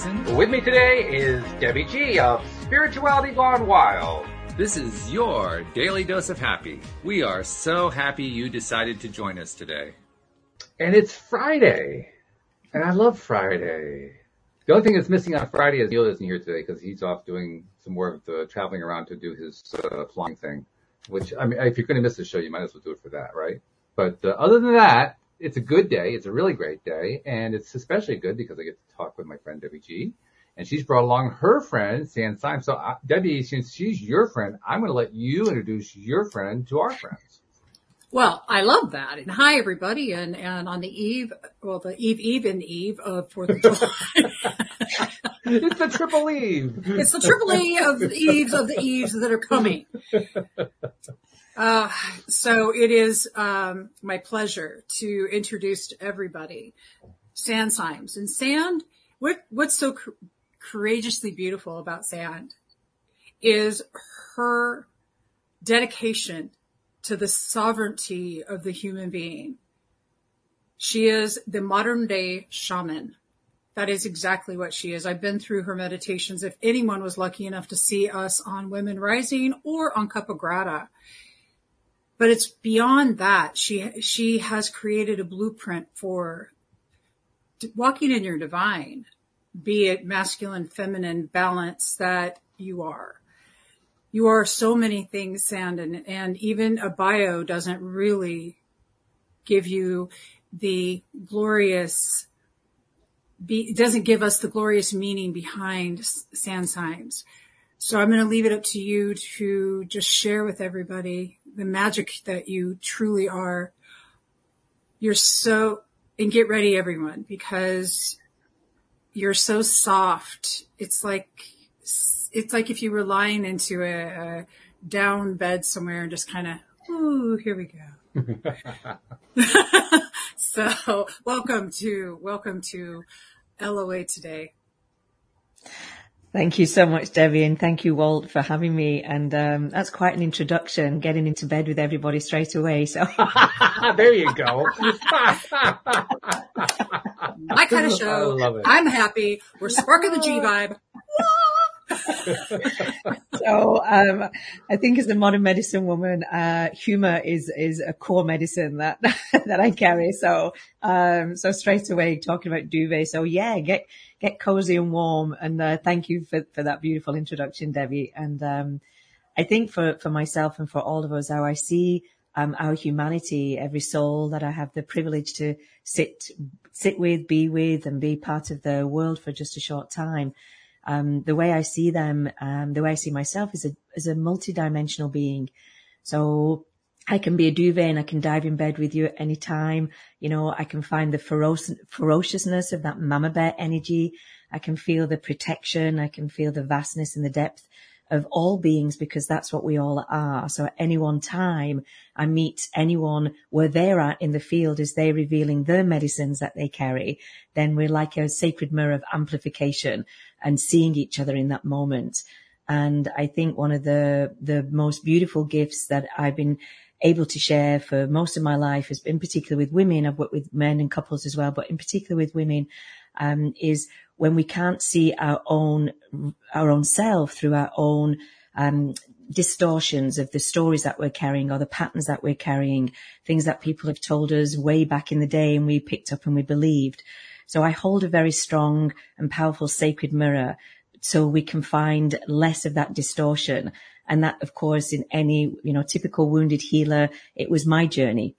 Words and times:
Walt 0.00 0.14
Thiessen. 0.14 0.36
With 0.36 0.50
me 0.50 0.60
today 0.60 1.08
is 1.10 1.44
Debbie 1.60 1.84
G 1.84 2.18
of 2.18 2.44
Spirituality 2.62 3.32
Gone 3.32 3.66
Wild. 3.66 4.26
This 4.56 4.76
is 4.76 5.10
your 5.12 5.64
daily 5.74 6.04
dose 6.04 6.28
of 6.28 6.38
happy. 6.38 6.80
We 7.02 7.22
are 7.22 7.42
so 7.42 7.88
happy 7.88 8.24
you 8.24 8.48
decided 8.50 9.00
to 9.00 9.08
join 9.08 9.38
us 9.38 9.54
today. 9.54 9.94
And 10.78 10.94
it's 10.94 11.14
Friday. 11.14 12.10
And 12.72 12.84
I 12.84 12.92
love 12.92 13.18
Friday. 13.18 14.12
The 14.66 14.74
only 14.74 14.84
thing 14.84 14.94
that's 14.94 15.08
missing 15.08 15.34
on 15.34 15.48
Friday 15.50 15.80
is 15.80 15.90
Neil 15.90 16.04
isn't 16.04 16.24
here 16.24 16.38
today 16.38 16.62
because 16.66 16.80
he's 16.80 17.02
off 17.02 17.24
doing 17.24 17.64
some 17.82 17.94
more 17.94 18.08
of 18.08 18.24
the 18.24 18.46
traveling 18.50 18.82
around 18.82 19.06
to 19.06 19.16
do 19.16 19.34
his 19.34 19.62
uh, 19.84 20.04
flying 20.06 20.36
thing. 20.36 20.66
Which, 21.08 21.32
I 21.38 21.46
mean, 21.46 21.58
if 21.60 21.78
you're 21.78 21.86
going 21.86 21.96
to 21.96 22.02
miss 22.02 22.16
the 22.16 22.24
show, 22.24 22.38
you 22.38 22.50
might 22.50 22.62
as 22.62 22.74
well 22.74 22.82
do 22.84 22.92
it 22.92 23.02
for 23.02 23.08
that, 23.10 23.34
right? 23.34 23.60
But 23.96 24.18
uh, 24.22 24.28
other 24.30 24.60
than 24.60 24.74
that, 24.74 25.18
it's 25.40 25.56
a 25.56 25.60
good 25.60 25.88
day. 25.88 26.14
It's 26.14 26.26
a 26.26 26.32
really 26.32 26.52
great 26.52 26.84
day. 26.84 27.22
And 27.24 27.54
it's 27.54 27.74
especially 27.74 28.16
good 28.16 28.36
because 28.36 28.58
I 28.58 28.62
get 28.62 28.78
to 28.88 28.96
talk 28.96 29.16
with 29.18 29.26
my 29.26 29.36
friend 29.38 29.60
Debbie 29.60 29.80
G. 29.80 30.12
And 30.56 30.66
she's 30.66 30.84
brought 30.84 31.04
along 31.04 31.30
her 31.30 31.60
friend, 31.60 32.08
Sand 32.08 32.38
Symes. 32.38 32.66
So 32.66 32.74
uh, 32.74 32.96
Debbie, 33.06 33.42
since 33.42 33.72
she's 33.72 34.02
your 34.02 34.28
friend, 34.28 34.58
I'm 34.66 34.80
going 34.80 34.90
to 34.90 34.94
let 34.94 35.14
you 35.14 35.46
introduce 35.46 35.96
your 35.96 36.26
friend 36.26 36.66
to 36.68 36.80
our 36.80 36.90
friends. 36.90 37.29
Well, 38.12 38.44
I 38.48 38.62
love 38.62 38.90
that. 38.92 39.18
And 39.18 39.30
hi 39.30 39.58
everybody. 39.58 40.12
And, 40.12 40.36
and 40.36 40.68
on 40.68 40.80
the 40.80 40.88
eve, 40.88 41.32
well, 41.62 41.78
the 41.78 41.96
eve, 41.96 42.18
even 42.18 42.60
eve 42.60 42.98
of 42.98 43.30
Fourth 43.30 43.50
of 43.50 43.62
July. 43.62 43.90
it's 45.44 45.78
the 45.78 45.88
triple 45.88 46.28
eve. 46.28 46.82
It's 46.86 47.12
the 47.12 47.20
triple 47.20 47.52
E 47.52 47.78
of 47.78 48.00
the 48.00 48.12
eves 48.12 48.52
of 48.52 48.66
the 48.66 48.80
eves 48.80 49.12
that 49.12 49.30
are 49.30 49.38
coming. 49.38 49.86
Uh, 51.56 51.90
so 52.26 52.74
it 52.74 52.90
is 52.90 53.28
um, 53.36 53.90
my 54.02 54.18
pleasure 54.18 54.84
to 54.98 55.28
introduce 55.30 55.88
to 55.88 56.02
everybody 56.02 56.74
Sand 57.34 57.72
Symes. 57.72 58.16
And 58.16 58.28
Sand, 58.28 58.82
what 59.18 59.44
what's 59.50 59.76
so 59.78 59.92
cr- 59.92 60.10
courageously 60.58 61.30
beautiful 61.30 61.78
about 61.78 62.06
Sand 62.06 62.54
is 63.42 63.82
her 64.36 64.86
dedication 65.62 66.50
to 67.02 67.16
the 67.16 67.28
sovereignty 67.28 68.42
of 68.42 68.62
the 68.62 68.70
human 68.70 69.10
being. 69.10 69.56
She 70.76 71.08
is 71.08 71.38
the 71.46 71.60
modern 71.60 72.06
day 72.06 72.46
shaman. 72.50 73.16
That 73.74 73.88
is 73.88 74.04
exactly 74.04 74.56
what 74.56 74.74
she 74.74 74.92
is. 74.92 75.06
I've 75.06 75.20
been 75.20 75.38
through 75.38 75.62
her 75.62 75.74
meditations. 75.74 76.42
If 76.42 76.56
anyone 76.62 77.02
was 77.02 77.16
lucky 77.16 77.46
enough 77.46 77.68
to 77.68 77.76
see 77.76 78.08
us 78.08 78.40
on 78.40 78.70
Women 78.70 78.98
Rising 78.98 79.54
or 79.62 79.96
on 79.96 80.08
Capagrata, 80.08 80.88
but 82.18 82.28
it's 82.28 82.48
beyond 82.48 83.18
that. 83.18 83.56
She, 83.56 84.00
she 84.00 84.38
has 84.38 84.68
created 84.68 85.20
a 85.20 85.24
blueprint 85.24 85.88
for 85.94 86.52
walking 87.74 88.10
in 88.10 88.24
your 88.24 88.38
divine, 88.38 89.06
be 89.62 89.88
it 89.88 90.04
masculine, 90.04 90.68
feminine 90.68 91.26
balance 91.26 91.94
that 91.96 92.38
you 92.56 92.82
are. 92.82 93.19
You 94.12 94.26
are 94.26 94.44
so 94.44 94.74
many 94.74 95.04
things, 95.04 95.44
Sand, 95.44 95.78
and, 95.80 96.36
even 96.38 96.78
a 96.78 96.90
bio 96.90 97.44
doesn't 97.44 97.80
really 97.80 98.58
give 99.44 99.66
you 99.66 100.08
the 100.52 101.02
glorious 101.26 102.26
be, 103.44 103.72
doesn't 103.72 104.02
give 104.02 104.22
us 104.22 104.38
the 104.38 104.48
glorious 104.48 104.92
meaning 104.92 105.32
behind 105.32 106.04
Sand 106.04 106.68
Symes. 106.68 107.24
So 107.78 107.98
I'm 107.98 108.08
going 108.08 108.20
to 108.20 108.28
leave 108.28 108.44
it 108.44 108.52
up 108.52 108.64
to 108.64 108.78
you 108.78 109.14
to 109.14 109.84
just 109.86 110.10
share 110.10 110.44
with 110.44 110.60
everybody 110.60 111.38
the 111.56 111.64
magic 111.64 112.12
that 112.26 112.48
you 112.48 112.76
truly 112.82 113.28
are. 113.28 113.72
You're 114.98 115.14
so, 115.14 115.82
and 116.18 116.30
get 116.30 116.48
ready 116.48 116.76
everyone 116.76 117.24
because 117.26 118.18
you're 119.14 119.32
so 119.32 119.62
soft. 119.62 120.64
It's 120.78 121.02
like, 121.02 121.28
it's 122.32 122.52
like 122.52 122.70
if 122.70 122.82
you 122.82 122.90
were 122.90 123.04
lying 123.04 123.44
into 123.44 123.82
a, 123.82 124.04
a 124.04 124.46
down 124.86 125.34
bed 125.34 125.64
somewhere 125.64 126.02
and 126.02 126.10
just 126.10 126.30
kind 126.30 126.46
of, 126.46 126.56
ooh, 126.90 127.36
here 127.36 127.56
we 127.56 127.64
go. 127.64 128.40
so 130.36 131.06
welcome 131.24 131.70
to, 131.70 132.18
welcome 132.20 132.60
to 132.60 133.04
LOA 133.60 134.04
today. 134.04 134.52
Thank 136.32 136.60
you 136.60 136.66
so 136.66 136.86
much, 136.86 137.12
Debbie, 137.12 137.42
and 137.42 137.58
thank 137.58 137.84
you, 137.84 137.96
Walt, 137.96 138.30
for 138.30 138.40
having 138.40 138.74
me. 138.74 139.02
And 139.02 139.34
um, 139.34 139.68
that's 139.68 139.90
quite 139.90 140.14
an 140.14 140.22
introduction, 140.22 141.00
getting 141.00 141.26
into 141.26 141.46
bed 141.46 141.66
with 141.66 141.80
everybody 141.80 142.20
straight 142.20 142.54
away. 142.54 142.86
So 142.86 143.04
there 143.96 144.12
you 144.12 144.32
go. 144.34 144.64
My 147.36 147.66
kind 147.66 147.86
of 147.86 147.98
show. 147.98 148.62
I'm 148.64 148.86
happy. 148.86 149.42
We're 149.58 149.70
sparking 149.70 150.12
the 150.12 150.20
G 150.20 150.38
vibe. 150.38 150.76
so 153.36 153.82
um, 153.84 154.28
I 154.70 154.76
think 154.76 154.98
as 154.98 155.08
a 155.08 155.14
modern 155.14 155.42
medicine 155.42 155.86
woman, 155.86 156.24
uh, 156.24 156.70
humor 156.72 157.20
is 157.24 157.52
is 157.56 157.80
a 157.80 157.92
core 157.92 158.24
medicine 158.24 158.78
that 158.78 158.98
that 159.46 159.60
I 159.60 159.70
carry. 159.70 160.12
So 160.12 160.52
um, 160.82 161.36
so 161.36 161.52
straight 161.52 161.90
away 161.90 162.18
talking 162.18 162.52
about 162.52 162.70
duvet. 162.70 163.08
So 163.08 163.24
yeah, 163.24 163.58
get 163.60 163.86
get 164.20 164.38
cozy 164.40 164.76
and 164.76 164.92
warm. 164.92 165.36
And 165.40 165.60
uh, 165.60 165.78
thank 165.78 166.08
you 166.08 166.24
for 166.24 166.46
for 166.52 166.62
that 166.62 166.80
beautiful 166.80 167.14
introduction, 167.14 167.72
Debbie. 167.72 168.12
And 168.14 168.42
um, 168.42 168.80
I 169.36 169.44
think 169.44 169.70
for 169.70 169.94
for 169.94 170.10
myself 170.10 170.58
and 170.58 170.70
for 170.70 170.80
all 170.80 171.04
of 171.04 171.12
us, 171.12 171.28
how 171.28 171.44
I 171.44 171.54
see 171.54 172.04
um, 172.36 172.54
our 172.58 172.74
humanity, 172.74 173.58
every 173.58 173.80
soul 173.80 174.30
that 174.30 174.42
I 174.42 174.50
have 174.50 174.72
the 174.74 174.82
privilege 174.82 175.34
to 175.34 175.56
sit 175.82 176.30
sit 176.72 176.98
with, 176.98 177.26
be 177.26 177.48
with, 177.48 177.86
and 177.86 178.00
be 178.00 178.16
part 178.16 178.50
of 178.50 178.62
the 178.62 178.86
world 178.86 179.18
for 179.18 179.32
just 179.32 179.56
a 179.56 179.60
short 179.60 179.90
time 179.90 180.34
um, 180.84 181.22
the 181.22 181.34
way 181.34 181.52
I 181.52 181.62
see 181.62 181.90
them, 181.90 182.30
um, 182.40 182.72
the 182.72 182.82
way 182.82 182.92
I 182.92 182.94
see 182.94 183.10
myself 183.10 183.50
is 183.54 183.64
a, 183.64 183.76
as 183.96 184.06
a 184.06 184.14
multidimensional 184.14 185.12
being. 185.12 185.50
So 186.02 186.66
I 187.06 187.18
can 187.18 187.36
be 187.36 187.48
a 187.48 187.50
duvet 187.50 187.90
and 187.90 187.98
I 187.98 188.02
can 188.02 188.20
dive 188.20 188.44
in 188.44 188.56
bed 188.56 188.78
with 188.78 188.94
you 188.94 189.06
at 189.06 189.14
any 189.18 189.36
time. 189.36 189.90
You 190.20 190.28
know, 190.28 190.54
I 190.56 190.64
can 190.64 190.82
find 190.82 191.12
the 191.12 191.18
feroc- 191.18 191.76
ferociousness 191.88 192.72
of 192.72 192.82
that 192.82 193.00
mama 193.00 193.30
bear 193.30 193.54
energy. 193.58 194.12
I 194.52 194.58
can 194.58 194.76
feel 194.76 195.06
the 195.06 195.16
protection. 195.16 195.98
I 195.98 196.08
can 196.08 196.28
feel 196.28 196.52
the 196.52 196.62
vastness 196.62 197.16
and 197.16 197.24
the 197.24 197.30
depth 197.30 197.66
of 198.10 198.26
all 198.30 198.58
beings 198.58 198.96
because 198.96 199.26
that's 199.26 199.52
what 199.52 199.62
we 199.64 199.78
all 199.78 200.04
are. 200.08 200.48
So 200.48 200.66
at 200.66 200.74
any 200.78 200.98
one 200.98 201.20
time, 201.20 201.82
I 202.16 202.26
meet 202.26 202.68
anyone 202.74 203.34
where 203.50 203.68
they're 203.68 204.00
at 204.00 204.20
in 204.20 204.32
the 204.32 204.40
field 204.40 204.80
as 204.80 204.94
they're 204.94 205.14
revealing 205.14 205.64
their 205.64 205.84
medicines 205.84 206.40
that 206.40 206.54
they 206.56 206.68
carry. 206.68 207.20
Then 207.54 207.76
we're 207.76 207.88
like 207.88 208.16
a 208.16 208.28
sacred 208.28 208.72
mirror 208.72 208.94
of 208.94 209.04
amplification 209.12 210.04
and 210.42 210.58
seeing 210.60 210.94
each 210.94 211.18
other 211.18 211.34
in 211.34 211.48
that 211.48 211.64
moment. 211.64 212.22
And 212.68 213.10
I 213.16 213.26
think 213.26 213.58
one 213.58 213.72
of 213.72 213.84
the, 213.84 214.36
the 214.40 214.62
most 214.62 215.04
beautiful 215.04 215.44
gifts 215.44 215.86
that 215.88 216.06
I've 216.16 216.36
been 216.36 216.58
able 217.02 217.26
to 217.26 217.38
share 217.38 217.80
for 217.80 218.06
most 218.06 218.36
of 218.36 218.42
my 218.42 218.56
life 218.56 218.88
has 218.88 219.02
in 219.02 219.18
particular 219.18 219.58
with 219.58 219.72
women. 219.72 220.06
I've 220.06 220.18
worked 220.18 220.32
with 220.32 220.52
men 220.52 220.80
and 220.80 220.90
couples 220.90 221.26
as 221.26 221.36
well, 221.36 221.50
but 221.50 221.70
in 221.70 221.78
particular 221.78 222.16
with 222.16 222.34
women, 222.34 222.66
um, 223.18 223.54
is 223.60 223.88
when 224.16 224.34
we 224.34 224.44
can't 224.44 224.82
see 224.82 225.14
our 225.18 225.42
own, 225.46 225.92
our 226.54 226.70
own 226.70 226.84
self 226.84 227.32
through 227.32 227.54
our 227.54 227.72
own, 227.76 228.18
um, 228.54 228.94
distortions 229.30 230.18
of 230.18 230.30
the 230.32 230.38
stories 230.38 230.82
that 230.82 230.98
we're 230.98 231.10
carrying 231.10 231.50
or 231.50 231.58
the 231.58 231.66
patterns 231.66 232.06
that 232.06 232.22
we're 232.22 232.34
carrying, 232.34 232.92
things 233.24 233.44
that 233.44 233.60
people 233.60 233.88
have 233.88 234.00
told 234.00 234.32
us 234.32 234.56
way 234.56 234.84
back 234.84 235.12
in 235.12 235.20
the 235.20 235.26
day 235.26 235.56
and 235.56 235.66
we 235.66 235.78
picked 235.78 236.12
up 236.12 236.26
and 236.26 236.34
we 236.34 236.42
believed. 236.42 237.02
So 237.50 237.64
I 237.64 237.70
hold 237.70 238.04
a 238.04 238.08
very 238.08 238.30
strong 238.30 238.94
and 239.18 239.28
powerful 239.28 239.66
sacred 239.66 240.12
mirror 240.12 240.56
so 241.00 241.26
we 241.26 241.42
can 241.42 241.62
find 241.62 242.16
less 242.28 242.64
of 242.64 242.74
that 242.74 242.94
distortion. 242.94 243.72
And 244.08 244.22
that, 244.22 244.40
of 244.40 244.54
course, 244.54 244.92
in 244.92 245.04
any, 245.10 245.52
you 245.64 245.72
know, 245.72 245.82
typical 245.82 246.30
wounded 246.30 246.62
healer, 246.62 247.08
it 247.34 247.50
was 247.50 247.66
my 247.66 247.86
journey. 247.86 248.36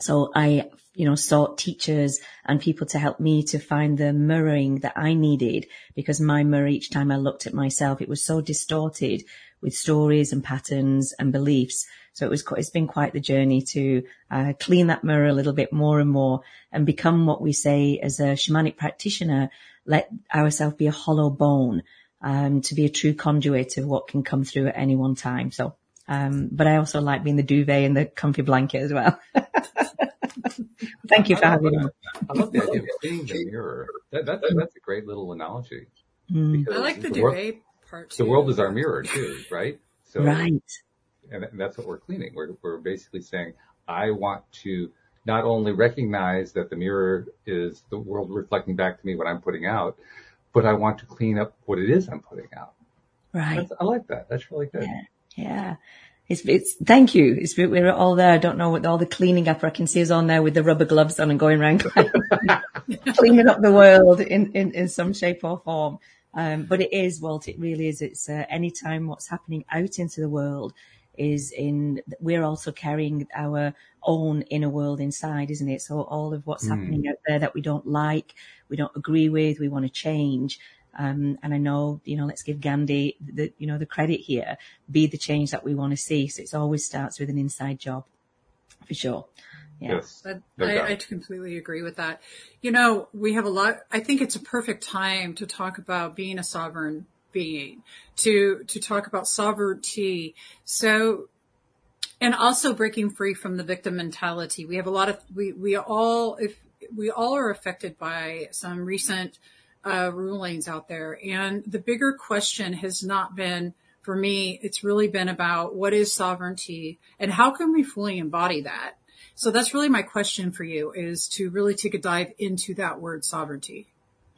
So 0.00 0.32
I, 0.34 0.70
you 0.94 1.04
know, 1.04 1.14
sought 1.14 1.58
teachers 1.58 2.20
and 2.46 2.58
people 2.58 2.86
to 2.86 2.98
help 2.98 3.20
me 3.20 3.42
to 3.42 3.58
find 3.58 3.98
the 3.98 4.14
mirroring 4.14 4.76
that 4.76 4.96
I 4.96 5.12
needed 5.12 5.66
because 5.94 6.18
my 6.18 6.42
mirror, 6.42 6.66
each 6.66 6.88
time 6.88 7.12
I 7.12 7.16
looked 7.16 7.46
at 7.46 7.52
myself, 7.52 8.00
it 8.00 8.08
was 8.08 8.24
so 8.24 8.40
distorted 8.40 9.24
with 9.64 9.74
stories 9.74 10.32
and 10.32 10.44
patterns 10.44 11.12
and 11.18 11.32
beliefs 11.32 11.86
so 12.14 12.24
it 12.26 12.30
was, 12.30 12.44
it's 12.56 12.70
been 12.70 12.86
quite 12.86 13.12
the 13.12 13.20
journey 13.20 13.60
to 13.62 14.04
uh, 14.30 14.52
clean 14.58 14.86
that 14.86 15.02
mirror 15.02 15.26
a 15.26 15.32
little 15.32 15.52
bit 15.52 15.72
more 15.72 15.98
and 15.98 16.08
more 16.08 16.42
and 16.70 16.86
become 16.86 17.26
what 17.26 17.42
we 17.42 17.52
say 17.52 17.98
as 17.98 18.20
a 18.20 18.34
shamanic 18.34 18.76
practitioner, 18.76 19.50
let 19.84 20.08
ourselves 20.32 20.76
be 20.76 20.86
a 20.86 20.92
hollow 20.92 21.28
bone, 21.28 21.82
um, 22.22 22.60
to 22.62 22.76
be 22.76 22.84
a 22.84 22.88
true 22.88 23.14
conduit 23.14 23.76
of 23.78 23.86
what 23.86 24.06
can 24.06 24.22
come 24.22 24.44
through 24.44 24.68
at 24.68 24.78
any 24.78 24.94
one 24.94 25.16
time. 25.16 25.50
So, 25.50 25.74
um, 26.06 26.48
but 26.52 26.68
I 26.68 26.76
also 26.76 27.00
like 27.00 27.24
being 27.24 27.34
the 27.34 27.42
duvet 27.42 27.82
and 27.82 27.96
the 27.96 28.04
comfy 28.04 28.42
blanket 28.42 28.82
as 28.82 28.92
well. 28.92 29.18
Thank 31.08 31.30
you 31.30 31.36
for 31.36 31.46
having 31.46 31.72
me. 31.72 31.88
I 32.30 32.32
love 32.32 32.52
the 32.52 32.62
idea 32.62 32.82
of 32.82 32.88
seeing 33.02 33.26
the 33.26 33.44
mirror. 33.44 33.88
That, 34.12 34.24
that, 34.26 34.40
that's 34.40 34.76
a 34.76 34.80
great 34.80 35.04
little 35.04 35.32
analogy. 35.32 35.86
Mm. 36.30 36.72
I 36.72 36.78
like 36.78 37.00
the, 37.00 37.08
the 37.08 37.14
duvet 37.14 37.22
world, 37.22 37.54
part. 37.94 38.14
The 38.16 38.24
world 38.24 38.50
is 38.50 38.58
our 38.58 38.70
mirror 38.70 39.02
too, 39.02 39.40
right? 39.50 39.78
So, 40.04 40.22
right 40.22 40.62
and 41.30 41.48
that's 41.54 41.78
what 41.78 41.86
we're 41.86 41.98
cleaning. 41.98 42.32
We're, 42.34 42.50
we're 42.62 42.78
basically 42.78 43.22
saying, 43.22 43.54
I 43.88 44.10
want 44.10 44.50
to 44.62 44.90
not 45.26 45.44
only 45.44 45.72
recognize 45.72 46.52
that 46.52 46.70
the 46.70 46.76
mirror 46.76 47.26
is 47.46 47.82
the 47.90 47.98
world 47.98 48.30
reflecting 48.30 48.76
back 48.76 49.00
to 49.00 49.06
me 49.06 49.14
what 49.16 49.26
I'm 49.26 49.40
putting 49.40 49.66
out, 49.66 49.96
but 50.52 50.66
I 50.66 50.74
want 50.74 50.98
to 50.98 51.06
clean 51.06 51.38
up 51.38 51.56
what 51.66 51.78
it 51.78 51.90
is 51.90 52.08
I'm 52.08 52.20
putting 52.20 52.48
out. 52.56 52.74
Right. 53.32 53.56
That's, 53.56 53.72
I 53.80 53.84
like 53.84 54.06
that. 54.08 54.28
That's 54.28 54.50
really 54.50 54.66
good. 54.66 54.84
Yeah. 54.84 55.00
Yeah. 55.36 55.76
It's, 56.28 56.42
it's, 56.46 56.74
thank 56.74 57.14
you. 57.14 57.36
It's, 57.38 57.56
we're 57.56 57.90
all 57.90 58.14
there. 58.14 58.32
I 58.32 58.38
don't 58.38 58.56
know 58.56 58.70
what 58.70 58.86
all 58.86 58.96
the 58.96 59.06
cleaning 59.06 59.48
up. 59.48 59.62
I 59.64 59.70
can 59.70 59.86
see 59.86 60.00
us 60.00 60.10
on 60.10 60.26
there 60.26 60.42
with 60.42 60.54
the 60.54 60.62
rubber 60.62 60.84
gloves 60.84 61.20
on 61.20 61.30
and 61.30 61.40
going 61.40 61.60
around 61.60 61.80
cleaning 63.16 63.48
up 63.48 63.60
the 63.60 63.72
world 63.72 64.20
in, 64.20 64.52
in, 64.52 64.72
in 64.72 64.88
some 64.88 65.12
shape 65.12 65.40
or 65.42 65.60
form. 65.64 65.98
Um, 66.36 66.64
but 66.64 66.80
it 66.80 66.92
is, 66.92 67.20
Walt, 67.20 67.48
it 67.48 67.58
really 67.58 67.88
is. 67.88 68.02
It's, 68.02 68.28
uh, 68.28 68.44
anytime 68.48 69.06
what's 69.06 69.28
happening 69.28 69.64
out 69.70 69.98
into 69.98 70.20
the 70.20 70.28
world 70.28 70.72
is 71.16 71.52
in, 71.52 72.02
we're 72.18 72.42
also 72.42 72.72
carrying 72.72 73.26
our 73.34 73.72
own 74.02 74.42
inner 74.42 74.68
world 74.68 75.00
inside, 75.00 75.50
isn't 75.50 75.68
it? 75.68 75.80
So 75.80 76.02
all 76.02 76.34
of 76.34 76.46
what's 76.46 76.66
mm. 76.66 76.70
happening 76.70 77.08
out 77.08 77.18
there 77.26 77.38
that 77.38 77.54
we 77.54 77.60
don't 77.60 77.86
like, 77.86 78.34
we 78.68 78.76
don't 78.76 78.96
agree 78.96 79.28
with, 79.28 79.60
we 79.60 79.68
want 79.68 79.84
to 79.84 79.90
change. 79.90 80.58
Um, 80.98 81.38
and 81.42 81.54
I 81.54 81.58
know, 81.58 82.00
you 82.04 82.16
know, 82.16 82.26
let's 82.26 82.42
give 82.42 82.60
Gandhi 82.60 83.16
the, 83.20 83.52
you 83.58 83.66
know, 83.66 83.78
the 83.78 83.86
credit 83.86 84.20
here, 84.20 84.56
be 84.90 85.06
the 85.06 85.18
change 85.18 85.50
that 85.52 85.64
we 85.64 85.74
want 85.74 85.92
to 85.92 85.96
see. 85.96 86.26
So 86.28 86.42
it 86.42 86.54
always 86.54 86.84
starts 86.84 87.20
with 87.20 87.30
an 87.30 87.38
inside 87.38 87.78
job 87.78 88.04
for 88.86 88.94
sure. 88.94 89.26
Yeah. 89.84 89.96
Yes, 89.96 90.26
I, 90.58 90.92
I, 90.92 90.94
completely 90.96 91.58
agree 91.58 91.82
with 91.82 91.96
that. 91.96 92.22
You 92.62 92.70
know, 92.70 93.08
we 93.12 93.34
have 93.34 93.44
a 93.44 93.50
lot, 93.50 93.80
I 93.92 94.00
think 94.00 94.22
it's 94.22 94.34
a 94.34 94.40
perfect 94.40 94.82
time 94.82 95.34
to 95.34 95.46
talk 95.46 95.76
about 95.76 96.16
being 96.16 96.38
a 96.38 96.44
sovereign 96.44 97.06
being, 97.32 97.82
to, 98.16 98.64
to 98.64 98.80
talk 98.80 99.06
about 99.06 99.28
sovereignty. 99.28 100.34
So, 100.64 101.28
and 102.18 102.34
also 102.34 102.72
breaking 102.72 103.10
free 103.10 103.34
from 103.34 103.58
the 103.58 103.64
victim 103.64 103.96
mentality. 103.96 104.64
We 104.64 104.76
have 104.76 104.86
a 104.86 104.90
lot 104.90 105.10
of, 105.10 105.18
we, 105.34 105.52
we 105.52 105.76
all, 105.76 106.36
if 106.36 106.58
we 106.96 107.10
all 107.10 107.36
are 107.36 107.50
affected 107.50 107.98
by 107.98 108.48
some 108.52 108.86
recent 108.86 109.38
uh, 109.84 110.10
rulings 110.14 110.66
out 110.66 110.88
there. 110.88 111.18
And 111.22 111.62
the 111.66 111.78
bigger 111.78 112.14
question 112.14 112.72
has 112.74 113.02
not 113.02 113.36
been, 113.36 113.74
for 114.00 114.16
me, 114.16 114.58
it's 114.62 114.82
really 114.82 115.08
been 115.08 115.28
about 115.28 115.74
what 115.74 115.92
is 115.92 116.12
sovereignty 116.12 116.98
and 117.18 117.30
how 117.30 117.50
can 117.50 117.72
we 117.72 117.82
fully 117.82 118.18
embody 118.18 118.62
that? 118.62 118.94
So 119.34 119.50
that's 119.50 119.74
really 119.74 119.88
my 119.88 120.02
question 120.02 120.52
for 120.52 120.64
you 120.64 120.92
is 120.92 121.28
to 121.30 121.50
really 121.50 121.74
take 121.74 121.94
a 121.94 121.98
dive 121.98 122.32
into 122.38 122.74
that 122.74 123.00
word 123.00 123.24
sovereignty. 123.24 123.88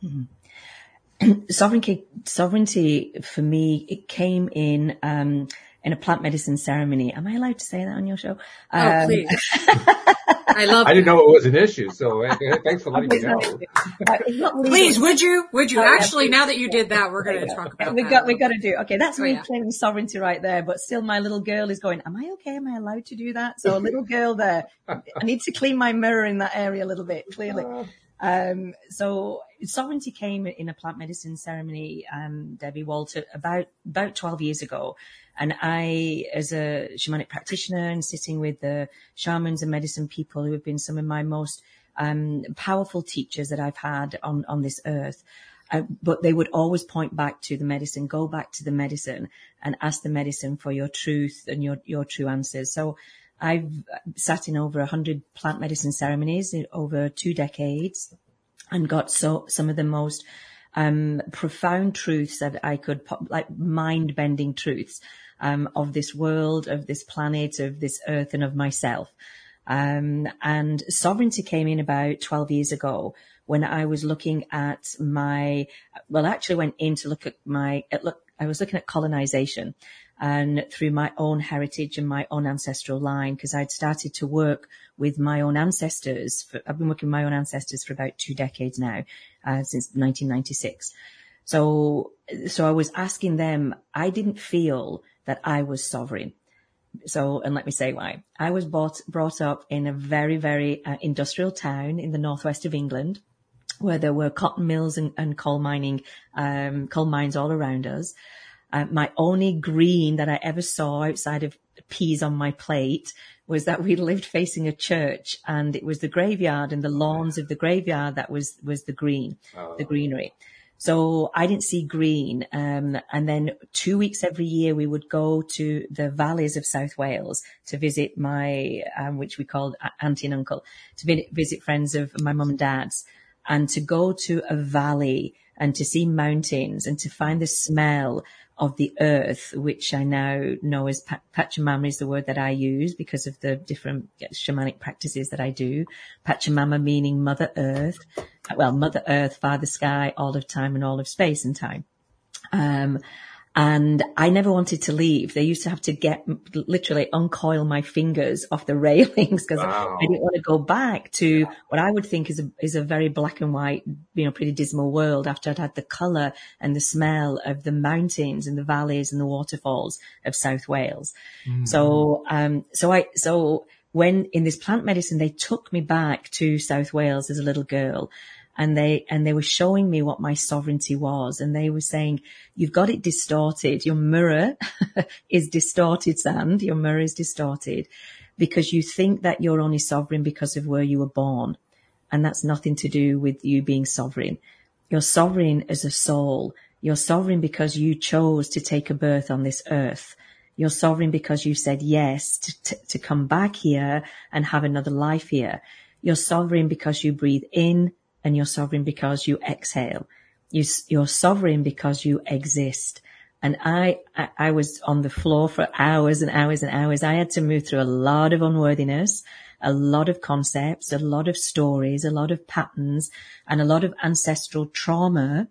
Mm-hmm. 0.02 1.32
sovereignty, 1.50 2.04
sovereignty 2.24 3.12
for 3.22 3.42
me, 3.42 3.86
it 3.88 4.08
came 4.08 4.48
in, 4.52 4.96
um, 5.02 5.48
in 5.86 5.92
a 5.92 5.96
plant 5.96 6.20
medicine 6.20 6.56
ceremony. 6.56 7.14
Am 7.14 7.28
I 7.28 7.34
allowed 7.34 7.60
to 7.60 7.64
say 7.64 7.84
that 7.84 7.96
on 7.96 8.08
your 8.08 8.16
show? 8.16 8.36
Oh, 8.72 8.90
um, 8.90 9.06
please. 9.06 9.28
I 10.48 10.64
love. 10.64 10.86
I 10.86 10.94
didn't 10.94 11.06
know 11.06 11.20
it 11.20 11.30
was 11.30 11.46
an 11.46 11.54
issue, 11.54 11.90
so 11.90 12.24
uh, 12.24 12.36
thanks 12.64 12.82
for 12.82 12.90
letting 12.90 13.08
me 13.08 13.20
know. 14.40 14.62
please, 14.64 14.98
would 14.98 15.20
you? 15.20 15.46
Would 15.52 15.70
you? 15.70 15.80
Actually, 15.80 16.28
now 16.28 16.46
that 16.46 16.58
you 16.58 16.70
did 16.70 16.88
that, 16.88 17.12
we're 17.12 17.22
going 17.22 17.46
to 17.46 17.54
talk 17.54 17.72
about. 17.72 17.94
We 17.94 18.02
got. 18.02 18.26
We 18.26 18.36
got 18.36 18.48
to 18.48 18.58
do. 18.58 18.74
Okay, 18.80 18.96
that's 18.96 19.20
oh, 19.20 19.22
me 19.22 19.32
yeah. 19.32 19.42
claiming 19.42 19.70
sovereignty 19.70 20.18
right 20.18 20.42
there. 20.42 20.64
But 20.64 20.80
still, 20.80 21.02
my 21.02 21.20
little 21.20 21.40
girl 21.40 21.70
is 21.70 21.78
going. 21.78 22.02
Am 22.04 22.16
I 22.16 22.30
okay? 22.34 22.56
Am 22.56 22.66
I 22.66 22.78
allowed 22.78 23.06
to 23.06 23.14
do 23.16 23.34
that? 23.34 23.60
So, 23.60 23.76
a 23.76 23.78
little 23.78 24.02
girl 24.02 24.34
there. 24.34 24.66
I 24.88 25.02
need 25.22 25.40
to 25.42 25.52
clean 25.52 25.76
my 25.76 25.92
mirror 25.92 26.24
in 26.24 26.38
that 26.38 26.52
area 26.56 26.84
a 26.84 26.88
little 26.88 27.04
bit. 27.04 27.26
Clearly. 27.32 27.64
Uh. 27.64 27.84
Um, 28.18 28.72
so 28.88 29.42
sovereignty 29.62 30.10
came 30.10 30.46
in 30.46 30.70
a 30.70 30.74
plant 30.74 30.98
medicine 30.98 31.36
ceremony, 31.36 32.06
um, 32.10 32.56
Debbie 32.56 32.82
Walter, 32.82 33.24
about, 33.34 33.66
about 33.84 34.14
12 34.14 34.40
years 34.40 34.62
ago. 34.62 34.96
And 35.38 35.54
I, 35.60 36.24
as 36.32 36.52
a 36.52 36.88
shamanic 36.96 37.28
practitioner 37.28 37.88
and 37.88 38.04
sitting 38.04 38.40
with 38.40 38.60
the 38.60 38.88
shamans 39.14 39.62
and 39.62 39.70
medicine 39.70 40.08
people 40.08 40.44
who 40.44 40.52
have 40.52 40.64
been 40.64 40.78
some 40.78 40.98
of 40.98 41.04
my 41.04 41.22
most 41.22 41.62
um, 41.96 42.44
powerful 42.56 43.02
teachers 43.02 43.48
that 43.50 43.60
I've 43.60 43.76
had 43.76 44.18
on, 44.22 44.44
on 44.48 44.62
this 44.62 44.80
earth, 44.86 45.22
uh, 45.70 45.82
but 46.02 46.22
they 46.22 46.32
would 46.32 46.48
always 46.52 46.84
point 46.84 47.14
back 47.14 47.40
to 47.42 47.56
the 47.56 47.64
medicine, 47.64 48.06
go 48.06 48.28
back 48.28 48.52
to 48.52 48.64
the 48.64 48.70
medicine 48.70 49.28
and 49.62 49.76
ask 49.80 50.02
the 50.02 50.08
medicine 50.08 50.56
for 50.56 50.72
your 50.72 50.88
truth 50.88 51.44
and 51.48 51.62
your, 51.62 51.78
your 51.84 52.04
true 52.04 52.28
answers. 52.28 52.72
So 52.72 52.96
I've 53.40 53.70
sat 54.14 54.48
in 54.48 54.56
over 54.56 54.80
a 54.80 54.86
hundred 54.86 55.22
plant 55.34 55.60
medicine 55.60 55.92
ceremonies 55.92 56.54
in 56.54 56.66
over 56.72 57.08
two 57.08 57.34
decades 57.34 58.14
and 58.70 58.88
got 58.88 59.10
so, 59.10 59.46
some 59.48 59.68
of 59.68 59.76
the 59.76 59.84
most 59.84 60.24
um, 60.74 61.22
profound 61.32 61.94
truths 61.94 62.38
that 62.38 62.60
I 62.64 62.76
could, 62.76 63.00
like 63.28 63.50
mind 63.50 64.14
bending 64.14 64.54
truths 64.54 65.00
um, 65.40 65.68
of 65.76 65.92
this 65.92 66.14
world, 66.14 66.68
of 66.68 66.86
this 66.86 67.04
planet, 67.04 67.58
of 67.58 67.80
this 67.80 68.00
earth, 68.08 68.34
and 68.34 68.44
of 68.44 68.54
myself. 68.54 69.12
Um, 69.66 70.28
and 70.42 70.82
sovereignty 70.88 71.42
came 71.42 71.66
in 71.66 71.80
about 71.80 72.20
12 72.20 72.50
years 72.50 72.72
ago 72.72 73.14
when 73.46 73.64
I 73.64 73.86
was 73.86 74.04
looking 74.04 74.44
at 74.50 74.94
my, 74.98 75.66
well, 76.08 76.26
I 76.26 76.30
actually 76.30 76.56
went 76.56 76.74
in 76.78 76.96
to 76.96 77.08
look 77.08 77.26
at 77.26 77.36
my, 77.44 77.84
at 77.90 78.04
look, 78.04 78.20
I 78.38 78.46
was 78.46 78.60
looking 78.60 78.76
at 78.76 78.86
colonization 78.86 79.74
and 80.20 80.66
through 80.70 80.90
my 80.90 81.12
own 81.16 81.40
heritage 81.40 81.98
and 81.98 82.08
my 82.08 82.26
own 82.30 82.46
ancestral 82.46 82.98
line, 82.98 83.34
because 83.34 83.54
I'd 83.54 83.70
started 83.70 84.14
to 84.14 84.26
work 84.26 84.68
with 84.96 85.18
my 85.18 85.42
own 85.42 85.56
ancestors. 85.56 86.42
For, 86.42 86.60
I've 86.66 86.78
been 86.78 86.88
working 86.88 87.08
with 87.08 87.12
my 87.12 87.24
own 87.24 87.32
ancestors 87.32 87.84
for 87.84 87.92
about 87.92 88.18
two 88.18 88.34
decades 88.34 88.78
now, 88.78 89.04
uh, 89.44 89.62
since 89.62 89.90
1996. 89.94 90.92
So, 91.44 92.12
so 92.48 92.66
I 92.66 92.72
was 92.72 92.90
asking 92.94 93.36
them, 93.36 93.74
I 93.94 94.10
didn't 94.10 94.40
feel 94.40 95.02
that 95.26 95.40
I 95.44 95.62
was 95.62 95.88
sovereign. 95.88 96.32
So, 97.04 97.40
and 97.42 97.54
let 97.54 97.66
me 97.66 97.72
say 97.72 97.92
why. 97.92 98.24
I 98.38 98.50
was 98.50 98.64
brought, 98.64 99.00
brought 99.06 99.40
up 99.40 99.64
in 99.68 99.86
a 99.86 99.92
very, 99.92 100.38
very 100.38 100.84
uh, 100.84 100.96
industrial 101.02 101.50
town 101.50 101.98
in 101.98 102.12
the 102.12 102.18
northwest 102.18 102.64
of 102.64 102.74
England 102.74 103.20
where 103.78 103.98
there 103.98 104.12
were 104.12 104.30
cotton 104.30 104.66
mills 104.66 104.96
and, 104.96 105.12
and 105.16 105.36
coal 105.36 105.58
mining, 105.58 106.02
um, 106.34 106.88
coal 106.88 107.06
mines 107.06 107.36
all 107.36 107.52
around 107.52 107.86
us. 107.86 108.14
Uh, 108.72 108.86
my 108.90 109.10
only 109.16 109.52
green 109.52 110.16
that 110.16 110.28
I 110.28 110.38
ever 110.42 110.62
saw 110.62 111.04
outside 111.04 111.42
of 111.42 111.56
peas 111.88 112.22
on 112.22 112.34
my 112.34 112.52
plate 112.52 113.12
was 113.46 113.66
that 113.66 113.82
we 113.82 113.96
lived 113.96 114.24
facing 114.24 114.66
a 114.66 114.72
church 114.72 115.36
and 115.46 115.76
it 115.76 115.84
was 115.84 116.00
the 116.00 116.08
graveyard 116.08 116.72
and 116.72 116.82
the 116.82 116.88
lawns 116.88 117.38
of 117.38 117.48
the 117.48 117.54
graveyard 117.54 118.16
that 118.16 118.30
was, 118.30 118.58
was 118.64 118.84
the 118.84 118.92
green, 118.92 119.38
oh. 119.56 119.76
the 119.76 119.84
greenery. 119.84 120.32
So 120.78 121.30
I 121.34 121.46
didn't 121.46 121.64
see 121.64 121.84
green. 121.84 122.46
Um, 122.52 122.98
and 123.12 123.28
then 123.28 123.52
two 123.72 123.98
weeks 123.98 124.22
every 124.22 124.44
year 124.44 124.74
we 124.74 124.86
would 124.86 125.08
go 125.08 125.42
to 125.42 125.86
the 125.90 126.10
valleys 126.10 126.56
of 126.56 126.66
South 126.66 126.98
Wales 126.98 127.42
to 127.66 127.78
visit 127.78 128.18
my, 128.18 128.82
um, 128.98 129.16
which 129.16 129.38
we 129.38 129.44
called 129.44 129.76
auntie 130.00 130.26
and 130.26 130.34
uncle, 130.34 130.64
to 130.98 131.26
visit 131.32 131.62
friends 131.62 131.94
of 131.94 132.12
my 132.20 132.32
mum 132.32 132.50
and 132.50 132.58
dad's 132.58 133.04
and 133.48 133.68
to 133.70 133.80
go 133.80 134.12
to 134.12 134.42
a 134.48 134.56
valley 134.56 135.34
and 135.56 135.74
to 135.74 135.84
see 135.84 136.06
mountains 136.06 136.86
and 136.86 136.98
to 136.98 137.08
find 137.08 137.40
the 137.40 137.46
smell 137.46 138.24
of 138.58 138.76
the 138.76 138.92
earth, 139.00 139.52
which 139.54 139.92
I 139.92 140.02
now 140.02 140.54
know 140.62 140.86
as 140.86 141.04
Pachamama 141.36 141.88
is 141.88 141.98
the 141.98 142.06
word 142.06 142.26
that 142.26 142.38
I 142.38 142.50
use 142.50 142.94
because 142.94 143.26
of 143.26 143.38
the 143.40 143.56
different 143.56 144.08
shamanic 144.32 144.78
practices 144.78 145.28
that 145.30 145.40
I 145.40 145.50
do. 145.50 145.84
Pachamama 146.26 146.82
meaning 146.82 147.22
Mother 147.22 147.52
Earth, 147.56 147.98
well, 148.56 148.72
Mother 148.72 149.02
Earth, 149.06 149.36
Father 149.36 149.66
Sky, 149.66 150.14
all 150.16 150.36
of 150.36 150.46
time 150.46 150.74
and 150.74 150.84
all 150.84 151.00
of 151.00 151.08
space 151.08 151.44
and 151.44 151.54
time. 151.54 151.84
Um, 152.52 153.00
and 153.58 154.04
I 154.18 154.28
never 154.28 154.52
wanted 154.52 154.82
to 154.82 154.92
leave. 154.92 155.32
They 155.32 155.44
used 155.44 155.62
to 155.62 155.70
have 155.70 155.80
to 155.82 155.94
get 155.94 156.26
literally 156.54 157.08
uncoil 157.10 157.64
my 157.64 157.80
fingers 157.80 158.44
off 158.52 158.66
the 158.66 158.76
railings 158.76 159.46
because 159.46 159.64
wow. 159.64 159.96
I 159.96 160.00
didn't 160.02 160.20
want 160.20 160.36
to 160.36 160.42
go 160.42 160.58
back 160.58 161.10
to 161.12 161.46
what 161.68 161.80
I 161.80 161.90
would 161.90 162.04
think 162.04 162.28
is 162.28 162.38
a, 162.38 162.50
is 162.60 162.74
a 162.74 162.82
very 162.82 163.08
black 163.08 163.40
and 163.40 163.54
white, 163.54 163.82
you 164.12 164.26
know, 164.26 164.30
pretty 164.30 164.52
dismal 164.52 164.92
world 164.92 165.26
after 165.26 165.48
I'd 165.48 165.58
had 165.58 165.74
the 165.74 165.80
color 165.80 166.34
and 166.60 166.76
the 166.76 166.80
smell 166.80 167.40
of 167.46 167.62
the 167.62 167.72
mountains 167.72 168.46
and 168.46 168.58
the 168.58 168.62
valleys 168.62 169.10
and 169.10 169.20
the 169.20 169.26
waterfalls 169.26 169.98
of 170.26 170.36
South 170.36 170.68
Wales. 170.68 171.14
Mm. 171.48 171.66
So, 171.66 172.24
um, 172.28 172.66
so 172.74 172.92
I, 172.92 173.06
so 173.14 173.66
when 173.92 174.26
in 174.26 174.44
this 174.44 174.58
plant 174.58 174.84
medicine, 174.84 175.16
they 175.16 175.30
took 175.30 175.72
me 175.72 175.80
back 175.80 176.28
to 176.32 176.58
South 176.58 176.92
Wales 176.92 177.30
as 177.30 177.38
a 177.38 177.42
little 177.42 177.64
girl 177.64 178.10
and 178.56 178.76
they, 178.76 179.04
and 179.10 179.26
they 179.26 179.32
were 179.32 179.42
showing 179.42 179.90
me 179.90 180.02
what 180.02 180.20
my 180.20 180.34
sovereignty 180.34 180.96
was. 180.96 181.40
And 181.40 181.54
they 181.54 181.68
were 181.70 181.80
saying, 181.80 182.20
you've 182.54 182.72
got 182.72 182.90
it 182.90 183.02
distorted. 183.02 183.84
Your 183.84 183.94
mirror 183.94 184.56
is 185.30 185.48
distorted, 185.48 186.18
Sand. 186.18 186.62
Your 186.62 186.74
mirror 186.74 187.00
is 187.00 187.14
distorted 187.14 187.88
because 188.38 188.72
you 188.72 188.82
think 188.82 189.22
that 189.22 189.42
you're 189.42 189.60
only 189.60 189.78
sovereign 189.78 190.22
because 190.22 190.56
of 190.56 190.66
where 190.66 190.82
you 190.82 190.98
were 190.98 191.06
born. 191.06 191.56
And 192.10 192.24
that's 192.24 192.44
nothing 192.44 192.76
to 192.76 192.88
do 192.88 193.18
with 193.18 193.44
you 193.44 193.62
being 193.62 193.84
sovereign. 193.84 194.38
You're 194.88 195.00
sovereign 195.00 195.64
as 195.68 195.84
a 195.84 195.90
soul. 195.90 196.54
You're 196.80 196.96
sovereign 196.96 197.40
because 197.40 197.76
you 197.76 197.94
chose 197.94 198.48
to 198.50 198.60
take 198.60 198.90
a 198.90 198.94
birth 198.94 199.30
on 199.30 199.42
this 199.42 199.62
earth. 199.70 200.16
You're 200.56 200.70
sovereign 200.70 201.10
because 201.10 201.44
you 201.44 201.54
said 201.54 201.82
yes 201.82 202.38
to, 202.38 202.62
to, 202.62 202.86
to 202.88 202.98
come 202.98 203.26
back 203.26 203.56
here 203.56 204.04
and 204.32 204.46
have 204.46 204.64
another 204.64 204.90
life 204.90 205.28
here. 205.28 205.60
You're 206.00 206.16
sovereign 206.16 206.68
because 206.68 207.04
you 207.04 207.12
breathe 207.12 207.42
in 207.52 207.92
and 208.26 208.36
you're 208.36 208.54
sovereign 208.58 208.82
because 208.82 209.28
you 209.28 209.38
exhale. 209.38 210.08
You, 210.50 210.64
you're 210.88 211.06
sovereign 211.06 211.62
because 211.62 212.04
you 212.04 212.20
exist. 212.26 213.00
And 213.40 213.56
I, 213.64 214.00
I, 214.16 214.28
I 214.46 214.50
was 214.50 214.80
on 214.82 215.02
the 215.02 215.10
floor 215.10 215.48
for 215.48 215.68
hours 215.78 216.22
and 216.22 216.30
hours 216.30 216.64
and 216.64 216.72
hours. 216.72 217.04
I 217.04 217.12
had 217.20 217.30
to 217.30 217.40
move 217.40 217.62
through 217.66 217.82
a 217.82 217.94
lot 218.10 218.32
of 218.32 218.42
unworthiness. 218.42 219.22
a 219.60 219.72
lot 219.72 220.08
of 220.08 220.20
concepts, 220.20 220.92
a 220.92 220.98
lot 220.98 221.28
of 221.28 221.36
stories, 221.36 222.04
a 222.04 222.10
lot 222.10 222.30
of 222.30 222.46
patterns 222.46 223.10
and 223.46 223.60
a 223.60 223.64
lot 223.64 223.84
of 223.84 223.94
ancestral 224.02 224.66
trauma 224.66 225.48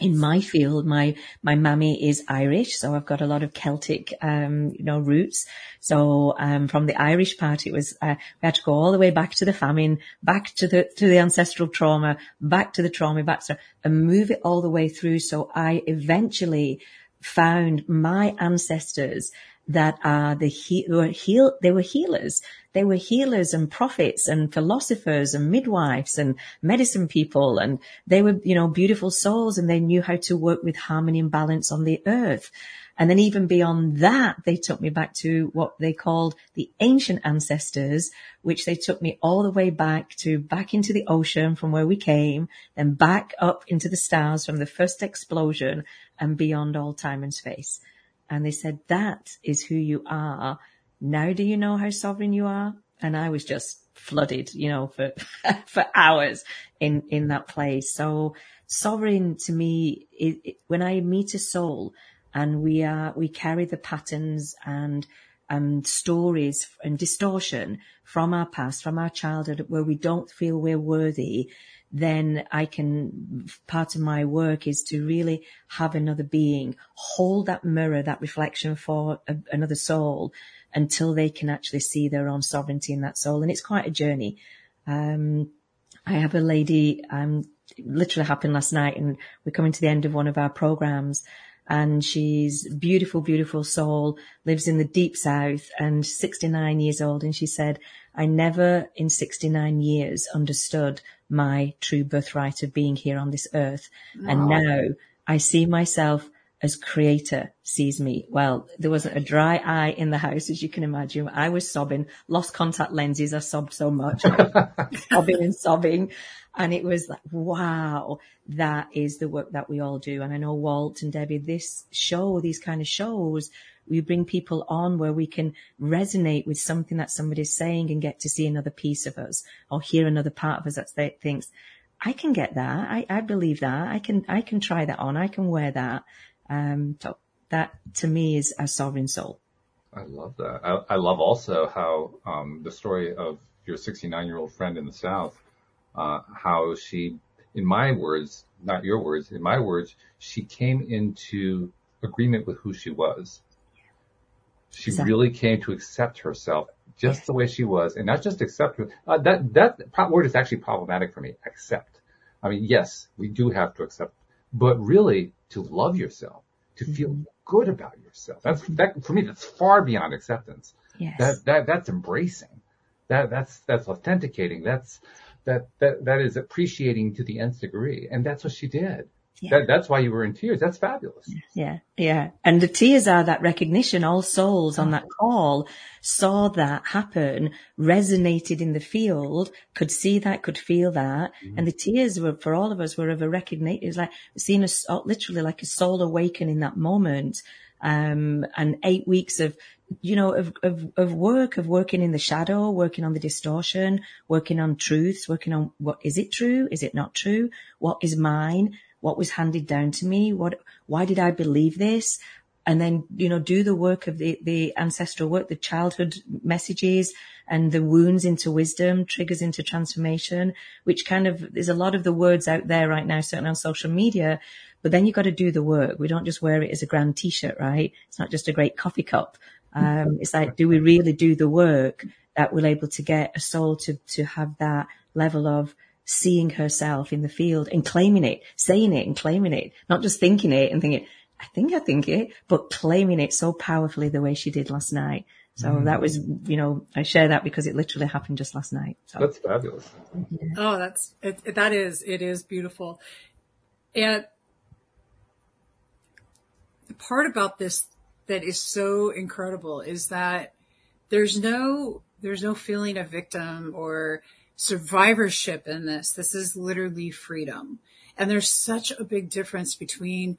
in 0.00 0.16
my 0.16 0.40
field, 0.40 0.86
my, 0.86 1.16
my 1.42 1.56
mammy 1.56 2.08
is 2.08 2.22
Irish. 2.28 2.76
So 2.76 2.94
I've 2.94 3.06
got 3.06 3.20
a 3.20 3.26
lot 3.26 3.42
of 3.42 3.52
Celtic, 3.52 4.14
um, 4.22 4.72
you 4.78 4.84
know, 4.84 5.00
roots. 5.00 5.46
So, 5.80 6.34
um, 6.38 6.68
from 6.68 6.86
the 6.86 7.00
Irish 7.00 7.36
part, 7.36 7.66
it 7.66 7.72
was, 7.72 7.96
uh, 8.00 8.14
we 8.40 8.46
had 8.46 8.54
to 8.54 8.62
go 8.62 8.74
all 8.74 8.92
the 8.92 8.98
way 8.98 9.10
back 9.10 9.34
to 9.36 9.44
the 9.44 9.52
famine, 9.52 9.98
back 10.22 10.54
to 10.56 10.68
the, 10.68 10.88
to 10.96 11.08
the 11.08 11.18
ancestral 11.18 11.68
trauma, 11.68 12.16
back 12.40 12.74
to 12.74 12.82
the 12.82 12.90
trauma, 12.90 13.24
back 13.24 13.44
to, 13.46 13.58
and 13.82 14.06
move 14.06 14.30
it 14.30 14.40
all 14.44 14.62
the 14.62 14.70
way 14.70 14.88
through. 14.88 15.18
So 15.18 15.50
I 15.54 15.82
eventually 15.86 16.80
found 17.20 17.88
my 17.88 18.36
ancestors 18.38 19.32
that 19.66 19.98
are 20.02 20.34
the 20.34 20.48
he- 20.48 20.86
were 20.88 21.06
heal, 21.06 21.52
they 21.60 21.72
were 21.72 21.80
healers. 21.80 22.40
They 22.74 22.84
were 22.84 22.96
healers 22.96 23.54
and 23.54 23.70
prophets 23.70 24.28
and 24.28 24.52
philosophers 24.52 25.34
and 25.34 25.50
midwives 25.50 26.18
and 26.18 26.36
medicine 26.62 27.08
people. 27.08 27.58
And 27.58 27.78
they 28.06 28.22
were, 28.22 28.38
you 28.44 28.54
know, 28.54 28.68
beautiful 28.68 29.10
souls 29.10 29.58
and 29.58 29.68
they 29.68 29.80
knew 29.80 30.02
how 30.02 30.16
to 30.16 30.36
work 30.36 30.62
with 30.62 30.76
harmony 30.76 31.18
and 31.18 31.30
balance 31.30 31.72
on 31.72 31.84
the 31.84 32.02
earth. 32.06 32.50
And 32.98 33.08
then 33.08 33.20
even 33.20 33.46
beyond 33.46 33.98
that, 33.98 34.36
they 34.44 34.56
took 34.56 34.80
me 34.80 34.90
back 34.90 35.14
to 35.14 35.50
what 35.52 35.78
they 35.78 35.92
called 35.92 36.34
the 36.54 36.70
ancient 36.80 37.20
ancestors, 37.24 38.10
which 38.42 38.64
they 38.64 38.74
took 38.74 39.00
me 39.00 39.18
all 39.22 39.44
the 39.44 39.52
way 39.52 39.70
back 39.70 40.10
to 40.16 40.40
back 40.40 40.74
into 40.74 40.92
the 40.92 41.06
ocean 41.06 41.54
from 41.54 41.70
where 41.70 41.86
we 41.86 41.96
came, 41.96 42.48
then 42.74 42.94
back 42.94 43.34
up 43.38 43.64
into 43.68 43.88
the 43.88 43.96
stars 43.96 44.44
from 44.44 44.56
the 44.56 44.66
first 44.66 45.02
explosion 45.02 45.84
and 46.18 46.36
beyond 46.36 46.76
all 46.76 46.92
time 46.92 47.22
and 47.22 47.32
space. 47.32 47.80
And 48.28 48.44
they 48.44 48.50
said, 48.50 48.80
that 48.88 49.36
is 49.44 49.64
who 49.64 49.76
you 49.76 50.02
are. 50.06 50.58
Now 51.00 51.32
do 51.32 51.42
you 51.42 51.56
know 51.56 51.76
how 51.76 51.90
sovereign 51.90 52.32
you 52.32 52.46
are? 52.46 52.74
And 53.00 53.16
I 53.16 53.28
was 53.30 53.44
just 53.44 53.80
flooded, 53.94 54.54
you 54.54 54.68
know, 54.68 54.88
for, 54.88 55.12
for 55.66 55.86
hours 55.94 56.44
in, 56.80 57.02
in 57.08 57.28
that 57.28 57.48
place. 57.48 57.92
So 57.94 58.34
sovereign 58.66 59.36
to 59.44 59.52
me, 59.52 60.08
it, 60.12 60.56
when 60.66 60.82
I 60.82 61.00
meet 61.00 61.34
a 61.34 61.38
soul 61.38 61.94
and 62.34 62.62
we 62.62 62.82
are, 62.82 63.12
we 63.16 63.28
carry 63.28 63.64
the 63.64 63.76
patterns 63.76 64.54
and, 64.64 65.06
and 65.48 65.86
stories 65.86 66.68
and 66.82 66.98
distortion 66.98 67.78
from 68.04 68.34
our 68.34 68.46
past, 68.46 68.82
from 68.82 68.98
our 68.98 69.10
childhood 69.10 69.66
where 69.68 69.82
we 69.82 69.94
don't 69.94 70.30
feel 70.30 70.58
we're 70.58 70.78
worthy, 70.78 71.50
then 71.90 72.46
I 72.52 72.66
can, 72.66 73.48
part 73.66 73.94
of 73.94 74.02
my 74.02 74.24
work 74.24 74.66
is 74.66 74.82
to 74.84 75.06
really 75.06 75.44
have 75.68 75.94
another 75.94 76.22
being, 76.24 76.76
hold 76.94 77.46
that 77.46 77.64
mirror, 77.64 78.02
that 78.02 78.20
reflection 78.20 78.76
for 78.76 79.20
a, 79.26 79.36
another 79.52 79.74
soul 79.74 80.32
until 80.74 81.14
they 81.14 81.30
can 81.30 81.48
actually 81.48 81.80
see 81.80 82.08
their 82.08 82.28
own 82.28 82.42
sovereignty 82.42 82.92
in 82.92 83.00
that 83.02 83.18
soul. 83.18 83.42
And 83.42 83.50
it's 83.50 83.60
quite 83.60 83.86
a 83.86 83.90
journey. 83.90 84.38
Um, 84.86 85.50
I 86.06 86.12
have 86.12 86.34
a 86.34 86.40
lady, 86.40 87.02
um, 87.10 87.44
literally 87.78 88.26
happened 88.26 88.54
last 88.54 88.72
night 88.72 88.96
and 88.96 89.16
we're 89.44 89.52
coming 89.52 89.72
to 89.72 89.80
the 89.80 89.88
end 89.88 90.04
of 90.04 90.14
one 90.14 90.26
of 90.26 90.38
our 90.38 90.48
programs 90.48 91.22
and 91.68 92.02
she's 92.02 92.66
beautiful, 92.74 93.20
beautiful 93.20 93.62
soul, 93.62 94.18
lives 94.46 94.68
in 94.68 94.78
the 94.78 94.84
deep 94.84 95.16
south 95.16 95.68
and 95.78 96.04
69 96.04 96.80
years 96.80 97.02
old. 97.02 97.22
And 97.22 97.36
she 97.36 97.46
said, 97.46 97.78
I 98.14 98.24
never 98.24 98.88
in 98.96 99.10
69 99.10 99.82
years 99.82 100.26
understood 100.34 101.02
my 101.28 101.74
true 101.80 102.04
birthright 102.04 102.62
of 102.62 102.72
being 102.72 102.96
here 102.96 103.18
on 103.18 103.30
this 103.30 103.46
earth. 103.52 103.90
And 104.26 104.48
now 104.48 104.84
I 105.26 105.36
see 105.36 105.66
myself 105.66 106.28
as 106.60 106.76
creator 106.76 107.52
sees 107.62 108.00
me. 108.00 108.26
Well, 108.28 108.68
there 108.78 108.90
wasn't 108.90 109.16
a 109.16 109.20
dry 109.20 109.56
eye 109.56 109.90
in 109.90 110.10
the 110.10 110.18
house, 110.18 110.50
as 110.50 110.62
you 110.62 110.68
can 110.68 110.82
imagine. 110.82 111.28
I 111.28 111.50
was 111.50 111.70
sobbing, 111.70 112.06
lost 112.26 112.52
contact 112.52 112.92
lenses. 112.92 113.32
I 113.32 113.38
sobbed 113.38 113.72
so 113.72 113.90
much, 113.90 114.22
sobbing 115.10 115.42
and 115.42 115.54
sobbing. 115.54 116.12
And 116.56 116.74
it 116.74 116.82
was 116.82 117.08
like, 117.08 117.20
wow, 117.30 118.18
that 118.48 118.88
is 118.92 119.18
the 119.18 119.28
work 119.28 119.52
that 119.52 119.70
we 119.70 119.80
all 119.80 119.98
do. 119.98 120.22
And 120.22 120.32
I 120.32 120.38
know 120.38 120.54
Walt 120.54 121.02
and 121.02 121.12
Debbie, 121.12 121.38
this 121.38 121.84
show, 121.92 122.40
these 122.40 122.58
kind 122.58 122.80
of 122.80 122.88
shows 122.88 123.50
we 123.88 124.00
bring 124.00 124.24
people 124.24 124.64
on 124.68 124.98
where 124.98 125.12
we 125.12 125.26
can 125.26 125.54
resonate 125.80 126.46
with 126.46 126.58
something 126.58 126.98
that 126.98 127.10
somebody's 127.10 127.54
saying 127.54 127.90
and 127.90 128.02
get 128.02 128.20
to 128.20 128.28
see 128.28 128.46
another 128.46 128.70
piece 128.70 129.06
of 129.06 129.18
us 129.18 129.44
or 129.70 129.80
hear 129.80 130.06
another 130.06 130.30
part 130.30 130.60
of 130.60 130.66
us 130.66 130.92
that 130.92 131.20
thinks, 131.20 131.48
I 132.00 132.12
can 132.12 132.32
get 132.32 132.54
that. 132.54 132.88
I, 132.88 133.06
I 133.10 133.20
believe 133.22 133.60
that. 133.60 133.88
I 133.88 133.98
can, 133.98 134.24
I 134.28 134.40
can 134.40 134.60
try 134.60 134.84
that 134.84 134.98
on. 134.98 135.16
I 135.16 135.26
can 135.26 135.48
wear 135.48 135.72
that. 135.72 136.04
Um, 136.48 136.96
so 137.00 137.16
that 137.50 137.72
to 137.94 138.06
me 138.06 138.36
is 138.36 138.54
a 138.58 138.66
sovereign 138.66 139.08
soul. 139.08 139.40
I 139.92 140.02
love 140.04 140.36
that. 140.36 140.60
I, 140.62 140.94
I 140.94 140.96
love 140.96 141.20
also 141.20 141.66
how, 141.66 142.14
um, 142.26 142.60
the 142.62 142.70
story 142.70 143.14
of 143.14 143.38
your 143.66 143.76
69 143.76 144.26
year 144.26 144.36
old 144.36 144.52
friend 144.52 144.76
in 144.76 144.86
the 144.86 144.92
South, 144.92 145.36
uh, 145.94 146.20
how 146.34 146.74
she, 146.74 147.16
in 147.54 147.64
my 147.64 147.92
words, 147.92 148.44
not 148.62 148.84
your 148.84 149.02
words, 149.02 149.32
in 149.32 149.42
my 149.42 149.58
words, 149.58 149.94
she 150.18 150.42
came 150.42 150.86
into 150.88 151.72
agreement 152.02 152.46
with 152.46 152.58
who 152.58 152.72
she 152.72 152.90
was. 152.90 153.42
She 154.70 154.90
exactly. 154.90 155.12
really 155.12 155.30
came 155.30 155.62
to 155.62 155.72
accept 155.72 156.20
herself 156.20 156.68
just 156.98 157.26
the 157.26 157.32
way 157.32 157.46
she 157.46 157.64
was, 157.64 157.96
and 157.96 158.06
not 158.06 158.22
just 158.22 158.40
accept 158.40 158.76
her. 158.76 158.88
Uh, 159.06 159.18
that 159.18 159.54
that 159.54 160.10
word 160.10 160.26
is 160.26 160.34
actually 160.34 160.58
problematic 160.58 161.14
for 161.14 161.20
me. 161.20 161.34
Accept. 161.46 162.00
I 162.42 162.48
mean, 162.48 162.64
yes, 162.64 163.08
we 163.16 163.28
do 163.28 163.50
have 163.50 163.74
to 163.74 163.82
accept, 163.84 164.14
but 164.52 164.78
really 164.78 165.32
to 165.50 165.62
love 165.62 165.96
yourself, 165.96 166.42
to 166.76 166.84
mm-hmm. 166.84 166.94
feel 166.94 167.16
good 167.44 167.68
about 167.68 167.98
yourself. 168.04 168.42
That's 168.42 168.62
that 168.68 169.02
for 169.04 169.12
me. 169.12 169.22
That's 169.22 169.44
far 169.44 169.82
beyond 169.82 170.14
acceptance. 170.14 170.74
Yes. 170.98 171.18
That 171.18 171.44
that 171.44 171.66
that's 171.66 171.88
embracing. 171.88 172.60
That 173.08 173.30
that's 173.30 173.60
that's 173.60 173.88
authenticating. 173.88 174.62
That's 174.62 175.00
that 175.44 175.68
that 175.78 176.04
that 176.04 176.20
is 176.20 176.36
appreciating 176.36 177.14
to 177.16 177.24
the 177.24 177.40
nth 177.40 177.60
degree, 177.60 178.08
and 178.10 178.24
that's 178.24 178.44
what 178.44 178.52
she 178.52 178.68
did. 178.68 179.08
Yeah. 179.40 179.58
That, 179.58 179.66
that's 179.68 179.88
why 179.88 180.00
you 180.00 180.10
were 180.10 180.24
in 180.24 180.34
tears. 180.34 180.60
That's 180.60 180.78
fabulous. 180.78 181.32
Yeah. 181.54 181.78
Yeah. 181.96 182.30
And 182.44 182.60
the 182.60 182.68
tears 182.68 183.06
are 183.06 183.22
that 183.22 183.40
recognition. 183.40 184.02
All 184.02 184.22
souls 184.22 184.78
on 184.78 184.90
that 184.90 185.06
call 185.08 185.68
saw 186.00 186.48
that 186.48 186.82
happen, 186.86 187.50
resonated 187.78 188.60
in 188.60 188.72
the 188.72 188.80
field, 188.80 189.50
could 189.74 189.90
see 189.90 190.18
that, 190.20 190.42
could 190.42 190.58
feel 190.58 190.90
that. 190.92 191.32
Mm-hmm. 191.44 191.58
And 191.58 191.66
the 191.66 191.72
tears 191.72 192.18
were, 192.18 192.34
for 192.34 192.54
all 192.54 192.72
of 192.72 192.80
us, 192.80 192.96
were 192.96 193.10
of 193.10 193.22
a 193.22 193.28
recognition. 193.28 193.82
It 193.82 193.86
was 193.86 193.96
like 193.96 194.10
seeing 194.36 194.64
us 194.64 194.84
literally 195.04 195.42
like 195.42 195.62
a 195.62 195.66
soul 195.66 196.02
awaken 196.02 196.48
in 196.48 196.60
that 196.60 196.76
moment. 196.76 197.42
Um, 197.80 198.44
and 198.56 198.78
eight 198.82 199.06
weeks 199.06 199.38
of, 199.38 199.56
you 200.00 200.16
know, 200.16 200.34
of, 200.34 200.52
of, 200.64 200.92
of 200.96 201.14
work, 201.14 201.58
of 201.58 201.68
working 201.68 202.02
in 202.02 202.10
the 202.10 202.18
shadow, 202.18 202.70
working 202.70 203.04
on 203.04 203.12
the 203.12 203.20
distortion, 203.20 204.00
working 204.26 204.58
on 204.58 204.74
truths, 204.74 205.28
working 205.28 205.52
on 205.52 205.70
what 205.78 206.00
is 206.02 206.18
it 206.18 206.32
true? 206.32 206.66
Is 206.72 206.82
it 206.82 206.92
not 206.92 207.14
true? 207.14 207.50
What 207.78 207.98
is 208.02 208.16
mine? 208.16 208.76
What 209.00 209.18
was 209.18 209.30
handed 209.30 209.66
down 209.66 209.90
to 209.92 210.06
me? 210.06 210.32
What, 210.32 210.60
why 210.86 211.04
did 211.04 211.18
I 211.18 211.30
believe 211.30 211.78
this? 211.78 212.18
And 212.66 212.80
then, 212.80 213.04
you 213.16 213.30
know, 213.30 213.38
do 213.38 213.62
the 213.62 213.74
work 213.74 214.08
of 214.08 214.18
the, 214.18 214.38
the 214.42 214.76
ancestral 214.76 215.30
work, 215.30 215.48
the 215.48 215.56
childhood 215.56 216.16
messages 216.42 217.14
and 217.46 217.72
the 217.72 217.82
wounds 217.82 218.26
into 218.26 218.50
wisdom, 218.50 219.06
triggers 219.06 219.40
into 219.40 219.62
transformation, 219.62 220.52
which 220.84 221.06
kind 221.06 221.26
of, 221.26 221.54
there's 221.54 221.70
a 221.70 221.74
lot 221.74 221.94
of 221.94 222.04
the 222.04 222.12
words 222.12 222.46
out 222.46 222.68
there 222.68 222.86
right 222.88 223.06
now, 223.06 223.22
certainly 223.22 223.48
on 223.48 223.54
social 223.54 223.90
media, 223.90 224.38
but 224.82 224.92
then 224.92 225.06
you've 225.06 225.14
got 225.14 225.22
to 225.22 225.30
do 225.30 225.50
the 225.50 225.62
work. 225.62 225.98
We 225.98 226.08
don't 226.08 226.26
just 226.26 226.42
wear 226.42 226.62
it 226.62 226.70
as 226.70 226.82
a 226.82 226.86
grand 226.86 227.16
t-shirt, 227.16 227.56
right? 227.58 227.92
It's 228.08 228.18
not 228.18 228.30
just 228.30 228.48
a 228.48 228.52
great 228.52 228.76
coffee 228.76 229.02
cup. 229.02 229.38
Um, 229.72 230.18
it's 230.20 230.34
like, 230.34 230.56
do 230.56 230.68
we 230.68 230.78
really 230.78 231.12
do 231.12 231.34
the 231.36 231.48
work 231.48 232.04
that 232.36 232.52
we're 232.52 232.66
able 232.66 232.88
to 232.88 233.02
get 233.02 233.32
a 233.34 233.40
soul 233.40 233.76
to, 233.76 233.94
to 234.08 234.24
have 234.24 234.58
that 234.58 234.88
level 235.14 235.46
of 235.46 235.74
seeing 236.10 236.48
herself 236.48 237.12
in 237.12 237.20
the 237.20 237.28
field 237.28 237.68
and 237.70 237.84
claiming 237.84 238.24
it, 238.24 238.42
saying 238.56 238.94
it 238.94 239.06
and 239.06 239.14
claiming 239.14 239.52
it, 239.52 239.72
not 239.90 240.00
just 240.00 240.18
thinking 240.18 240.52
it 240.52 240.72
and 240.72 240.80
thinking, 240.80 241.06
I 241.38 241.44
think 241.54 241.74
I 241.74 241.80
think 241.80 242.08
it, 242.08 242.30
but 242.48 242.70
claiming 242.70 243.20
it 243.20 243.34
so 243.34 243.52
powerfully 243.52 244.08
the 244.08 244.22
way 244.22 244.32
she 244.32 244.50
did 244.50 244.70
last 244.70 244.90
night. 244.90 245.26
So 245.56 245.68
mm. 245.68 245.84
that 245.84 246.00
was, 246.00 246.18
you 246.46 246.56
know, 246.56 246.86
I 246.96 247.02
share 247.02 247.28
that 247.28 247.44
because 247.44 247.66
it 247.66 247.76
literally 247.76 248.06
happened 248.06 248.38
just 248.38 248.54
last 248.54 248.72
night. 248.72 248.96
So. 249.04 249.18
That's 249.18 249.36
fabulous. 249.36 249.86
Yeah. 250.30 250.48
Oh, 250.56 250.78
that's, 250.78 251.14
it, 251.22 251.54
that 251.54 251.74
is, 251.74 252.02
it 252.06 252.22
is 252.22 252.42
beautiful. 252.42 253.00
And 253.94 254.24
the 256.86 256.94
part 256.94 257.26
about 257.26 257.58
this 257.58 257.84
that 258.28 258.42
is 258.44 258.58
so 258.58 259.10
incredible 259.10 259.82
is 259.82 260.06
that 260.06 260.54
there's 261.10 261.38
no, 261.38 262.00
there's 262.22 262.42
no 262.42 262.54
feeling 262.54 262.96
of 262.96 263.10
victim 263.10 263.74
or 263.76 264.22
survivorship 264.60 265.68
in 265.68 265.86
this. 265.86 266.10
This 266.10 266.34
is 266.34 266.56
literally 266.56 267.12
freedom. 267.12 267.78
And 268.16 268.28
there's 268.28 268.50
such 268.50 268.90
a 268.90 269.04
big 269.04 269.30
difference 269.30 269.76
between, 269.76 270.36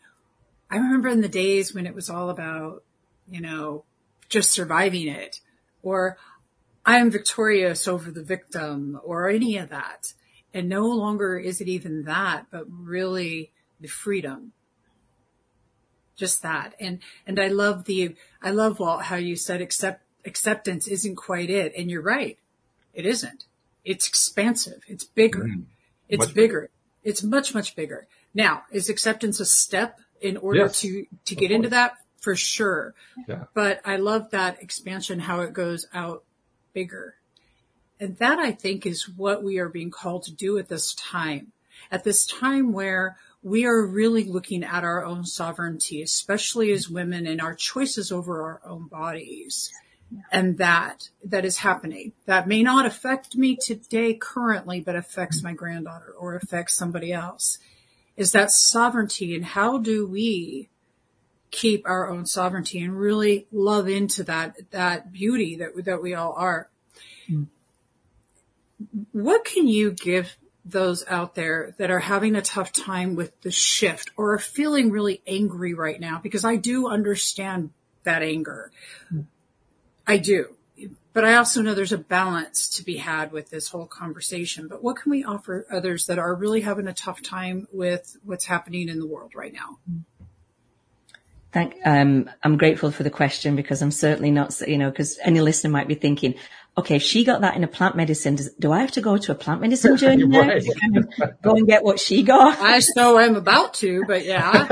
I 0.70 0.76
remember 0.76 1.08
in 1.08 1.22
the 1.22 1.30
days 1.30 1.74
when 1.74 1.88
it 1.88 1.96
was 1.96 2.10
all 2.10 2.30
about, 2.30 2.84
you 3.32 3.40
know, 3.40 3.86
just 4.28 4.52
surviving 4.52 5.08
it 5.08 5.40
or 5.82 6.18
I'm 6.86 7.10
victorious 7.10 7.88
over 7.88 8.12
the 8.12 8.22
victim 8.22 9.00
or 9.06 9.30
any 9.30 9.58
of 9.58 9.70
that. 9.70 10.14
And 10.54 10.68
no 10.68 10.86
longer 10.86 11.40
is 11.40 11.62
it 11.62 11.70
even 11.70 12.04
that, 12.04 12.48
but 12.52 12.66
really 12.70 13.54
the 13.80 13.88
freedom. 13.88 14.52
Just 16.18 16.42
that. 16.42 16.76
And, 16.78 17.00
and 17.26 17.40
I 17.40 17.48
love 17.48 17.86
the, 17.86 18.16
I 18.42 18.52
love 18.52 18.80
Walt, 18.80 19.04
how 19.04 19.16
you 19.16 19.38
said 19.38 19.62
accept, 19.62 20.04
acceptance 20.26 20.88
isn't 20.90 21.16
quite 21.16 21.50
it. 21.50 21.72
And 21.78 21.90
you're 21.90 22.02
right 22.02 22.38
It 22.94 23.06
isn't. 23.06 23.46
It's 23.84 24.08
expansive. 24.08 24.84
It's 24.88 25.04
bigger. 25.04 25.44
Mm. 25.44 25.64
It's 26.08 26.26
Much 26.26 26.34
bigger. 26.34 26.70
It's 27.04 27.24
much, 27.24 27.54
much 27.54 27.76
bigger. 27.76 28.08
Now, 28.34 28.64
is 28.72 28.90
acceptance 28.90 29.40
a 29.40 29.46
step 29.46 30.00
in 30.22 30.38
order 30.38 30.60
Yes, 30.60 30.82
to, 30.82 31.06
to 31.26 31.36
get 31.36 31.52
into 31.52 31.70
that? 31.70 31.94
For 32.20 32.36
sure. 32.36 32.94
Yeah. 33.28 33.46
But 33.54 33.82
I 33.86 33.96
love 33.96 34.32
that 34.32 34.62
expansion, 34.62 35.20
how 35.20 35.42
it 35.42 35.54
goes 35.54 35.88
out 35.94 36.24
bigger. 36.74 37.16
And 38.00 38.18
that 38.18 38.40
I 38.40 38.52
think 38.52 38.86
is 38.86 39.10
what 39.10 39.44
we 39.44 39.58
are 39.60 39.70
being 39.70 39.92
called 39.92 40.24
to 40.24 40.34
do 40.34 40.58
at 40.58 40.68
this 40.68 40.94
time. 40.96 41.52
At 41.92 42.04
this 42.04 42.26
time 42.26 42.74
where 42.74 43.18
we 43.42 43.66
are 43.66 43.86
really 43.86 44.26
looking 44.26 44.64
at 44.64 44.84
our 44.84 45.06
own 45.06 45.26
sovereignty, 45.26 46.02
especially 46.02 46.72
as 46.72 46.90
women 46.90 47.26
and 47.26 47.42
our 47.42 47.56
choices 47.56 48.12
over 48.12 48.44
our 48.44 48.62
own 48.66 48.88
bodies. 48.88 49.72
And 50.32 50.58
that, 50.58 51.10
that 51.24 51.46
is 51.46 51.58
happening. 51.58 52.14
That 52.26 52.48
may 52.48 52.64
not 52.64 52.86
affect 52.86 53.36
me 53.36 53.56
today 53.56 54.14
currently, 54.14 54.80
but 54.80 54.96
affects 54.96 55.44
my 55.44 55.54
granddaughter 55.54 56.14
or 56.18 56.36
affects 56.36 56.76
somebody 56.76 57.14
else. 57.14 57.60
Is 58.18 58.32
that 58.32 58.52
sovereignty 58.52 59.36
and 59.36 59.46
how 59.46 59.78
do 59.78 60.08
we 60.08 60.70
keep 61.52 61.88
our 61.88 62.10
own 62.10 62.26
sovereignty 62.26 62.80
and 62.82 62.98
really 62.98 63.48
love 63.52 63.88
into 63.88 64.24
that, 64.24 64.56
that 64.72 65.12
beauty 65.12 65.56
that, 65.58 65.86
that 65.86 66.02
we 66.02 66.14
all 66.14 66.34
are? 66.34 66.70
Hmm. 67.28 67.44
What 69.12 69.46
can 69.46 69.68
you 69.68 69.92
give 69.92 70.38
those 70.66 71.04
out 71.08 71.36
there 71.36 71.76
that 71.78 71.92
are 71.92 72.00
having 72.00 72.36
a 72.36 72.42
tough 72.42 72.72
time 72.72 73.16
with 73.16 73.40
the 73.42 73.52
shift 73.52 74.12
or 74.16 74.34
are 74.34 74.40
feeling 74.40 74.92
really 74.92 75.22
angry 75.28 75.74
right 75.74 76.00
now? 76.00 76.20
Because 76.22 76.46
I 76.46 76.56
do 76.56 76.88
understand 76.88 77.72
that 78.04 78.22
anger. 78.22 78.72
Hmm. 79.10 79.22
I 80.10 80.18
do. 80.18 80.56
But 81.14 81.24
I 81.24 81.36
also 81.36 81.62
know 81.62 81.76
there's 81.76 81.92
a 81.92 82.00
balance 82.00 82.68
to 82.70 82.84
be 82.84 82.98
had 82.98 83.32
with 83.32 83.52
this 83.52 83.68
whole 83.68 83.86
conversation. 83.86 84.68
But 84.68 84.84
what 84.84 84.96
can 84.96 85.12
we 85.12 85.24
offer 85.24 85.68
others 85.72 86.08
that 86.08 86.18
are 86.18 86.34
really 86.34 86.62
having 86.62 86.88
a 86.88 86.94
tough 86.94 87.22
time 87.22 87.68
with 87.72 88.18
what's 88.24 88.46
happening 88.46 88.90
in 88.90 88.98
the 88.98 89.06
world 89.06 89.34
right 89.36 89.54
now? 89.54 89.78
Thank, 91.52 91.76
um, 91.86 92.28
I'm 92.44 92.58
grateful 92.58 92.90
for 92.90 93.04
the 93.04 93.12
question 93.12 93.56
because 93.56 93.84
I'm 93.84 93.92
certainly 93.92 94.32
not, 94.32 94.60
you 94.62 94.80
know, 94.80 94.90
because 94.90 95.20
any 95.24 95.42
listener 95.42 95.70
might 95.70 95.88
be 95.88 95.96
thinking, 95.96 96.34
okay, 96.80 96.96
if 96.96 97.04
she 97.04 97.24
got 97.24 97.42
that 97.42 97.56
in 97.56 97.64
a 97.64 97.68
plant 97.68 97.96
medicine, 97.96 98.36
does, 98.36 98.52
do 98.54 98.72
I 98.72 98.80
have 98.80 98.92
to 98.92 99.02
go 99.02 99.18
to 99.18 99.32
a 99.32 99.36
plant 99.36 99.62
medicine 99.62 99.98
journey 100.04 100.26
now 100.26 100.40
Right. 100.42 100.62
to 100.62 100.74
kind 100.82 100.98
of 100.98 101.42
go 101.42 101.56
and 101.56 101.68
get 101.68 101.84
what 101.84 102.00
she 102.00 102.24
got? 102.24 102.60
I 102.60 102.80
so 102.80 103.20
am 103.20 103.36
about 103.36 103.74
to, 103.76 104.04
but 104.08 104.26
yeah, 104.26 104.68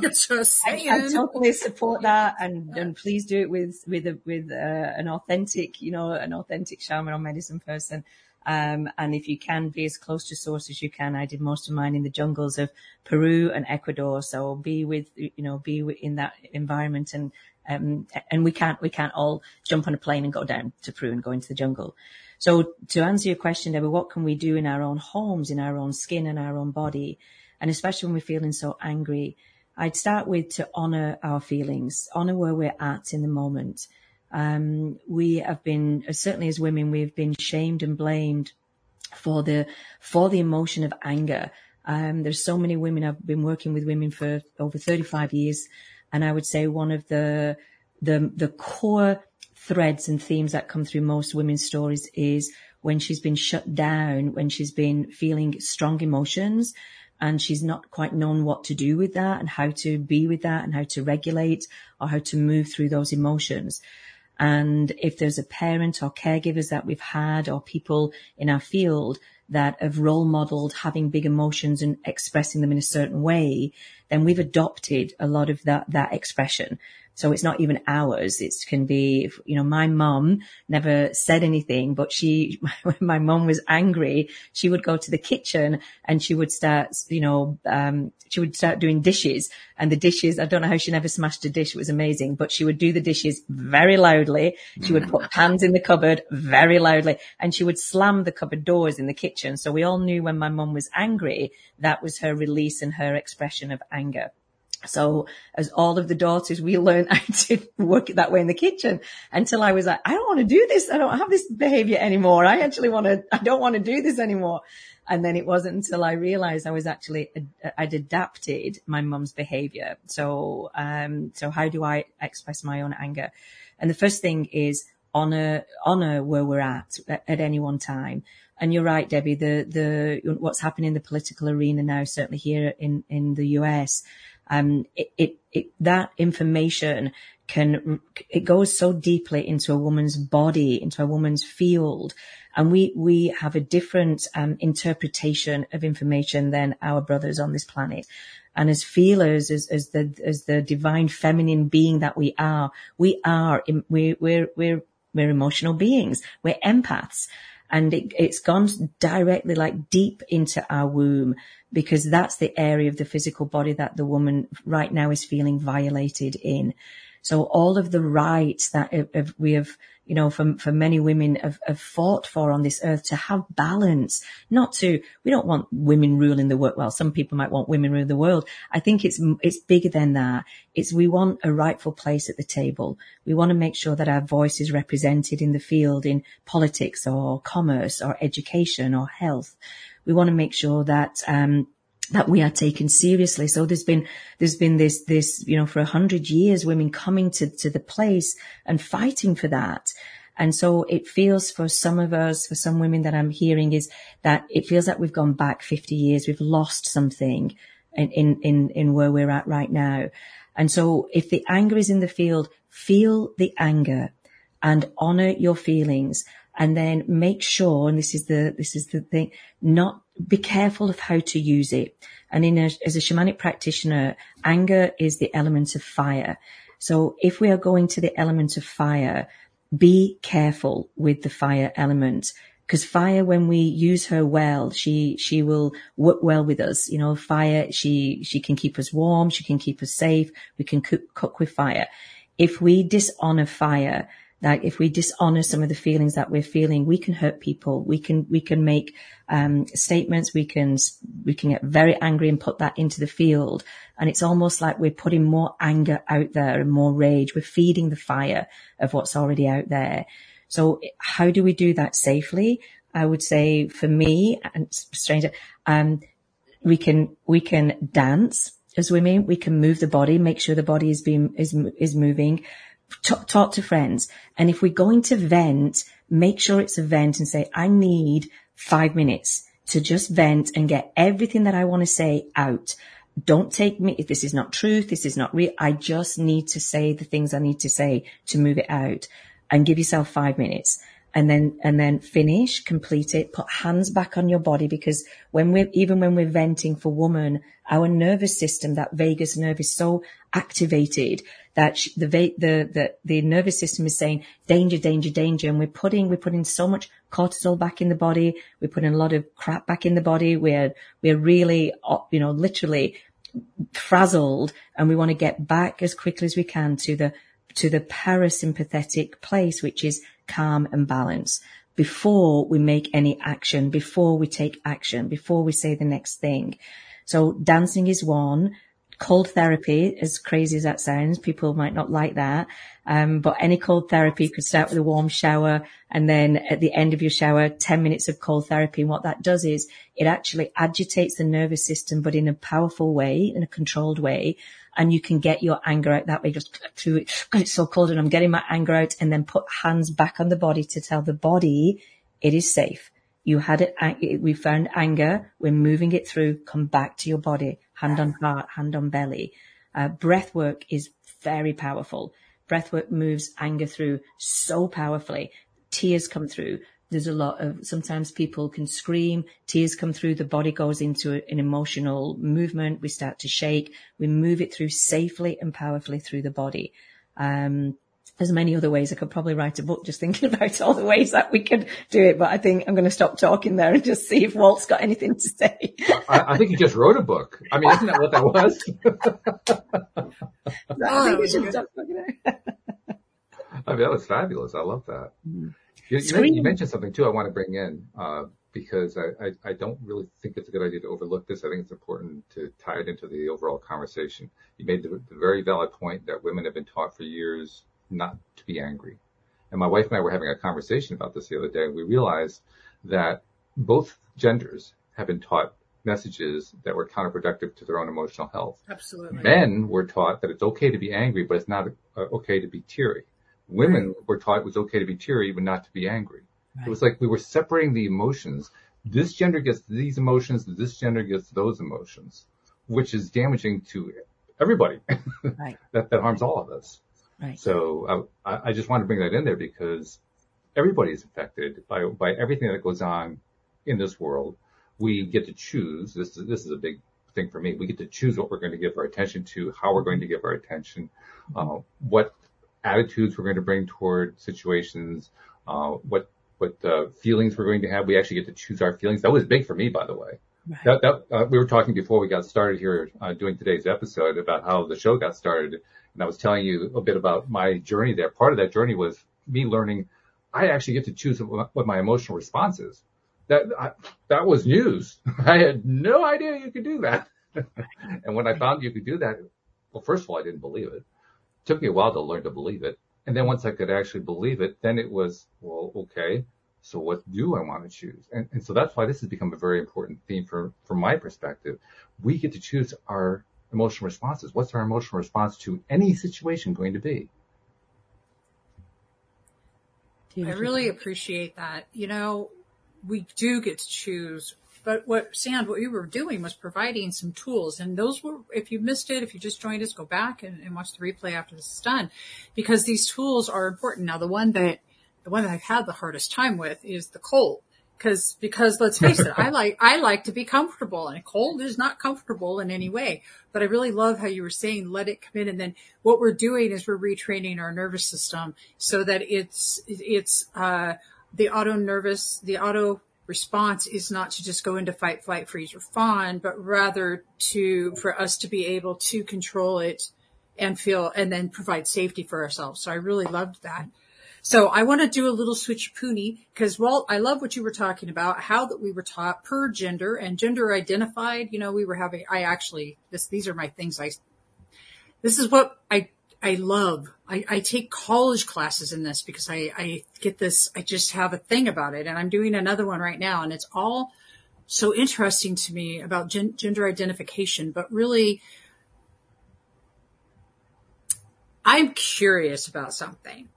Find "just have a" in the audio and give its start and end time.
560.62-561.18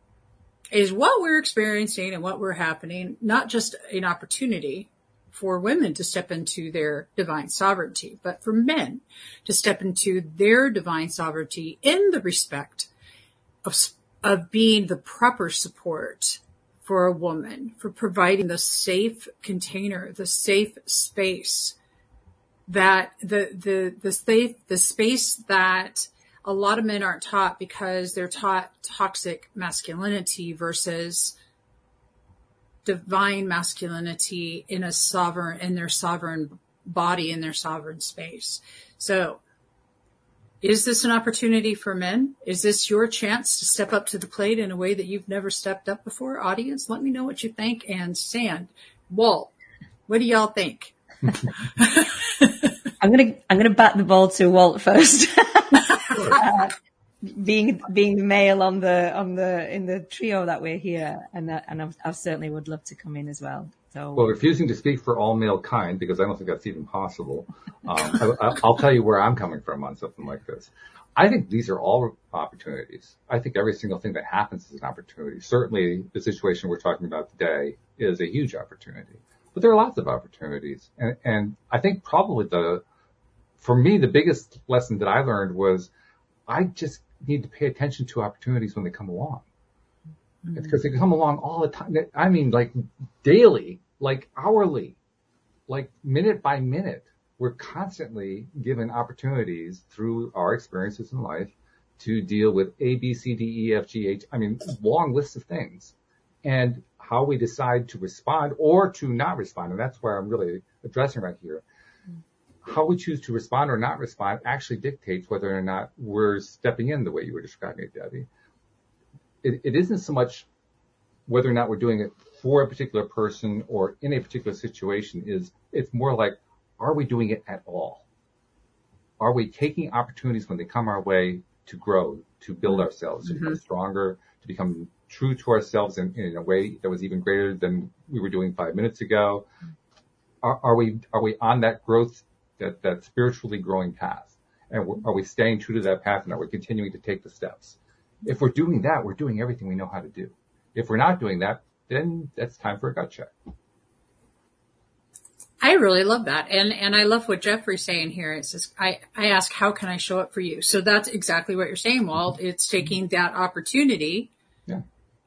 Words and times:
is 0.72 0.92
what 0.94 1.22
we're 1.22 1.40
experiencing 1.40 2.14
and 2.14 2.22
what 2.22 2.40
we're 2.40 2.52
happening, 2.52 3.18
not 3.22 3.50
just 3.50 3.76
an 3.92 4.04
opportunity 4.04 4.90
for 5.36 5.60
women 5.60 5.94
to 5.94 6.02
step 6.02 6.32
into 6.32 6.72
their 6.72 7.10
divine 7.18 7.50
sovereignty, 7.50 8.18
but 8.24 8.42
for 8.42 8.54
men 8.54 9.02
to 9.44 9.52
step 9.52 9.82
into 9.82 10.24
their 10.38 10.70
divine 10.70 11.10
sovereignty 11.10 11.78
in 11.82 12.12
the 12.12 12.22
respect 12.22 12.88
of, 13.66 13.76
of 14.24 14.50
being 14.50 14.88
the 14.88 14.96
proper 14.96 15.50
support 15.50 16.40
for 16.82 17.06
a 17.06 17.12
woman, 17.12 17.74
for 17.78 17.90
providing 17.90 18.48
the 18.48 18.58
safe 18.58 19.28
container, 19.42 20.14
the 20.14 20.26
safe 20.26 20.78
space 20.86 21.76
that 22.70 23.12
the, 23.22 23.50
the, 23.54 23.94
the 24.02 24.14
safe, 24.14 24.56
the 24.68 24.78
space 24.78 25.36
that 25.50 26.08
a 26.46 26.54
lot 26.54 26.80
of 26.80 26.86
men 26.86 27.04
aren't 27.04 27.24
taught 27.24 27.60
because 27.60 28.14
they're 28.14 28.30
taught 28.30 28.72
toxic 28.84 29.50
masculinity 29.54 30.54
versus 30.54 31.36
divine 32.86 33.48
masculinity 33.48 34.66
in 34.68 34.84
a 34.84 34.92
sovereign, 34.92 35.60
in 35.60 35.76
their 35.76 35.90
sovereign 35.90 36.60
body, 36.86 37.32
in 37.32 37.42
their 37.42 37.54
sovereign 37.54 38.00
space. 38.00 38.62
So 38.98 39.40
is 40.62 40.86
this 40.86 41.04
an 41.04 41.12
opportunity 41.12 41.76
for 41.76 41.94
men? 41.94 42.36
Is 42.46 42.62
this 42.62 42.90
your 42.90 43.08
chance 43.08 43.60
to 43.60 43.66
step 43.66 43.94
up 43.94 44.08
to 44.08 44.18
the 44.18 44.28
plate 44.28 44.58
in 44.58 44.72
a 44.72 44.76
way 44.76 44.94
that 44.94 45.06
you've 45.06 45.28
never 45.28 45.52
stepped 45.52 45.88
up 45.88 46.04
before? 46.04 46.40
Audience, 46.40 46.90
let 46.90 47.04
me 47.04 47.12
know 47.12 47.24
what 47.24 47.44
you 47.44 47.52
think. 47.52 47.86
And 47.88 48.18
Sand, 48.18 48.70
Walt, 49.12 49.52
what 50.08 50.20
do 50.20 50.26
y'all 50.26 50.48
think? 50.48 50.96
I'm 53.02 53.12
gonna 53.12 53.36
I'm 53.50 53.58
gonna 53.58 53.70
bat 53.70 53.96
the 53.96 54.04
ball 54.04 54.30
to 54.30 54.50
Walt 54.50 54.82
first. 54.82 55.28
uh, 55.72 56.70
being 57.44 57.82
being 57.92 58.18
the 58.18 58.24
male 58.24 58.62
on 58.62 58.80
the 58.80 59.16
on 59.16 59.36
the 59.36 59.74
in 59.74 59.86
the 59.86 60.00
trio 60.00 60.46
that 60.46 60.62
we're 60.62 60.78
here, 60.78 61.28
and 61.34 61.50
uh, 61.50 61.62
and 61.68 61.82
I, 61.82 61.90
I 62.04 62.12
certainly 62.12 62.50
would 62.50 62.68
love 62.68 62.84
to 62.86 62.96
come 62.96 63.16
in 63.16 63.28
as 63.28 63.42
well. 63.42 63.70
So, 63.94 64.12
well, 64.14 64.28
refusing 64.28 64.68
to 64.68 64.76
speak 64.76 65.02
for 65.02 65.18
all 65.18 65.36
male 65.36 65.60
kind 65.60 65.98
because 65.98 66.20
I 66.20 66.26
don't 66.26 66.38
think 66.38 66.50
that's 66.50 66.68
even 66.68 66.86
possible. 66.86 67.46
Um, 67.88 68.36
I, 68.42 68.54
will 68.64 68.78
tell 68.78 68.92
you 68.92 69.04
where 69.04 69.22
I'm 69.22 69.36
coming 69.36 69.62
from 69.62 69.84
on 69.84 69.96
something 69.96 70.26
like 70.26 70.46
this. 70.46 70.70
I 71.16 71.30
think 71.30 71.50
these 71.50 71.70
are 71.70 71.80
all 71.80 72.18
opportunities. 72.34 73.16
I 73.30 73.40
think 73.40 73.56
every 73.56 73.74
single 73.74 74.00
thing 74.00 74.14
that 74.14 74.26
happens 74.26 74.66
is 74.66 74.82
an 74.82 74.84
opportunity. 74.84 75.40
Certainly, 75.40 76.04
the 76.14 76.20
situation 76.20 76.70
we're 76.70 76.80
talking 76.80 77.08
about 77.08 77.30
today 77.30 77.78
is 77.98 78.20
a 78.20 78.26
huge 78.26 78.54
opportunity, 78.54 79.18
but 79.54 79.62
there 79.62 79.72
are 79.72 79.76
lots 79.76 79.98
of 79.98 80.08
opportunities, 80.08 80.90
and, 80.98 81.16
and 81.24 81.56
I 81.72 81.80
think 81.80 82.04
probably 82.04 82.48
the 82.48 82.84
for 83.60 83.76
me 83.76 83.98
the 83.98 84.08
biggest 84.08 84.60
lesson 84.68 85.00
that 85.00 85.08
I 85.08 85.22
learned 85.22 85.56
was 85.56 85.90
I 86.48 86.66
just 86.66 87.00
need 87.26 87.44
to 87.44 87.50
pay 87.50 87.68
attention 87.68 88.06
to 88.08 88.22
opportunities 88.22 88.76
when 88.76 88.84
they 88.84 88.92
come 88.92 89.10
along. 89.10 89.42
Mm-hmm. 90.46 90.62
Because 90.62 90.84
they 90.84 90.92
come 90.92 91.12
along 91.12 91.40
all 91.40 91.62
the 91.62 91.70
time. 91.70 91.96
I 92.14 92.30
mean, 92.30 92.52
like 92.52 92.72
daily, 93.24 93.80
like 94.00 94.30
hourly, 94.38 94.96
like 95.68 95.92
minute 96.04 96.42
by 96.42 96.60
minute. 96.60 97.06
We're 97.38 97.52
constantly 97.52 98.48
given 98.62 98.90
opportunities 98.90 99.84
through 99.90 100.32
our 100.36 100.54
experiences 100.54 101.12
in 101.12 101.22
life 101.22 101.52
to 102.00 102.22
deal 102.22 102.52
with 102.52 102.74
A, 102.80 102.96
B, 102.96 103.14
C, 103.14 103.36
D, 103.36 103.68
E, 103.68 103.76
F, 103.76 103.88
G, 103.88 104.08
H. 104.08 104.24
I 104.32 104.38
mean, 104.38 104.60
long 104.82 105.14
list 105.14 105.36
of 105.36 105.44
things 105.44 105.96
and 106.46 106.82
how 106.98 107.24
we 107.24 107.38
decide 107.38 107.90
to 107.90 107.98
respond 107.98 108.54
or 108.58 108.92
to 108.92 109.10
not 109.10 109.38
respond. 109.38 109.72
And 109.72 109.80
that's 109.80 110.02
where 110.02 110.18
I'm 110.18 110.30
really 110.30 110.62
addressing 110.84 111.22
right 111.22 111.36
here 111.42 111.64
how 112.66 112.86
we 112.86 112.96
choose 112.96 113.22
to 113.22 113.34
respond 113.34 113.70
or 113.70 113.78
not 113.78 114.00
respond 114.00 114.40
actually 114.46 114.78
dictates 114.78 115.30
whether 115.30 115.56
or 115.56 115.62
not 115.62 115.92
we're 115.98 116.40
stepping 116.40 116.90
in 116.90 117.04
the 117.04 117.12
way 117.12 117.24
you 117.24 117.34
were 117.34 117.42
describing 117.42 117.86
it, 117.86 117.94
Debbie. 117.94 118.26
It, 119.44 119.62
it 119.64 119.76
isn't 119.76 120.00
so 120.00 120.14
much 120.14 120.48
whether 121.28 121.50
or 121.50 121.54
not 121.54 121.70
we're 121.70 121.78
doing 121.78 122.00
it 122.00 122.12
for 122.42 122.62
a 122.62 122.68
particular 122.68 123.06
person 123.06 123.64
or 123.68 123.98
in 124.02 124.14
a 124.14 124.20
particular 124.20 124.56
situation 124.56 125.24
is 125.26 125.52
it's 125.72 125.94
more 125.94 126.16
like, 126.16 126.34
are 126.80 126.94
we 126.94 127.06
doing 127.06 127.30
it 127.30 127.44
at 127.48 127.62
all? 127.66 128.06
Are 129.20 129.32
we 129.32 129.48
taking 129.48 129.92
opportunities 129.92 130.50
when 130.50 130.58
they 130.58 130.66
come 130.66 130.88
our 130.88 131.02
way 131.02 131.42
to 131.68 131.78
grow, 131.78 132.20
to 132.42 132.54
build 132.54 132.80
ourselves, 132.80 133.28
to 133.28 133.34
mm-hmm. 133.34 133.44
become 133.44 133.56
stronger, 133.58 134.20
to 134.42 134.48
become 134.48 134.88
true 135.08 135.36
to 135.36 135.52
ourselves 135.52 135.98
in, 135.98 136.14
in, 136.16 136.36
a 136.36 136.42
way 136.42 136.78
that 136.82 136.90
was 136.90 137.04
even 137.04 137.20
greater 137.20 137.54
than 137.54 137.90
we 138.10 138.20
were 138.20 138.30
doing 138.30 138.54
five 138.54 138.76
minutes 138.76 139.02
ago? 139.02 139.46
Are, 140.44 140.60
are 140.62 140.76
we, 140.76 141.00
are 141.14 141.22
we 141.22 141.36
on 141.42 141.62
that 141.62 141.84
growth 141.86 142.24
that, 142.60 142.82
that 142.82 143.06
spiritually 143.06 143.58
growing 143.58 143.94
path? 143.94 144.36
And 144.72 145.06
are 145.06 145.14
we 145.14 145.24
staying 145.24 145.60
true 145.60 145.76
to 145.76 145.82
that 145.82 146.04
path 146.04 146.24
and 146.24 146.34
are 146.34 146.40
we 146.40 146.48
continuing 146.48 146.92
to 146.92 146.98
take 146.98 147.24
the 147.24 147.30
steps? 147.30 147.78
If 148.26 148.42
we're 148.42 148.50
doing 148.50 148.82
that, 148.84 149.04
we're 149.04 149.14
doing 149.14 149.42
everything 149.42 149.68
we 149.68 149.76
know 149.76 149.90
how 149.92 150.02
to 150.02 150.10
do. 150.10 150.30
If 150.74 150.90
we're 150.90 150.98
not 150.98 151.20
doing 151.20 151.40
that, 151.40 151.64
then 151.88 152.32
that's 152.36 152.58
time 152.58 152.80
for 152.80 152.90
a 152.90 152.94
gut 152.94 153.12
check. 153.12 153.30
I 155.62 155.74
really 155.74 156.04
love 156.04 156.26
that. 156.26 156.50
And, 156.52 156.74
and 156.74 156.96
I 156.96 157.04
love 157.04 157.28
what 157.28 157.42
Jeffrey's 157.42 157.84
saying 157.84 158.12
here. 158.12 158.34
It's 158.34 158.52
just, 158.52 158.74
I, 158.78 159.00
I 159.16 159.30
ask, 159.30 159.52
how 159.52 159.72
can 159.72 159.90
I 159.90 159.98
show 159.98 160.20
up 160.20 160.34
for 160.34 160.42
you? 160.42 160.62
So 160.62 160.82
that's 160.82 161.08
exactly 161.08 161.56
what 161.56 161.68
you're 161.68 161.76
saying, 161.76 162.06
Walt. 162.06 162.38
Mm-hmm. 162.38 162.48
It's 162.48 162.68
taking 162.68 163.08
that 163.08 163.34
opportunity. 163.34 164.32
Yeah. 164.66 164.82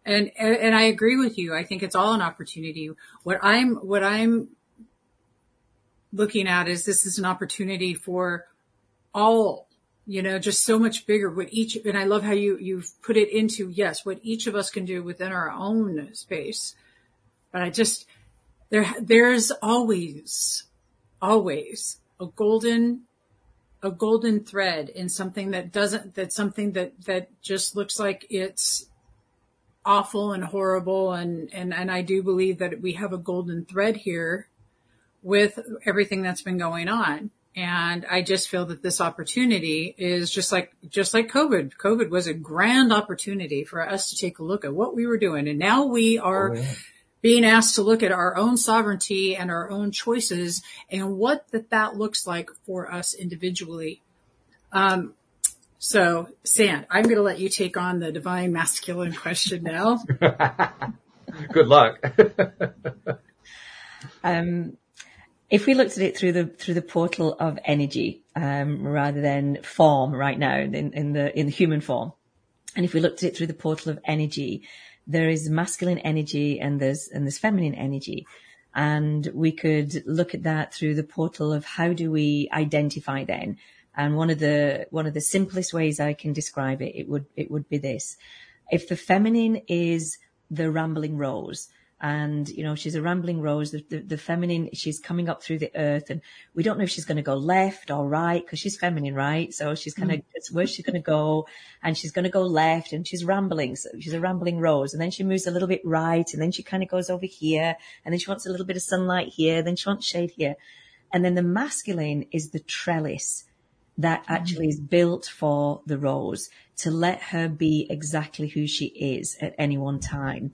And, 0.05 0.31
and 0.39 0.75
I 0.75 0.83
agree 0.83 1.17
with 1.17 1.39
you. 1.39 1.55
I 1.55 1.65
think 1.65 1.83
it's 1.83 1.95
all 1.95 2.13
an 2.13 2.23
opportunity. 2.23 2.91
What 3.23 3.39
I'm, 3.43 3.77
what 3.77 4.05
I'm 4.05 4.49
looking 6.13 6.49
at 6.49 6.69
is 6.69 6.85
this 6.85 7.05
is 7.05 7.19
an 7.19 7.25
opportunity 7.25 7.95
for 7.95 8.47
all, 9.15 9.69
you 10.07 10.23
know, 10.23 10.39
just 10.39 10.65
so 10.65 10.79
much 10.79 11.07
bigger 11.07 11.31
what 11.31 11.53
each, 11.53 11.77
and 11.85 11.99
I 11.99 12.05
love 12.05 12.23
how 12.23 12.33
you, 12.33 12.59
you've 12.59 12.91
put 13.03 13.17
it 13.17 13.31
into, 13.31 13.69
yes, 13.69 14.07
what 14.07 14.21
each 14.23 14.47
of 14.47 14.55
us 14.55 14.71
can 14.71 14.85
do 14.85 15.03
within 15.03 15.33
our 15.33 15.51
own 15.51 16.15
space. 16.15 16.75
But 17.53 17.63
I 17.63 17.71
just, 17.71 18.07
there, 18.71 18.87
there's 19.01 19.51
always, 19.63 20.65
always 21.21 22.01
a 22.21 22.27
golden, 22.27 23.03
a 23.83 23.91
golden 23.91 24.45
thread 24.45 24.89
in 24.89 25.09
something 25.09 25.51
that 25.53 25.73
doesn't, 25.73 26.15
that's 26.15 26.35
something 26.35 26.73
that, 26.73 27.05
that 27.05 27.29
just 27.43 27.77
looks 27.77 27.99
like 27.99 28.27
it's 28.31 28.87
awful 29.85 30.33
and 30.33 30.45
horrible. 30.45 31.13
And, 31.13 31.53
and, 31.53 31.73
and 31.73 31.91
I 31.91 32.03
do 32.03 32.23
believe 32.23 32.59
that 32.59 32.81
we 32.81 32.95
have 32.95 33.13
a 33.13 33.19
golden 33.19 33.65
thread 33.65 33.97
here 33.97 34.48
with 35.29 35.61
everything 35.85 36.23
that's 36.23 36.41
been 36.41 36.57
going 36.57 36.89
on. 36.89 37.31
And 37.55 38.07
I 38.11 38.23
just 38.23 38.49
feel 38.49 38.65
that 38.67 38.83
this 38.83 38.99
opportunity 38.99 39.95
is 39.99 40.31
just 40.31 40.51
like, 40.51 40.73
just 40.89 41.13
like 41.13 41.31
COVID. 41.31 41.75
COVID 41.77 42.09
was 42.09 42.27
a 42.27 42.33
grand 42.33 42.95
opportunity 42.95 43.63
for 43.63 43.87
us 43.87 44.09
to 44.09 44.17
take 44.17 44.39
a 44.39 44.43
look 44.43 44.65
at 44.65 44.73
what 44.73 44.97
we 44.97 45.07
were 45.07 45.19
doing. 45.19 45.47
And 45.47 45.59
now 45.59 45.85
we 45.85 46.19
are 46.19 46.53
oh, 46.53 46.55
yeah. 46.55 46.73
being 47.21 47.45
asked 47.45 47.75
to 47.75 47.83
look 47.83 48.03
at 48.03 48.11
our 48.11 48.39
own 48.39 48.57
sovereignty 48.57 49.37
and 49.37 49.51
our 49.51 49.71
own 49.71 49.93
choices 49.93 50.63
and 50.89 51.19
what 51.19 51.47
that 51.51 51.69
that 51.69 51.95
looks 51.95 52.27
like 52.27 52.49
for 52.65 52.91
us 52.91 53.13
individually. 53.13 54.01
Um, 54.73 55.13
so 55.79 56.29
Sand, 56.43 56.87
I'm 56.91 57.03
going 57.03 57.17
to 57.17 57.23
let 57.23 57.39
you 57.39 57.51
take 57.51 57.77
on 57.77 57.99
the 57.99 58.13
divine 58.13 58.51
masculine 58.51 59.13
question 59.13 59.65
now. 59.65 60.03
Good 61.53 61.67
luck. 61.67 61.99
um, 64.25 64.79
if 65.51 65.67
we 65.67 65.75
looked 65.75 65.93
at 65.93 66.03
it 66.03 66.17
through 66.17 66.33
the 66.33 66.47
through 66.47 66.75
the 66.75 66.83
portal 66.83 67.35
of 67.39 67.59
energy 67.65 68.23
um, 68.37 68.87
rather 68.87 69.21
than 69.21 69.63
form 69.63 70.13
right 70.13 70.39
now 70.39 70.59
in, 70.59 70.93
in 70.93 71.13
the 71.13 71.39
in 71.39 71.47
the 71.47 71.53
human 71.53 71.81
form, 71.81 72.13
and 72.77 72.85
if 72.85 72.95
we 72.95 73.01
looked 73.01 73.23
at 73.23 73.31
it 73.31 73.37
through 73.37 73.49
the 73.49 73.55
portal 73.55 73.91
of 73.91 73.99
energy, 74.05 74.63
there 75.09 75.29
is 75.31 75.49
masculine 75.49 75.99
energy 75.99 76.61
and 76.61 76.79
there's, 76.79 77.09
and 77.09 77.25
there's 77.25 77.39
feminine 77.39 77.75
energy. 77.75 78.27
And 78.75 79.27
we 79.35 79.53
could 79.53 80.05
look 80.07 80.35
at 80.35 80.45
that 80.45 80.75
through 80.75 80.95
the 80.95 81.03
portal 81.03 81.53
of 81.53 81.65
how 81.65 81.93
do 81.93 82.11
we 82.11 82.49
identify 82.53 83.25
then? 83.25 83.57
And 83.97 84.17
one 84.17 84.31
of 84.31 84.39
the, 84.39 84.87
one 84.91 85.07
of 85.07 85.15
the 85.15 85.21
simplest 85.21 85.73
ways 85.73 85.99
I 85.99 86.13
can 86.13 86.33
describe 86.33 86.83
it, 86.83 86.95
it 86.95 87.09
would, 87.09 87.27
it 87.35 87.51
would 87.51 87.69
be 87.69 87.79
this. 87.79 88.17
If 88.71 88.87
the 88.89 88.97
feminine 88.97 89.63
is 89.67 90.19
the 90.51 90.71
rambling 90.71 91.17
rose, 91.17 91.69
and 92.01 92.49
you 92.49 92.63
know 92.63 92.75
she's 92.75 92.95
a 92.95 93.03
rambling 93.03 93.41
rose. 93.41 93.73
The, 93.73 93.85
the, 93.89 93.99
the, 93.99 94.19
feminine 94.19 94.71
she's 94.73 95.01
coming 95.01 95.29
up 95.29 95.43
through 95.43 95.59
the 95.59 95.77
earth 95.77 96.11
and 96.11 96.21
we 96.55 96.63
don't 96.63 96.79
know 96.79 96.85
if 96.85 96.91
she's 96.91 97.05
going 97.05 97.17
to 97.17 97.23
go 97.23 97.35
left 97.35 97.91
or 97.91 98.09
right 98.09 98.45
because 98.45 98.61
she's 98.61 98.79
feminine 98.79 99.15
right? 99.15 99.53
So 99.53 99.75
she's 99.75 99.95
kind 99.95 100.13
of 100.13 100.19
mm. 100.19 100.53
where 100.53 100.67
she's 100.67 100.85
going 100.85 100.95
to 100.95 101.01
go? 101.01 101.49
And 101.83 101.99
she's 101.99 102.13
going 102.13 102.25
to 102.25 102.31
go 102.31 102.43
left 102.43 102.93
and 102.93 103.07
she's 103.07 103.25
rambling 103.25 103.75
so 103.75 103.91
she's 103.99 104.15
a 104.15 104.21
rambling 104.21 104.61
rose. 104.61 104.93
And 104.93 105.03
then 105.03 105.11
she 105.11 105.25
moves 105.25 105.47
a 105.47 105.51
little 105.51 105.69
bit 105.69 105.83
right 105.85 106.27
and 106.33 106.41
then 106.41 106.53
she 106.53 106.63
kind 106.63 106.83
of 106.83 106.89
goes 106.89 107.11
over 107.11 107.27
here 107.27 107.77
and 108.05 108.13
then 108.13 108.21
she 108.21 108.31
wants 108.31 108.47
a 108.47 108.51
little 108.51 108.67
bit 108.67 108.77
of 108.77 108.83
sunlight 108.83 109.29
here 109.35 109.63
then 109.63 109.77
she 109.77 109.89
wants 109.89 110.07
shade 110.07 110.33
here. 110.37 110.55
And 111.13 111.25
then 111.25 111.35
the 111.35 111.43
masculine 111.43 112.27
is 112.33 112.51
the 112.51 112.61
trellis 112.61 113.45
that 113.97 114.23
mm. 114.23 114.31
actually 114.31 114.69
is 114.69 114.79
built 114.79 115.27
for 115.27 115.83
the 115.85 115.99
rose 115.99 116.49
to 116.77 116.93
let 116.93 117.21
her 117.23 117.49
be 117.49 117.89
exactly 117.91 118.47
who 118.47 118.69
she 118.69 118.87
is 118.87 119.37
at 119.41 119.57
any 119.59 119.77
one 119.77 119.99
time 119.99 120.53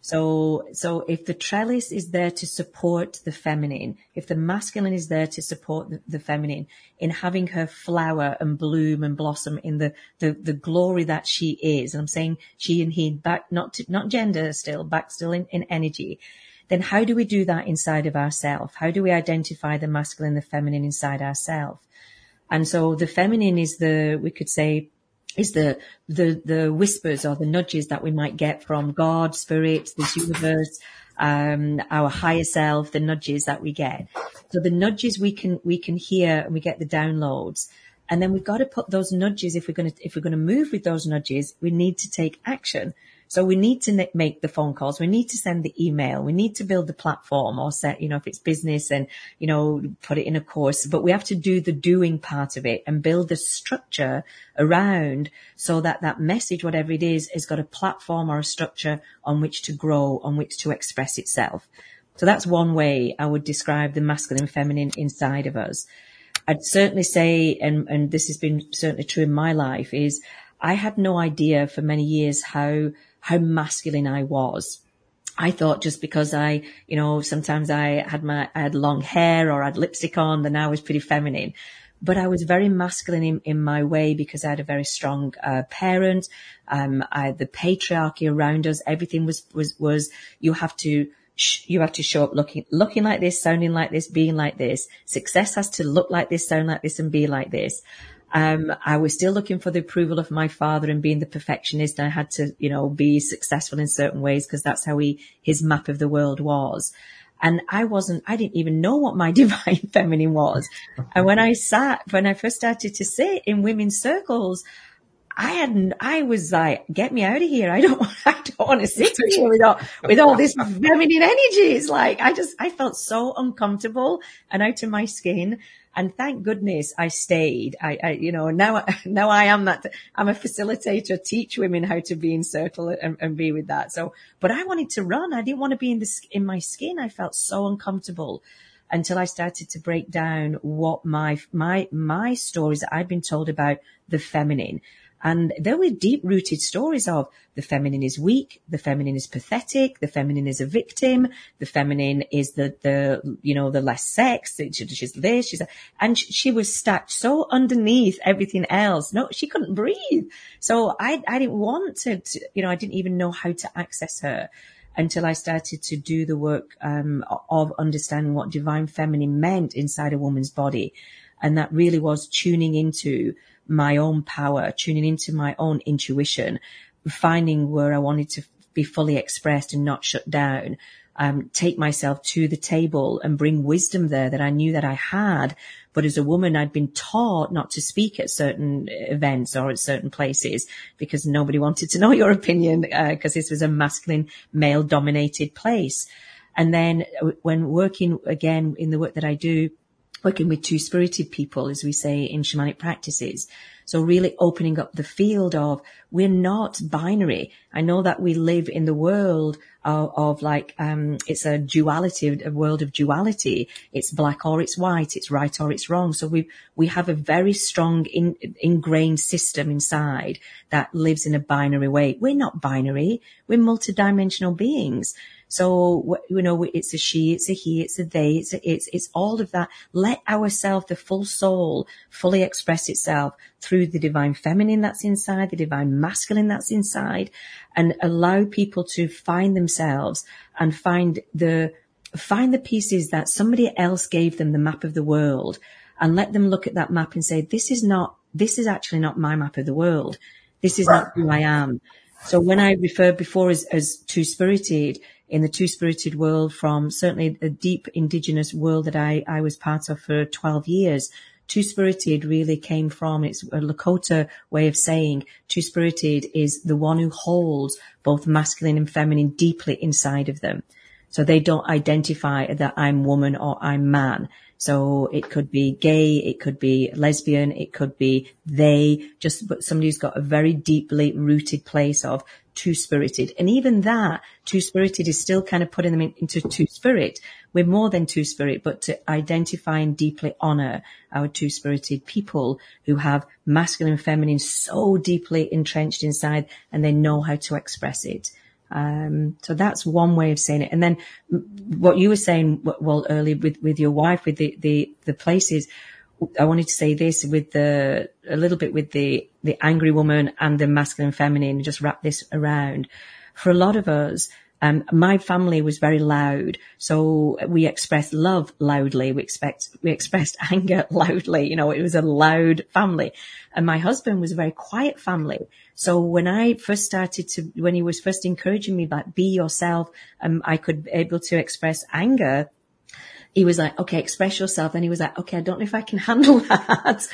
so, 0.00 0.68
so 0.72 1.00
if 1.08 1.24
the 1.26 1.34
trellis 1.34 1.92
is 1.92 2.10
there 2.10 2.30
to 2.30 2.46
support 2.46 3.20
the 3.24 3.32
feminine, 3.32 3.98
if 4.14 4.26
the 4.26 4.34
masculine 4.34 4.92
is 4.92 5.08
there 5.08 5.26
to 5.26 5.42
support 5.42 5.90
the, 5.90 6.00
the 6.08 6.18
feminine 6.18 6.66
in 6.98 7.10
having 7.10 7.48
her 7.48 7.66
flower 7.66 8.36
and 8.40 8.58
bloom 8.58 9.02
and 9.02 9.16
blossom 9.16 9.58
in 9.58 9.78
the, 9.78 9.92
the, 10.18 10.32
the 10.32 10.52
glory 10.52 11.04
that 11.04 11.26
she 11.26 11.52
is, 11.62 11.94
and 11.94 12.00
I'm 12.00 12.08
saying 12.08 12.38
she 12.56 12.82
and 12.82 12.92
he 12.92 13.10
back, 13.10 13.50
not, 13.50 13.74
to, 13.74 13.84
not 13.88 14.08
gender 14.08 14.52
still, 14.52 14.84
back 14.84 15.10
still 15.10 15.32
in, 15.32 15.46
in 15.50 15.64
energy, 15.64 16.20
then 16.68 16.80
how 16.80 17.04
do 17.04 17.14
we 17.14 17.24
do 17.24 17.44
that 17.44 17.66
inside 17.66 18.06
of 18.06 18.16
ourselves? 18.16 18.74
How 18.74 18.90
do 18.90 19.02
we 19.02 19.10
identify 19.10 19.78
the 19.78 19.86
masculine 19.86 20.34
the 20.34 20.42
feminine 20.42 20.84
inside 20.84 21.22
ourselves? 21.22 21.80
And 22.50 22.66
so 22.66 22.94
the 22.94 23.06
feminine 23.06 23.58
is 23.58 23.78
the, 23.78 24.18
we 24.20 24.30
could 24.30 24.48
say, 24.48 24.90
is 25.36 25.52
the, 25.52 25.78
the, 26.08 26.40
the 26.44 26.72
whispers 26.72 27.24
or 27.24 27.36
the 27.36 27.46
nudges 27.46 27.88
that 27.88 28.02
we 28.02 28.10
might 28.10 28.36
get 28.36 28.64
from 28.64 28.92
God, 28.92 29.34
spirit, 29.34 29.90
this 29.96 30.16
universe, 30.16 30.78
um, 31.18 31.80
our 31.90 32.08
higher 32.08 32.44
self, 32.44 32.92
the 32.92 33.00
nudges 33.00 33.44
that 33.44 33.62
we 33.62 33.72
get. 33.72 34.08
So 34.50 34.60
the 34.60 34.70
nudges 34.70 35.18
we 35.18 35.32
can, 35.32 35.60
we 35.64 35.78
can 35.78 35.96
hear 35.96 36.42
and 36.44 36.54
we 36.54 36.60
get 36.60 36.78
the 36.78 36.86
downloads. 36.86 37.68
And 38.08 38.22
then 38.22 38.32
we've 38.32 38.44
got 38.44 38.58
to 38.58 38.66
put 38.66 38.90
those 38.90 39.10
nudges, 39.12 39.56
if 39.56 39.66
we're 39.66 39.74
going 39.74 39.90
to, 39.90 40.04
if 40.04 40.14
we're 40.14 40.22
going 40.22 40.30
to 40.30 40.36
move 40.36 40.70
with 40.72 40.84
those 40.84 41.06
nudges, 41.06 41.54
we 41.60 41.70
need 41.70 41.98
to 41.98 42.10
take 42.10 42.40
action. 42.44 42.94
So 43.28 43.44
we 43.44 43.56
need 43.56 43.82
to 43.82 44.08
make 44.14 44.40
the 44.40 44.48
phone 44.48 44.74
calls. 44.74 45.00
We 45.00 45.06
need 45.06 45.28
to 45.30 45.36
send 45.36 45.64
the 45.64 45.74
email. 45.84 46.22
We 46.22 46.32
need 46.32 46.54
to 46.56 46.64
build 46.64 46.86
the 46.86 46.92
platform 46.92 47.58
or 47.58 47.72
set, 47.72 48.00
you 48.00 48.08
know, 48.08 48.16
if 48.16 48.26
it's 48.26 48.38
business 48.38 48.90
and, 48.90 49.08
you 49.38 49.46
know, 49.46 49.82
put 50.02 50.18
it 50.18 50.26
in 50.26 50.36
a 50.36 50.40
course, 50.40 50.86
but 50.86 51.02
we 51.02 51.10
have 51.10 51.24
to 51.24 51.34
do 51.34 51.60
the 51.60 51.72
doing 51.72 52.18
part 52.18 52.56
of 52.56 52.64
it 52.64 52.84
and 52.86 53.02
build 53.02 53.28
the 53.28 53.36
structure 53.36 54.24
around 54.58 55.30
so 55.56 55.80
that 55.80 56.02
that 56.02 56.20
message, 56.20 56.62
whatever 56.62 56.92
it 56.92 57.02
is, 57.02 57.28
has 57.30 57.46
got 57.46 57.58
a 57.58 57.64
platform 57.64 58.30
or 58.30 58.38
a 58.38 58.44
structure 58.44 59.00
on 59.24 59.40
which 59.40 59.62
to 59.62 59.72
grow, 59.72 60.20
on 60.22 60.36
which 60.36 60.58
to 60.58 60.70
express 60.70 61.18
itself. 61.18 61.68
So 62.16 62.26
that's 62.26 62.46
one 62.46 62.74
way 62.74 63.14
I 63.18 63.26
would 63.26 63.44
describe 63.44 63.94
the 63.94 64.00
masculine 64.00 64.46
feminine 64.46 64.92
inside 64.96 65.46
of 65.46 65.56
us. 65.56 65.86
I'd 66.48 66.64
certainly 66.64 67.02
say, 67.02 67.58
and, 67.60 67.88
and 67.88 68.10
this 68.10 68.28
has 68.28 68.36
been 68.36 68.72
certainly 68.72 69.04
true 69.04 69.24
in 69.24 69.32
my 69.32 69.52
life, 69.52 69.92
is 69.92 70.22
I 70.60 70.74
had 70.74 70.96
no 70.96 71.18
idea 71.18 71.66
for 71.66 71.82
many 71.82 72.04
years 72.04 72.42
how 72.42 72.92
how 73.26 73.38
masculine 73.38 74.06
I 74.06 74.22
was. 74.22 74.78
I 75.36 75.50
thought 75.50 75.82
just 75.82 76.00
because 76.00 76.32
I, 76.32 76.62
you 76.86 76.94
know, 76.94 77.22
sometimes 77.22 77.70
I 77.70 78.08
had 78.08 78.22
my, 78.22 78.48
I 78.54 78.60
had 78.60 78.76
long 78.76 79.00
hair 79.00 79.50
or 79.50 79.64
I 79.64 79.66
had 79.66 79.76
lipstick 79.76 80.16
on, 80.16 80.42
then 80.42 80.54
I 80.54 80.68
was 80.68 80.80
pretty 80.80 81.00
feminine. 81.00 81.52
But 82.00 82.18
I 82.18 82.28
was 82.28 82.44
very 82.44 82.68
masculine 82.68 83.24
in, 83.24 83.40
in 83.44 83.60
my 83.60 83.82
way 83.82 84.14
because 84.14 84.44
I 84.44 84.50
had 84.50 84.60
a 84.60 84.70
very 84.74 84.84
strong 84.84 85.34
uh, 85.42 85.64
parent. 85.68 86.28
Um, 86.68 87.02
I, 87.10 87.32
the 87.32 87.46
patriarchy 87.46 88.30
around 88.30 88.64
us, 88.64 88.80
everything 88.86 89.26
was, 89.26 89.44
was, 89.52 89.74
was, 89.76 90.08
you 90.38 90.52
have 90.52 90.76
to, 90.84 91.08
you 91.64 91.80
have 91.80 91.92
to 91.94 92.04
show 92.04 92.22
up 92.22 92.32
looking, 92.32 92.64
looking 92.70 93.02
like 93.02 93.18
this, 93.18 93.42
sounding 93.42 93.72
like 93.72 93.90
this, 93.90 94.06
being 94.06 94.36
like 94.36 94.56
this. 94.56 94.86
Success 95.04 95.56
has 95.56 95.68
to 95.70 95.84
look 95.84 96.12
like 96.12 96.30
this, 96.30 96.46
sound 96.46 96.68
like 96.68 96.82
this 96.82 97.00
and 97.00 97.10
be 97.10 97.26
like 97.26 97.50
this. 97.50 97.82
Um, 98.36 98.70
I 98.84 98.98
was 98.98 99.14
still 99.14 99.32
looking 99.32 99.60
for 99.60 99.70
the 99.70 99.78
approval 99.78 100.18
of 100.18 100.30
my 100.30 100.46
father 100.46 100.90
and 100.90 101.00
being 101.00 101.20
the 101.20 101.26
perfectionist. 101.26 101.98
I 101.98 102.10
had 102.10 102.30
to, 102.32 102.54
you 102.58 102.68
know, 102.68 102.86
be 102.86 103.18
successful 103.18 103.78
in 103.78 103.88
certain 103.88 104.20
ways 104.20 104.46
because 104.46 104.62
that's 104.62 104.84
how 104.84 104.98
he, 104.98 105.20
his 105.40 105.62
map 105.62 105.88
of 105.88 105.98
the 105.98 106.06
world 106.06 106.38
was. 106.38 106.92
And 107.40 107.62
I 107.70 107.84
wasn't, 107.84 108.24
I 108.26 108.36
didn't 108.36 108.56
even 108.56 108.82
know 108.82 108.96
what 108.96 109.16
my 109.16 109.32
divine 109.42 109.88
feminine 109.90 110.34
was. 110.34 110.68
and 111.14 111.24
when 111.24 111.38
I 111.38 111.54
sat, 111.54 112.02
when 112.10 112.26
I 112.26 112.34
first 112.34 112.56
started 112.56 112.94
to 112.96 113.06
sit 113.06 113.42
in 113.46 113.62
women's 113.62 114.02
circles, 114.02 114.64
I 115.34 115.52
hadn't, 115.52 115.94
I 115.98 116.20
was 116.20 116.52
like, 116.52 116.84
get 116.92 117.14
me 117.14 117.22
out 117.22 117.40
of 117.40 117.48
here. 117.48 117.70
I 117.70 117.80
don't, 117.80 118.02
I 118.26 118.32
don't 118.32 118.68
want 118.68 118.82
to 118.82 118.86
sit 118.86 119.16
here 119.30 119.48
with 119.48 119.62
all, 119.62 119.80
with 120.02 120.18
all 120.18 120.36
this 120.36 120.52
feminine 120.52 121.22
energy. 121.22 121.72
It's 121.72 121.88
like, 121.88 122.20
I 122.20 122.34
just, 122.34 122.54
I 122.58 122.68
felt 122.68 122.96
so 122.96 123.32
uncomfortable 123.34 124.20
and 124.50 124.62
out 124.62 124.82
of 124.82 124.90
my 124.90 125.06
skin. 125.06 125.60
And 125.96 126.14
thank 126.14 126.42
goodness 126.42 126.92
I 126.98 127.08
stayed. 127.08 127.76
I, 127.80 127.98
I, 128.04 128.10
you 128.10 128.30
know, 128.30 128.50
now, 128.50 128.84
now 129.06 129.30
I 129.30 129.44
am 129.44 129.64
that, 129.64 129.86
I'm 130.14 130.28
a 130.28 130.34
facilitator, 130.34 131.22
teach 131.22 131.56
women 131.56 131.82
how 131.82 132.00
to 132.00 132.14
be 132.14 132.34
in 132.34 132.44
circle 132.44 132.90
and, 132.90 133.16
and 133.18 133.34
be 133.34 133.50
with 133.50 133.68
that. 133.68 133.92
So, 133.92 134.12
but 134.38 134.50
I 134.50 134.64
wanted 134.64 134.90
to 134.90 135.02
run. 135.02 135.32
I 135.32 135.40
didn't 135.40 135.58
want 135.58 135.70
to 135.70 135.78
be 135.78 135.90
in 135.90 135.98
this, 135.98 136.20
in 136.30 136.44
my 136.44 136.58
skin. 136.58 136.98
I 136.98 137.08
felt 137.08 137.34
so 137.34 137.66
uncomfortable 137.66 138.42
until 138.90 139.18
I 139.18 139.24
started 139.24 139.70
to 139.70 139.78
break 139.78 140.10
down 140.10 140.54
what 140.60 141.04
my, 141.04 141.40
my, 141.50 141.88
my 141.90 142.34
stories 142.34 142.80
that 142.80 142.94
I've 142.94 143.08
been 143.08 143.22
told 143.22 143.48
about 143.48 143.78
the 144.06 144.18
feminine 144.18 144.82
and 145.22 145.52
there 145.58 145.78
were 145.78 145.90
deep 145.90 146.20
rooted 146.24 146.60
stories 146.60 147.08
of 147.08 147.28
the 147.54 147.62
feminine 147.62 148.02
is 148.02 148.18
weak, 148.18 148.60
the 148.68 148.78
feminine 148.78 149.16
is 149.16 149.26
pathetic, 149.26 149.98
the 150.00 150.06
feminine 150.06 150.46
is 150.46 150.60
a 150.60 150.66
victim, 150.66 151.28
the 151.58 151.66
feminine 151.66 152.22
is 152.30 152.52
the, 152.52 152.76
the, 152.82 153.38
you 153.40 153.54
know, 153.54 153.70
the 153.70 153.80
less 153.80 154.04
sex, 154.04 154.60
she's 154.72 155.12
this, 155.12 155.48
she's, 155.48 155.60
that. 155.60 155.70
and 155.98 156.18
she 156.18 156.52
was 156.52 156.76
stacked 156.76 157.10
so 157.10 157.46
underneath 157.50 158.18
everything 158.24 158.66
else. 158.68 159.14
No, 159.14 159.28
she 159.32 159.46
couldn't 159.46 159.74
breathe. 159.74 160.28
So 160.60 160.94
I, 161.00 161.22
I 161.26 161.38
didn't 161.38 161.58
want 161.58 161.96
to, 161.98 162.18
to 162.18 162.40
you 162.54 162.62
know, 162.62 162.70
I 162.70 162.76
didn't 162.76 162.94
even 162.94 163.16
know 163.16 163.30
how 163.30 163.52
to 163.52 163.78
access 163.78 164.20
her 164.20 164.50
until 164.98 165.24
I 165.24 165.32
started 165.32 165.82
to 165.84 165.96
do 165.96 166.26
the 166.26 166.36
work 166.36 166.76
um, 166.80 167.24
of 167.50 167.72
understanding 167.78 168.34
what 168.34 168.50
divine 168.50 168.86
feminine 168.86 169.40
meant 169.40 169.74
inside 169.74 170.12
a 170.12 170.18
woman's 170.18 170.50
body. 170.50 170.92
And 171.40 171.58
that 171.58 171.72
really 171.72 171.98
was 171.98 172.28
tuning 172.28 172.74
into 172.74 173.34
my 173.68 173.96
own 173.96 174.22
power, 174.22 174.72
tuning 174.76 175.04
into 175.04 175.32
my 175.34 175.54
own 175.58 175.80
intuition, 175.86 176.60
finding 177.08 177.70
where 177.70 177.92
I 177.94 177.98
wanted 177.98 178.30
to 178.30 178.42
be 178.74 178.84
fully 178.84 179.16
expressed 179.16 179.72
and 179.72 179.84
not 179.84 180.04
shut 180.04 180.28
down. 180.28 180.76
Um, 181.18 181.50
take 181.54 181.78
myself 181.78 182.22
to 182.24 182.46
the 182.46 182.58
table 182.58 183.20
and 183.24 183.38
bring 183.38 183.64
wisdom 183.64 184.08
there 184.08 184.28
that 184.28 184.42
I 184.42 184.50
knew 184.50 184.72
that 184.72 184.84
I 184.84 184.92
had. 184.92 185.56
But 185.94 186.04
as 186.04 186.18
a 186.18 186.22
woman, 186.22 186.56
I'd 186.56 186.74
been 186.74 186.92
taught 186.92 187.54
not 187.54 187.70
to 187.70 187.80
speak 187.80 188.20
at 188.20 188.28
certain 188.28 188.86
events 188.90 189.56
or 189.56 189.70
at 189.70 189.78
certain 189.78 190.10
places 190.10 190.66
because 190.98 191.24
nobody 191.24 191.58
wanted 191.58 191.88
to 191.90 191.98
know 191.98 192.10
your 192.10 192.30
opinion 192.30 192.82
because 192.82 193.32
uh, 193.32 193.38
this 193.38 193.50
was 193.50 193.62
a 193.62 193.68
masculine, 193.68 194.28
male 194.52 194.82
dominated 194.82 195.54
place. 195.54 196.06
And 196.54 196.72
then 196.72 197.06
when 197.40 197.68
working 197.68 198.18
again 198.26 198.76
in 198.78 198.90
the 198.90 198.98
work 198.98 199.14
that 199.14 199.24
I 199.24 199.34
do, 199.34 199.70
working 200.26 200.48
with 200.48 200.60
two 200.60 200.80
spirited 200.80 201.30
people, 201.30 201.68
as 201.68 201.84
we 201.84 201.92
say 201.92 202.24
in 202.24 202.42
shamanic 202.42 202.78
practices. 202.78 203.46
So 203.84 204.00
really 204.00 204.34
opening 204.40 204.76
up 204.80 204.90
the 204.92 205.04
field 205.04 205.54
of 205.54 205.82
we're 206.10 206.40
not 206.52 206.80
binary. 206.82 207.52
I 207.72 207.82
know 207.82 208.02
that 208.02 208.20
we 208.20 208.34
live 208.34 208.68
in 208.68 208.86
the 208.86 209.00
world 209.08 209.56
of, 209.84 210.10
of 210.16 210.42
like, 210.42 210.74
um, 210.80 211.18
it's 211.28 211.46
a 211.46 211.58
duality, 211.58 212.42
a 212.44 212.50
world 212.50 212.82
of 212.82 212.92
duality. 212.92 213.68
It's 213.92 214.10
black 214.10 214.44
or 214.44 214.60
it's 214.60 214.76
white. 214.76 215.14
It's 215.14 215.30
right 215.30 215.60
or 215.60 215.70
it's 215.70 215.88
wrong. 215.88 216.12
So 216.12 216.26
we, 216.26 216.48
we 216.74 216.88
have 216.88 217.08
a 217.08 217.14
very 217.14 217.52
strong 217.52 218.06
in, 218.06 218.34
ingrained 218.60 219.20
system 219.20 219.70
inside 219.70 220.40
that 220.70 220.92
lives 220.92 221.24
in 221.24 221.36
a 221.36 221.46
binary 221.54 221.86
way. 221.86 222.18
We're 222.18 222.34
not 222.34 222.60
binary. 222.60 223.22
We're 223.46 223.60
multidimensional 223.60 224.56
beings. 224.56 225.14
So, 225.48 226.18
you 226.28 226.42
know, 226.42 226.64
it's 226.64 226.92
a 226.92 226.98
she, 226.98 227.32
it's 227.32 227.48
a 227.48 227.52
he, 227.52 227.80
it's 227.82 227.98
a 227.98 228.04
they, 228.04 228.32
it's, 228.32 228.52
a, 228.52 228.68
it's, 228.68 228.88
it's 228.92 229.08
all 229.14 229.40
of 229.40 229.52
that. 229.52 229.68
Let 229.92 230.20
ourself, 230.28 230.88
the 230.88 230.96
full 230.96 231.24
soul, 231.24 231.86
fully 232.10 232.42
express 232.42 232.88
itself 232.88 233.34
through 233.60 233.88
the 233.88 233.98
divine 233.98 234.34
feminine 234.34 234.80
that's 234.80 235.04
inside, 235.04 235.50
the 235.50 235.56
divine 235.56 236.00
masculine 236.00 236.48
that's 236.48 236.72
inside, 236.72 237.30
and 237.76 237.94
allow 238.02 238.44
people 238.44 238.84
to 238.84 239.08
find 239.08 239.56
themselves 239.56 240.24
and 240.58 240.74
find 240.74 241.20
the, 241.34 241.72
find 242.16 242.52
the 242.52 242.58
pieces 242.58 243.10
that 243.10 243.28
somebody 243.28 243.72
else 243.76 244.06
gave 244.06 244.38
them 244.38 244.52
the 244.52 244.58
map 244.58 244.82
of 244.82 244.94
the 244.94 245.04
world 245.04 245.58
and 246.00 246.16
let 246.16 246.32
them 246.32 246.48
look 246.48 246.66
at 246.66 246.74
that 246.74 246.90
map 246.90 247.14
and 247.14 247.24
say, 247.24 247.40
this 247.40 247.70
is 247.70 247.82
not, 247.82 248.16
this 248.34 248.58
is 248.58 248.66
actually 248.66 248.98
not 248.98 249.18
my 249.18 249.36
map 249.36 249.56
of 249.56 249.66
the 249.66 249.74
world. 249.74 250.18
This 250.60 250.78
is 250.78 250.86
not 250.88 251.12
who 251.14 251.30
I 251.30 251.40
am 251.40 251.80
So 252.24 252.40
when 252.40 252.58
I 252.58 252.72
referred 252.72 253.16
before 253.16 253.50
as, 253.50 253.64
as 253.64 253.98
two 254.06 254.24
spirited, 254.24 254.98
in 255.28 255.42
the 255.42 255.48
two 255.48 255.68
spirited 255.68 256.14
world 256.14 256.54
from 256.54 256.90
certainly 256.90 257.38
a 257.42 257.48
deep 257.48 257.88
indigenous 257.94 258.54
world 258.54 258.84
that 258.84 258.96
I, 258.96 259.24
I 259.26 259.40
was 259.40 259.56
part 259.56 259.88
of 259.88 260.00
for 260.00 260.24
12 260.24 260.68
years, 260.68 261.10
two 261.48 261.62
spirited 261.62 262.24
really 262.24 262.56
came 262.56 262.88
from, 262.90 263.24
it's 263.24 263.42
a 263.44 263.60
Lakota 263.60 264.28
way 264.50 264.68
of 264.68 264.76
saying 264.76 265.24
two 265.48 265.62
spirited 265.62 266.26
is 266.34 266.62
the 266.62 266.76
one 266.76 266.98
who 266.98 267.10
holds 267.10 267.76
both 268.02 268.26
masculine 268.26 268.76
and 268.76 268.90
feminine 268.90 269.30
deeply 269.30 269.74
inside 269.82 270.28
of 270.28 270.40
them. 270.40 270.62
So 271.08 271.24
they 271.24 271.40
don't 271.40 271.68
identify 271.68 272.52
that 272.52 272.74
I'm 272.76 273.04
woman 273.04 273.36
or 273.36 273.58
I'm 273.60 273.90
man. 273.90 274.28
So 274.58 275.08
it 275.12 275.28
could 275.30 275.50
be 275.50 275.72
gay, 275.72 276.16
it 276.16 276.40
could 276.40 276.58
be 276.58 276.90
lesbian, 276.94 277.52
it 277.52 277.72
could 277.72 277.98
be 277.98 278.32
they, 278.46 279.10
just 279.18 279.46
but 279.46 279.62
somebody 279.62 279.88
who's 279.88 279.98
got 279.98 280.16
a 280.16 280.22
very 280.22 280.54
deeply 280.54 281.12
rooted 281.12 281.64
place 281.64 282.04
of 282.04 282.24
two 282.54 282.74
spirited. 282.74 283.32
And 283.38 283.48
even 283.50 283.82
that 283.82 284.22
two 284.44 284.60
spirited 284.60 285.06
is 285.06 285.20
still 285.20 285.42
kind 285.42 285.62
of 285.62 285.70
putting 285.70 285.92
them 285.92 286.00
in, 286.00 286.14
into 286.18 286.40
two 286.40 286.66
spirit. 286.66 287.20
We're 287.52 287.66
more 287.66 287.90
than 287.90 288.06
two 288.06 288.24
spirit, 288.24 288.62
but 288.62 288.82
to 288.82 289.10
identify 289.10 289.78
and 289.78 289.96
deeply 289.96 290.34
honor 290.40 290.82
our 291.12 291.28
two 291.28 291.50
spirited 291.50 292.06
people 292.06 292.58
who 292.86 292.96
have 292.96 293.26
masculine 293.44 293.92
and 293.92 294.02
feminine 294.02 294.38
so 294.38 294.96
deeply 294.96 295.52
entrenched 295.52 296.02
inside 296.02 296.46
and 296.72 296.82
they 296.82 296.92
know 296.92 297.20
how 297.20 297.36
to 297.36 297.54
express 297.54 298.04
it. 298.04 298.30
Um, 298.70 299.36
so 299.42 299.54
that's 299.54 299.86
one 299.86 300.16
way 300.16 300.32
of 300.32 300.38
saying 300.38 300.62
it. 300.62 300.72
And 300.72 300.82
then 300.82 300.96
what 301.28 301.98
you 301.98 302.08
were 302.08 302.16
saying, 302.16 302.62
well, 302.80 303.06
earlier 303.08 303.36
with, 303.36 303.58
with 303.62 303.78
your 303.78 303.92
wife, 303.92 304.24
with 304.24 304.36
the, 304.36 304.56
the, 304.58 304.92
the 305.04 305.14
places, 305.14 305.68
I 306.40 306.44
wanted 306.44 306.66
to 306.68 306.72
say 306.72 306.94
this 306.94 307.24
with 307.24 307.52
the, 307.52 308.10
a 308.28 308.36
little 308.36 308.58
bit 308.58 308.72
with 308.72 308.90
the, 308.90 309.28
the 309.44 309.56
angry 309.64 309.90
woman 309.90 310.32
and 310.40 310.58
the 310.58 310.66
masculine 310.66 311.12
feminine, 311.12 311.62
just 311.62 311.80
wrap 311.80 312.02
this 312.02 312.24
around. 312.32 312.88
For 313.34 313.50
a 313.50 313.54
lot 313.54 313.76
of 313.76 313.86
us, 313.86 314.28
um, 314.62 314.84
my 314.90 315.18
family 315.18 315.60
was 315.60 315.78
very 315.78 315.98
loud, 315.98 316.58
so 316.78 317.36
we 317.46 317.66
expressed 317.66 318.14
love 318.14 318.52
loudly. 318.58 319.12
We 319.12 319.22
expect 319.22 319.68
we 319.82 319.90
expressed 319.90 320.36
anger 320.50 320.86
loudly. 320.90 321.48
You 321.48 321.56
know, 321.56 321.70
it 321.70 321.82
was 321.82 321.94
a 321.94 322.02
loud 322.02 322.64
family, 322.72 323.12
and 323.54 323.66
my 323.66 323.78
husband 323.78 324.20
was 324.20 324.32
a 324.32 324.36
very 324.36 324.52
quiet 324.52 324.98
family. 324.98 325.48
So 325.74 326.00
when 326.00 326.26
I 326.26 326.54
first 326.54 326.84
started 326.84 327.28
to, 327.30 327.42
when 327.56 327.74
he 327.74 327.82
was 327.82 328.00
first 328.00 328.24
encouraging 328.24 328.76
me, 328.76 328.86
like 328.90 329.14
be 329.14 329.24
yourself, 329.24 329.90
um, 330.20 330.42
I 330.44 330.56
could 330.56 330.84
be 330.84 330.90
able 330.92 331.20
to 331.20 331.38
express 331.38 331.84
anger 331.92 332.50
he 333.36 333.44
was 333.44 333.58
like, 333.58 333.78
okay, 333.78 333.98
express 333.98 334.40
yourself. 334.40 334.74
And 334.74 334.82
he 334.82 334.88
was 334.88 334.98
like, 334.98 335.18
okay, 335.18 335.36
I 335.36 335.42
don't 335.42 335.58
know 335.58 335.64
if 335.64 335.74
I 335.74 335.82
can 335.82 335.98
handle 336.10 336.40
that. 336.40 337.06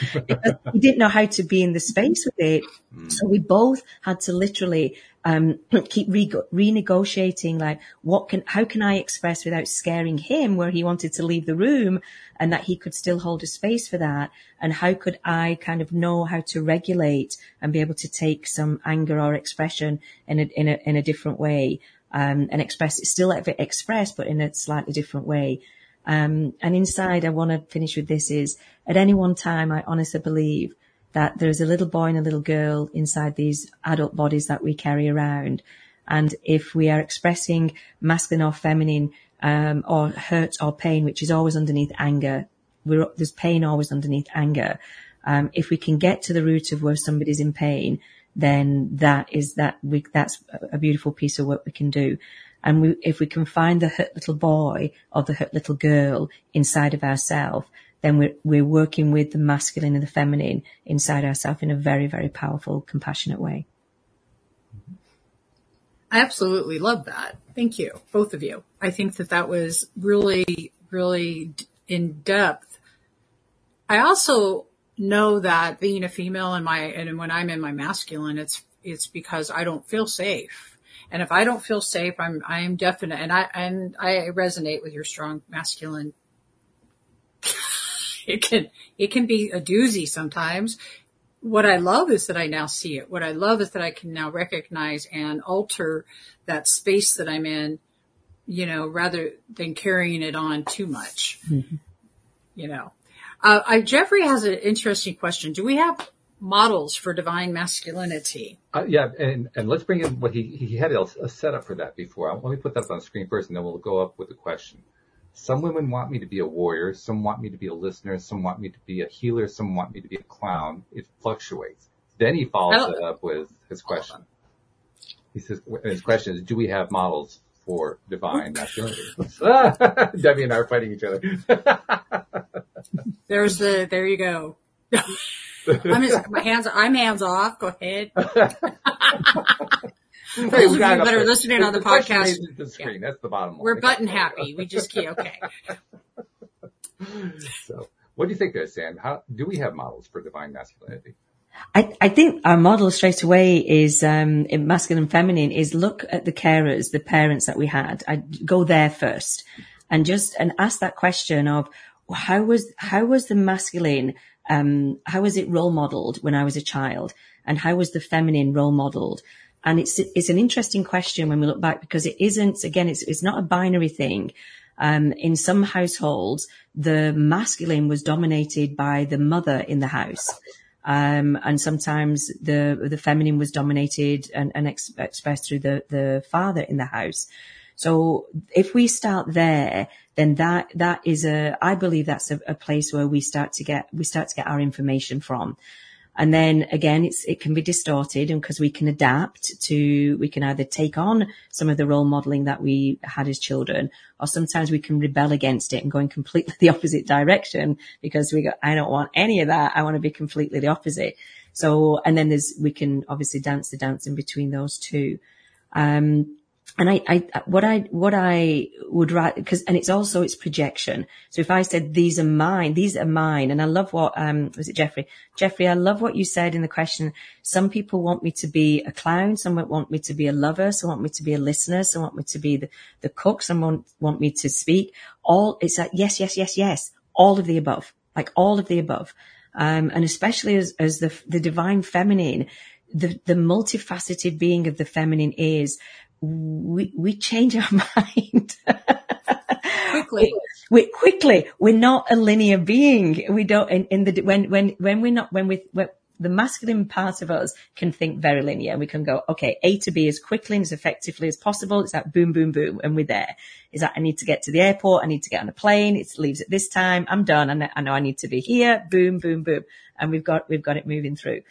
he 0.72 0.78
didn't 0.78 0.98
know 0.98 1.08
how 1.08 1.26
to 1.26 1.42
be 1.42 1.64
in 1.64 1.72
the 1.72 1.80
space 1.80 2.24
with 2.24 2.38
it. 2.38 2.62
Mm. 2.94 3.10
So 3.10 3.26
we 3.26 3.40
both 3.40 3.82
had 4.02 4.20
to 4.20 4.32
literally, 4.32 4.98
um, 5.24 5.58
keep 5.88 6.08
re- 6.10 6.32
renegotiating, 6.52 7.58
like, 7.58 7.80
what 8.02 8.28
can, 8.28 8.42
how 8.46 8.64
can 8.64 8.82
I 8.82 8.96
express 8.96 9.44
without 9.44 9.68
scaring 9.68 10.18
him 10.18 10.56
where 10.56 10.70
he 10.70 10.84
wanted 10.84 11.12
to 11.14 11.26
leave 11.26 11.46
the 11.46 11.54
room 11.54 12.00
and 12.36 12.52
that 12.52 12.64
he 12.64 12.76
could 12.76 12.94
still 12.94 13.20
hold 13.20 13.42
a 13.42 13.46
space 13.46 13.88
for 13.88 13.98
that? 13.98 14.30
And 14.60 14.72
how 14.72 14.94
could 14.94 15.18
I 15.24 15.58
kind 15.60 15.80
of 15.80 15.92
know 15.92 16.24
how 16.24 16.40
to 16.48 16.62
regulate 16.62 17.36
and 17.60 17.72
be 17.72 17.80
able 17.80 17.94
to 17.94 18.08
take 18.08 18.46
some 18.46 18.80
anger 18.84 19.20
or 19.20 19.34
expression 19.34 20.00
in 20.26 20.40
a, 20.40 20.50
in 20.56 20.68
a, 20.68 20.78
in 20.84 20.96
a 20.96 21.02
different 21.02 21.38
way? 21.38 21.80
Um, 22.14 22.48
and 22.52 22.60
express 22.60 22.98
it 22.98 23.06
still 23.06 23.32
express, 23.32 24.12
but 24.12 24.26
in 24.26 24.42
a 24.42 24.52
slightly 24.52 24.92
different 24.92 25.26
way. 25.26 25.62
Um, 26.04 26.52
and 26.60 26.76
inside, 26.76 27.24
I 27.24 27.30
want 27.30 27.52
to 27.52 27.72
finish 27.72 27.96
with 27.96 28.06
this 28.06 28.30
is 28.30 28.58
at 28.86 28.96
any 28.98 29.14
one 29.14 29.34
time, 29.34 29.72
I 29.72 29.82
honestly 29.86 30.20
believe 30.20 30.74
that 31.12 31.38
there's 31.38 31.60
a 31.60 31.66
little 31.66 31.86
boy 31.86 32.06
and 32.06 32.18
a 32.18 32.22
little 32.22 32.40
girl 32.40 32.88
inside 32.94 33.36
these 33.36 33.70
adult 33.84 34.16
bodies 34.16 34.46
that 34.46 34.62
we 34.62 34.74
carry 34.74 35.08
around. 35.08 35.62
And 36.08 36.34
if 36.42 36.74
we 36.74 36.90
are 36.90 37.00
expressing 37.00 37.72
masculine 38.00 38.42
or 38.42 38.52
feminine, 38.52 39.12
um, 39.42 39.84
or 39.86 40.08
hurt 40.08 40.56
or 40.60 40.72
pain, 40.72 41.04
which 41.04 41.22
is 41.22 41.30
always 41.30 41.56
underneath 41.56 41.92
anger, 41.98 42.46
there's 42.84 43.32
pain 43.32 43.64
always 43.64 43.92
underneath 43.92 44.28
anger. 44.34 44.78
Um, 45.24 45.50
if 45.52 45.70
we 45.70 45.76
can 45.76 45.98
get 45.98 46.22
to 46.22 46.32
the 46.32 46.44
root 46.44 46.72
of 46.72 46.82
where 46.82 46.96
somebody's 46.96 47.40
in 47.40 47.52
pain, 47.52 48.00
then 48.34 48.88
that 48.96 49.28
is 49.32 49.54
that 49.54 49.78
we, 49.82 50.04
that's 50.12 50.42
a 50.72 50.78
beautiful 50.78 51.12
piece 51.12 51.38
of 51.38 51.46
work 51.46 51.62
we 51.66 51.72
can 51.72 51.90
do. 51.90 52.18
And 52.64 52.80
we, 52.80 52.96
if 53.02 53.20
we 53.20 53.26
can 53.26 53.44
find 53.44 53.80
the 53.80 53.88
hurt 53.88 54.14
little 54.14 54.34
boy 54.34 54.92
or 55.12 55.22
the 55.22 55.34
hurt 55.34 55.52
little 55.52 55.74
girl 55.74 56.30
inside 56.54 56.94
of 56.94 57.04
ourselves, 57.04 57.66
then 58.02 58.18
we're, 58.18 58.34
we're 58.44 58.64
working 58.64 59.12
with 59.12 59.30
the 59.30 59.38
masculine 59.38 59.94
and 59.94 60.02
the 60.02 60.08
feminine 60.08 60.62
inside 60.84 61.24
ourselves 61.24 61.62
in 61.62 61.70
a 61.70 61.76
very, 61.76 62.06
very 62.06 62.28
powerful, 62.28 62.80
compassionate 62.82 63.40
way. 63.40 63.66
I 66.10 66.20
absolutely 66.20 66.78
love 66.78 67.06
that. 67.06 67.36
Thank 67.54 67.78
you, 67.78 67.92
both 68.12 68.34
of 68.34 68.42
you. 68.42 68.64
I 68.80 68.90
think 68.90 69.16
that 69.16 69.30
that 69.30 69.48
was 69.48 69.88
really, 69.96 70.72
really 70.90 71.54
in 71.88 72.20
depth. 72.20 72.78
I 73.88 73.98
also 73.98 74.66
know 74.98 75.40
that 75.40 75.80
being 75.80 76.04
a 76.04 76.08
female 76.08 76.54
and 76.54 76.64
my, 76.64 76.80
and 76.80 77.18
when 77.18 77.30
I'm 77.30 77.48
in 77.48 77.60
my 77.60 77.72
masculine, 77.72 78.36
it's, 78.36 78.62
it's 78.82 79.06
because 79.06 79.50
I 79.50 79.64
don't 79.64 79.86
feel 79.86 80.06
safe 80.06 80.72
and 81.12 81.20
if 81.20 81.30
I 81.30 81.44
don't 81.44 81.62
feel 81.62 81.82
safe, 81.82 82.14
I'm, 82.18 82.42
I 82.48 82.60
am 82.60 82.76
definite. 82.76 83.20
And 83.20 83.30
I, 83.30 83.46
and 83.52 83.94
I 83.98 84.30
resonate 84.34 84.82
with 84.82 84.94
your 84.94 85.04
strong 85.04 85.42
masculine. 85.46 86.14
it 88.26 88.42
can, 88.42 88.70
it 88.98 89.10
can 89.10 89.26
be 89.26 89.50
a 89.50 89.60
doozy 89.60 90.06
sometimes. 90.06 90.78
What 91.40 91.66
I 91.66 91.76
love 91.78 92.10
is 92.10 92.28
that 92.28 92.36
I 92.36 92.46
now 92.46 92.66
see 92.66 92.98
it. 92.98 93.10
What 93.10 93.22
I 93.22 93.32
love 93.32 93.60
is 93.60 93.72
that 93.72 93.82
I 93.82 93.90
can 93.90 94.12
now 94.12 94.30
recognize 94.30 95.06
and 95.12 95.42
alter 95.42 96.04
that 96.46 96.68
space 96.68 97.16
that 97.16 97.28
I'm 97.28 97.46
in, 97.46 97.80
you 98.46 98.66
know, 98.66 98.86
rather 98.86 99.32
than 99.52 99.74
carrying 99.74 100.22
it 100.22 100.36
on 100.36 100.64
too 100.64 100.86
much, 100.86 101.40
mm-hmm. 101.50 101.76
you 102.54 102.68
know. 102.68 102.92
Uh, 103.42 103.60
I, 103.66 103.80
Jeffrey 103.80 104.22
has 104.22 104.44
an 104.44 104.54
interesting 104.54 105.16
question. 105.16 105.52
Do 105.52 105.64
we 105.64 105.76
have 105.76 106.08
models 106.42 106.96
for 106.96 107.14
divine 107.14 107.52
masculinity. 107.52 108.58
Uh, 108.74 108.84
yeah, 108.86 109.08
and, 109.18 109.48
and 109.54 109.68
let's 109.68 109.84
bring 109.84 110.00
in 110.00 110.18
what 110.18 110.34
he, 110.34 110.42
he 110.42 110.76
had 110.76 110.90
a, 110.90 111.02
a 111.22 111.28
setup 111.28 111.64
for 111.64 111.76
that 111.76 111.94
before. 111.94 112.34
Let 112.34 112.50
me 112.50 112.56
put 112.56 112.74
that 112.74 112.84
on 112.90 112.98
the 112.98 113.04
screen 113.04 113.28
first 113.28 113.48
and 113.48 113.56
then 113.56 113.64
we'll 113.64 113.78
go 113.78 114.02
up 114.02 114.18
with 114.18 114.28
the 114.28 114.34
question. 114.34 114.82
Some 115.34 115.62
women 115.62 115.90
want 115.90 116.10
me 116.10 116.18
to 116.18 116.26
be 116.26 116.40
a 116.40 116.46
warrior, 116.46 116.94
some 116.94 117.22
want 117.22 117.40
me 117.40 117.48
to 117.50 117.56
be 117.56 117.68
a 117.68 117.74
listener, 117.74 118.18
some 118.18 118.42
want 118.42 118.60
me 118.60 118.68
to 118.68 118.78
be 118.86 119.00
a 119.00 119.08
healer, 119.08 119.48
some 119.48 119.74
want 119.74 119.92
me 119.92 120.00
to 120.00 120.08
be 120.08 120.16
a 120.16 120.22
clown. 120.22 120.84
It 120.92 121.06
fluctuates. 121.20 121.88
Then 122.18 122.34
he 122.34 122.44
follows 122.44 122.86
oh. 122.88 122.92
it 122.92 123.02
up 123.02 123.22
with 123.22 123.48
his 123.68 123.82
question. 123.82 124.18
He 125.32 125.40
says, 125.40 125.62
his 125.84 126.02
question 126.02 126.36
is, 126.36 126.42
do 126.42 126.54
we 126.54 126.68
have 126.68 126.90
models 126.90 127.40
for 127.64 127.98
divine 128.10 128.52
masculinity? 128.56 129.02
Debbie 130.20 130.44
and 130.44 130.52
I 130.52 130.56
are 130.56 130.68
fighting 130.68 130.92
each 130.92 131.02
other. 131.02 131.20
There's 133.28 133.58
the, 133.58 133.88
there 133.90 134.06
you 134.06 134.18
go. 134.18 134.56
I'm 134.92 136.02
just, 136.02 136.28
my 136.28 136.42
hands, 136.42 136.68
I'm 136.72 136.94
hands 136.94 137.22
off. 137.22 137.58
Go 137.58 137.74
ahead. 137.80 138.12
Hey, 140.34 140.48
Those 140.48 140.64
of 140.64 140.72
you 140.72 140.78
that 140.78 141.14
are 141.14 141.24
listening 141.24 141.62
on 141.62 141.72
the, 141.72 141.80
the 141.80 141.84
podcast, 141.84 142.38
the 142.56 142.66
screen. 142.66 143.00
Yeah. 143.00 143.08
That's 143.08 143.20
the 143.20 143.28
bottom 143.28 143.54
line. 143.54 143.62
We're 143.62 143.80
button 143.80 144.06
happy. 144.06 144.54
We 144.56 144.66
just 144.66 144.92
can't. 144.92 145.18
Okay. 145.18 145.38
so, 147.64 147.88
what 148.14 148.26
do 148.26 148.32
you 148.32 148.38
think 148.38 148.54
there, 148.54 148.66
Sand? 148.66 148.98
How 149.02 149.24
do 149.34 149.46
we 149.46 149.58
have 149.58 149.74
models 149.74 150.08
for 150.08 150.22
divine 150.22 150.52
masculinity? 150.52 151.14
I, 151.74 151.94
I 152.00 152.08
think 152.08 152.42
our 152.46 152.56
model 152.56 152.90
straight 152.90 153.22
away 153.22 153.58
is 153.58 154.02
um, 154.02 154.46
in 154.46 154.66
masculine 154.66 155.04
and 155.04 155.10
feminine 155.10 155.52
is 155.52 155.74
look 155.74 156.04
at 156.08 156.24
the 156.24 156.32
carers, 156.32 156.90
the 156.90 157.00
parents 157.00 157.46
that 157.46 157.58
we 157.58 157.66
had. 157.66 158.02
I 158.08 158.16
go 158.16 158.64
there 158.64 158.88
first 158.88 159.44
and 159.90 160.06
just 160.06 160.34
and 160.38 160.52
ask 160.58 160.80
that 160.80 160.96
question 160.96 161.48
of 161.48 161.68
how 162.12 162.42
was 162.42 162.72
how 162.78 163.04
was 163.04 163.28
the 163.28 163.34
masculine 163.34 164.14
um, 164.48 164.98
how 165.06 165.22
was 165.22 165.36
it 165.36 165.48
role 165.48 165.70
modeled 165.70 166.18
when 166.22 166.34
I 166.34 166.44
was 166.44 166.56
a 166.56 166.62
child? 166.62 167.14
And 167.44 167.58
how 167.58 167.74
was 167.74 167.90
the 167.90 168.00
feminine 168.00 168.52
role 168.52 168.72
modeled? 168.72 169.22
And 169.64 169.78
it's, 169.78 169.98
it's 169.98 170.28
an 170.28 170.38
interesting 170.38 170.84
question 170.84 171.28
when 171.28 171.40
we 171.40 171.46
look 171.46 171.60
back 171.60 171.80
because 171.80 172.06
it 172.06 172.16
isn't, 172.18 172.64
again, 172.64 172.88
it's, 172.88 173.02
it's 173.02 173.22
not 173.22 173.38
a 173.38 173.42
binary 173.42 173.88
thing. 173.88 174.32
Um, 174.78 175.12
in 175.12 175.36
some 175.36 175.62
households, 175.62 176.48
the 176.74 177.12
masculine 177.12 177.88
was 177.88 178.02
dominated 178.02 178.76
by 178.76 179.04
the 179.04 179.18
mother 179.18 179.58
in 179.58 179.78
the 179.78 179.86
house. 179.86 180.28
Um, 180.84 181.38
and 181.44 181.60
sometimes 181.60 182.28
the, 182.40 182.88
the 182.90 182.96
feminine 182.96 183.38
was 183.38 183.52
dominated 183.52 184.30
and, 184.34 184.50
and 184.54 184.66
ex- 184.66 184.92
expressed 184.98 185.48
through 185.48 185.60
the, 185.60 185.84
the 185.88 186.24
father 186.28 186.62
in 186.62 186.76
the 186.76 186.86
house. 186.86 187.28
So 187.76 188.26
if 188.54 188.74
we 188.74 188.88
start 188.88 189.32
there, 189.32 189.88
then 190.16 190.34
that, 190.36 190.72
that 190.74 191.00
is 191.04 191.24
a, 191.24 191.56
I 191.62 191.74
believe 191.76 192.06
that's 192.06 192.30
a, 192.30 192.40
a 192.48 192.54
place 192.54 192.92
where 192.92 193.06
we 193.06 193.20
start 193.20 193.52
to 193.54 193.64
get, 193.64 193.88
we 193.92 194.04
start 194.04 194.28
to 194.28 194.34
get 194.34 194.46
our 194.46 194.60
information 194.60 195.20
from. 195.20 195.56
And 196.16 196.32
then 196.32 196.66
again, 196.70 197.04
it's, 197.04 197.24
it 197.24 197.40
can 197.40 197.54
be 197.54 197.62
distorted 197.62 198.30
and 198.30 198.40
because 198.40 198.60
we 198.60 198.70
can 198.70 198.86
adapt 198.86 199.60
to, 199.62 200.16
we 200.18 200.28
can 200.28 200.42
either 200.42 200.64
take 200.64 200.98
on 200.98 201.28
some 201.50 201.70
of 201.70 201.78
the 201.78 201.86
role 201.86 202.04
modeling 202.04 202.44
that 202.44 202.60
we 202.60 202.98
had 203.02 203.28
as 203.28 203.38
children, 203.38 203.90
or 204.20 204.26
sometimes 204.26 204.70
we 204.70 204.78
can 204.78 204.98
rebel 204.98 205.32
against 205.32 205.72
it 205.72 205.82
and 205.82 205.90
go 205.90 205.98
in 205.98 206.08
completely 206.08 206.54
the 206.60 206.68
opposite 206.68 207.06
direction 207.06 207.78
because 208.02 208.32
we 208.32 208.42
go, 208.42 208.50
I 208.62 208.74
don't 208.74 208.90
want 208.90 209.10
any 209.14 209.40
of 209.40 209.48
that. 209.48 209.72
I 209.74 209.82
want 209.82 209.96
to 209.96 210.00
be 210.00 210.10
completely 210.10 210.60
the 210.60 210.68
opposite. 210.68 211.16
So, 211.54 212.00
and 212.04 212.16
then 212.16 212.28
there's, 212.28 212.54
we 212.60 212.72
can 212.72 213.04
obviously 213.08 213.40
dance 213.40 213.70
the 213.70 213.78
dance 213.78 214.06
in 214.06 214.14
between 214.14 214.50
those 214.50 214.78
two. 214.78 215.18
Um, 215.72 216.36
and 216.78 216.88
I, 216.88 217.02
I, 217.06 217.42
what 217.44 217.64
I, 217.64 217.80
what 217.90 218.14
I 218.14 218.68
would 218.88 219.12
write, 219.12 219.34
because, 219.34 219.62
and 219.64 219.76
it's 219.76 219.90
also, 219.90 220.22
it's 220.22 220.34
projection. 220.34 221.06
So 221.28 221.42
if 221.42 221.50
I 221.50 221.62
said, 221.62 221.92
these 221.92 222.18
are 222.18 222.24
mine, 222.24 222.72
these 222.72 222.96
are 222.96 223.04
mine. 223.04 223.50
And 223.50 223.60
I 223.60 223.66
love 223.66 223.92
what, 223.92 224.14
um, 224.16 224.50
was 224.56 224.68
it 224.68 224.76
Jeffrey? 224.76 225.06
Jeffrey, 225.36 225.68
I 225.68 225.74
love 225.74 226.00
what 226.00 226.16
you 226.16 226.24
said 226.24 226.54
in 226.54 226.62
the 226.62 226.68
question. 226.68 227.12
Some 227.42 227.68
people 227.68 228.02
want 228.02 228.22
me 228.22 228.30
to 228.32 228.46
be 228.46 228.82
a 228.84 228.92
clown. 228.92 229.36
Some 229.36 229.56
want 229.56 229.90
me 229.90 229.98
to 229.98 230.14
be 230.14 230.28
a 230.28 230.32
lover. 230.32 230.72
Some 230.72 230.88
want 230.88 231.02
me 231.02 231.10
to 231.10 231.22
be 231.22 231.34
a 231.34 231.38
listener. 231.38 231.84
Some 231.84 232.02
want 232.02 232.14
me 232.14 232.22
to 232.24 232.38
be 232.38 232.56
the, 232.56 232.70
the 233.02 233.10
cook. 233.10 233.42
Some 233.42 233.60
want, 233.60 233.86
want 234.00 234.20
me 234.20 234.30
to 234.30 234.48
speak. 234.48 234.94
All, 235.22 235.58
it's 235.60 235.78
like, 235.78 235.90
yes, 235.92 236.20
yes, 236.20 236.38
yes, 236.38 236.56
yes. 236.56 236.90
All 237.14 237.38
of 237.38 237.44
the 237.44 237.58
above, 237.58 237.92
like 238.16 238.30
all 238.34 238.58
of 238.58 238.68
the 238.68 238.78
above. 238.78 239.14
Um, 239.54 239.90
and 239.92 240.04
especially 240.04 240.56
as, 240.56 240.74
as 240.78 241.00
the, 241.00 241.12
the 241.28 241.38
divine 241.38 241.82
feminine, 241.82 242.46
the, 242.94 243.20
the 243.24 243.34
multifaceted 243.34 244.38
being 244.38 244.66
of 244.66 244.76
the 244.76 244.84
feminine 244.84 245.32
is 245.32 245.78
we, 246.22 246.92
we 246.96 247.16
change 247.16 247.56
our 247.56 247.68
mind. 247.96 248.56
quickly. 249.90 250.32
We, 250.70 250.86
quickly. 250.86 251.46
We're 251.58 251.76
not 251.76 252.10
a 252.10 252.16
linear 252.16 252.58
being. 252.58 253.34
We 253.34 253.44
don't, 253.44 253.70
in, 253.70 253.84
in 253.86 254.04
the, 254.04 254.22
when, 254.22 254.48
when, 254.48 254.70
when 254.78 255.00
we're 255.00 255.12
not, 255.12 255.32
when 255.32 255.48
we, 255.48 255.64
when, 255.72 255.88
the 256.20 256.28
masculine 256.28 256.84
part 256.84 257.20
of 257.20 257.30
us 257.30 257.52
can 257.74 257.90
think 257.90 258.20
very 258.20 258.42
linear. 258.42 258.72
And 258.72 258.80
we 258.80 258.86
can 258.86 259.02
go, 259.02 259.22
okay, 259.28 259.58
A 259.64 259.78
to 259.78 259.90
B 259.90 260.06
as 260.06 260.20
quickly 260.20 260.56
and 260.56 260.62
as 260.62 260.72
effectively 260.72 261.26
as 261.26 261.36
possible. 261.36 261.80
It's 261.80 261.92
that 261.92 262.12
boom, 262.12 262.32
boom, 262.32 262.52
boom. 262.52 262.80
And 262.84 262.94
we're 262.94 263.04
there. 263.04 263.36
Is 263.72 263.80
that 263.80 263.94
I 263.96 264.00
need 264.00 264.18
to 264.18 264.24
get 264.24 264.42
to 264.42 264.52
the 264.52 264.60
airport. 264.60 265.02
I 265.02 265.08
need 265.08 265.24
to 265.24 265.30
get 265.30 265.42
on 265.42 265.48
a 265.48 265.52
plane. 265.52 265.96
It 265.96 266.08
leaves 266.18 266.40
at 266.40 266.48
this 266.48 266.68
time. 266.68 267.06
I'm 267.08 267.24
done. 267.24 267.58
Know, 267.58 267.68
I 267.74 267.80
know 267.80 267.92
I 267.92 268.00
need 268.00 268.18
to 268.18 268.28
be 268.28 268.40
here. 268.40 268.86
Boom, 268.90 269.18
boom, 269.18 269.42
boom. 269.42 269.64
And 269.98 270.10
we've 270.10 270.24
got, 270.24 270.48
we've 270.48 270.62
got 270.62 270.76
it 270.76 270.86
moving 270.86 271.16
through. 271.16 271.42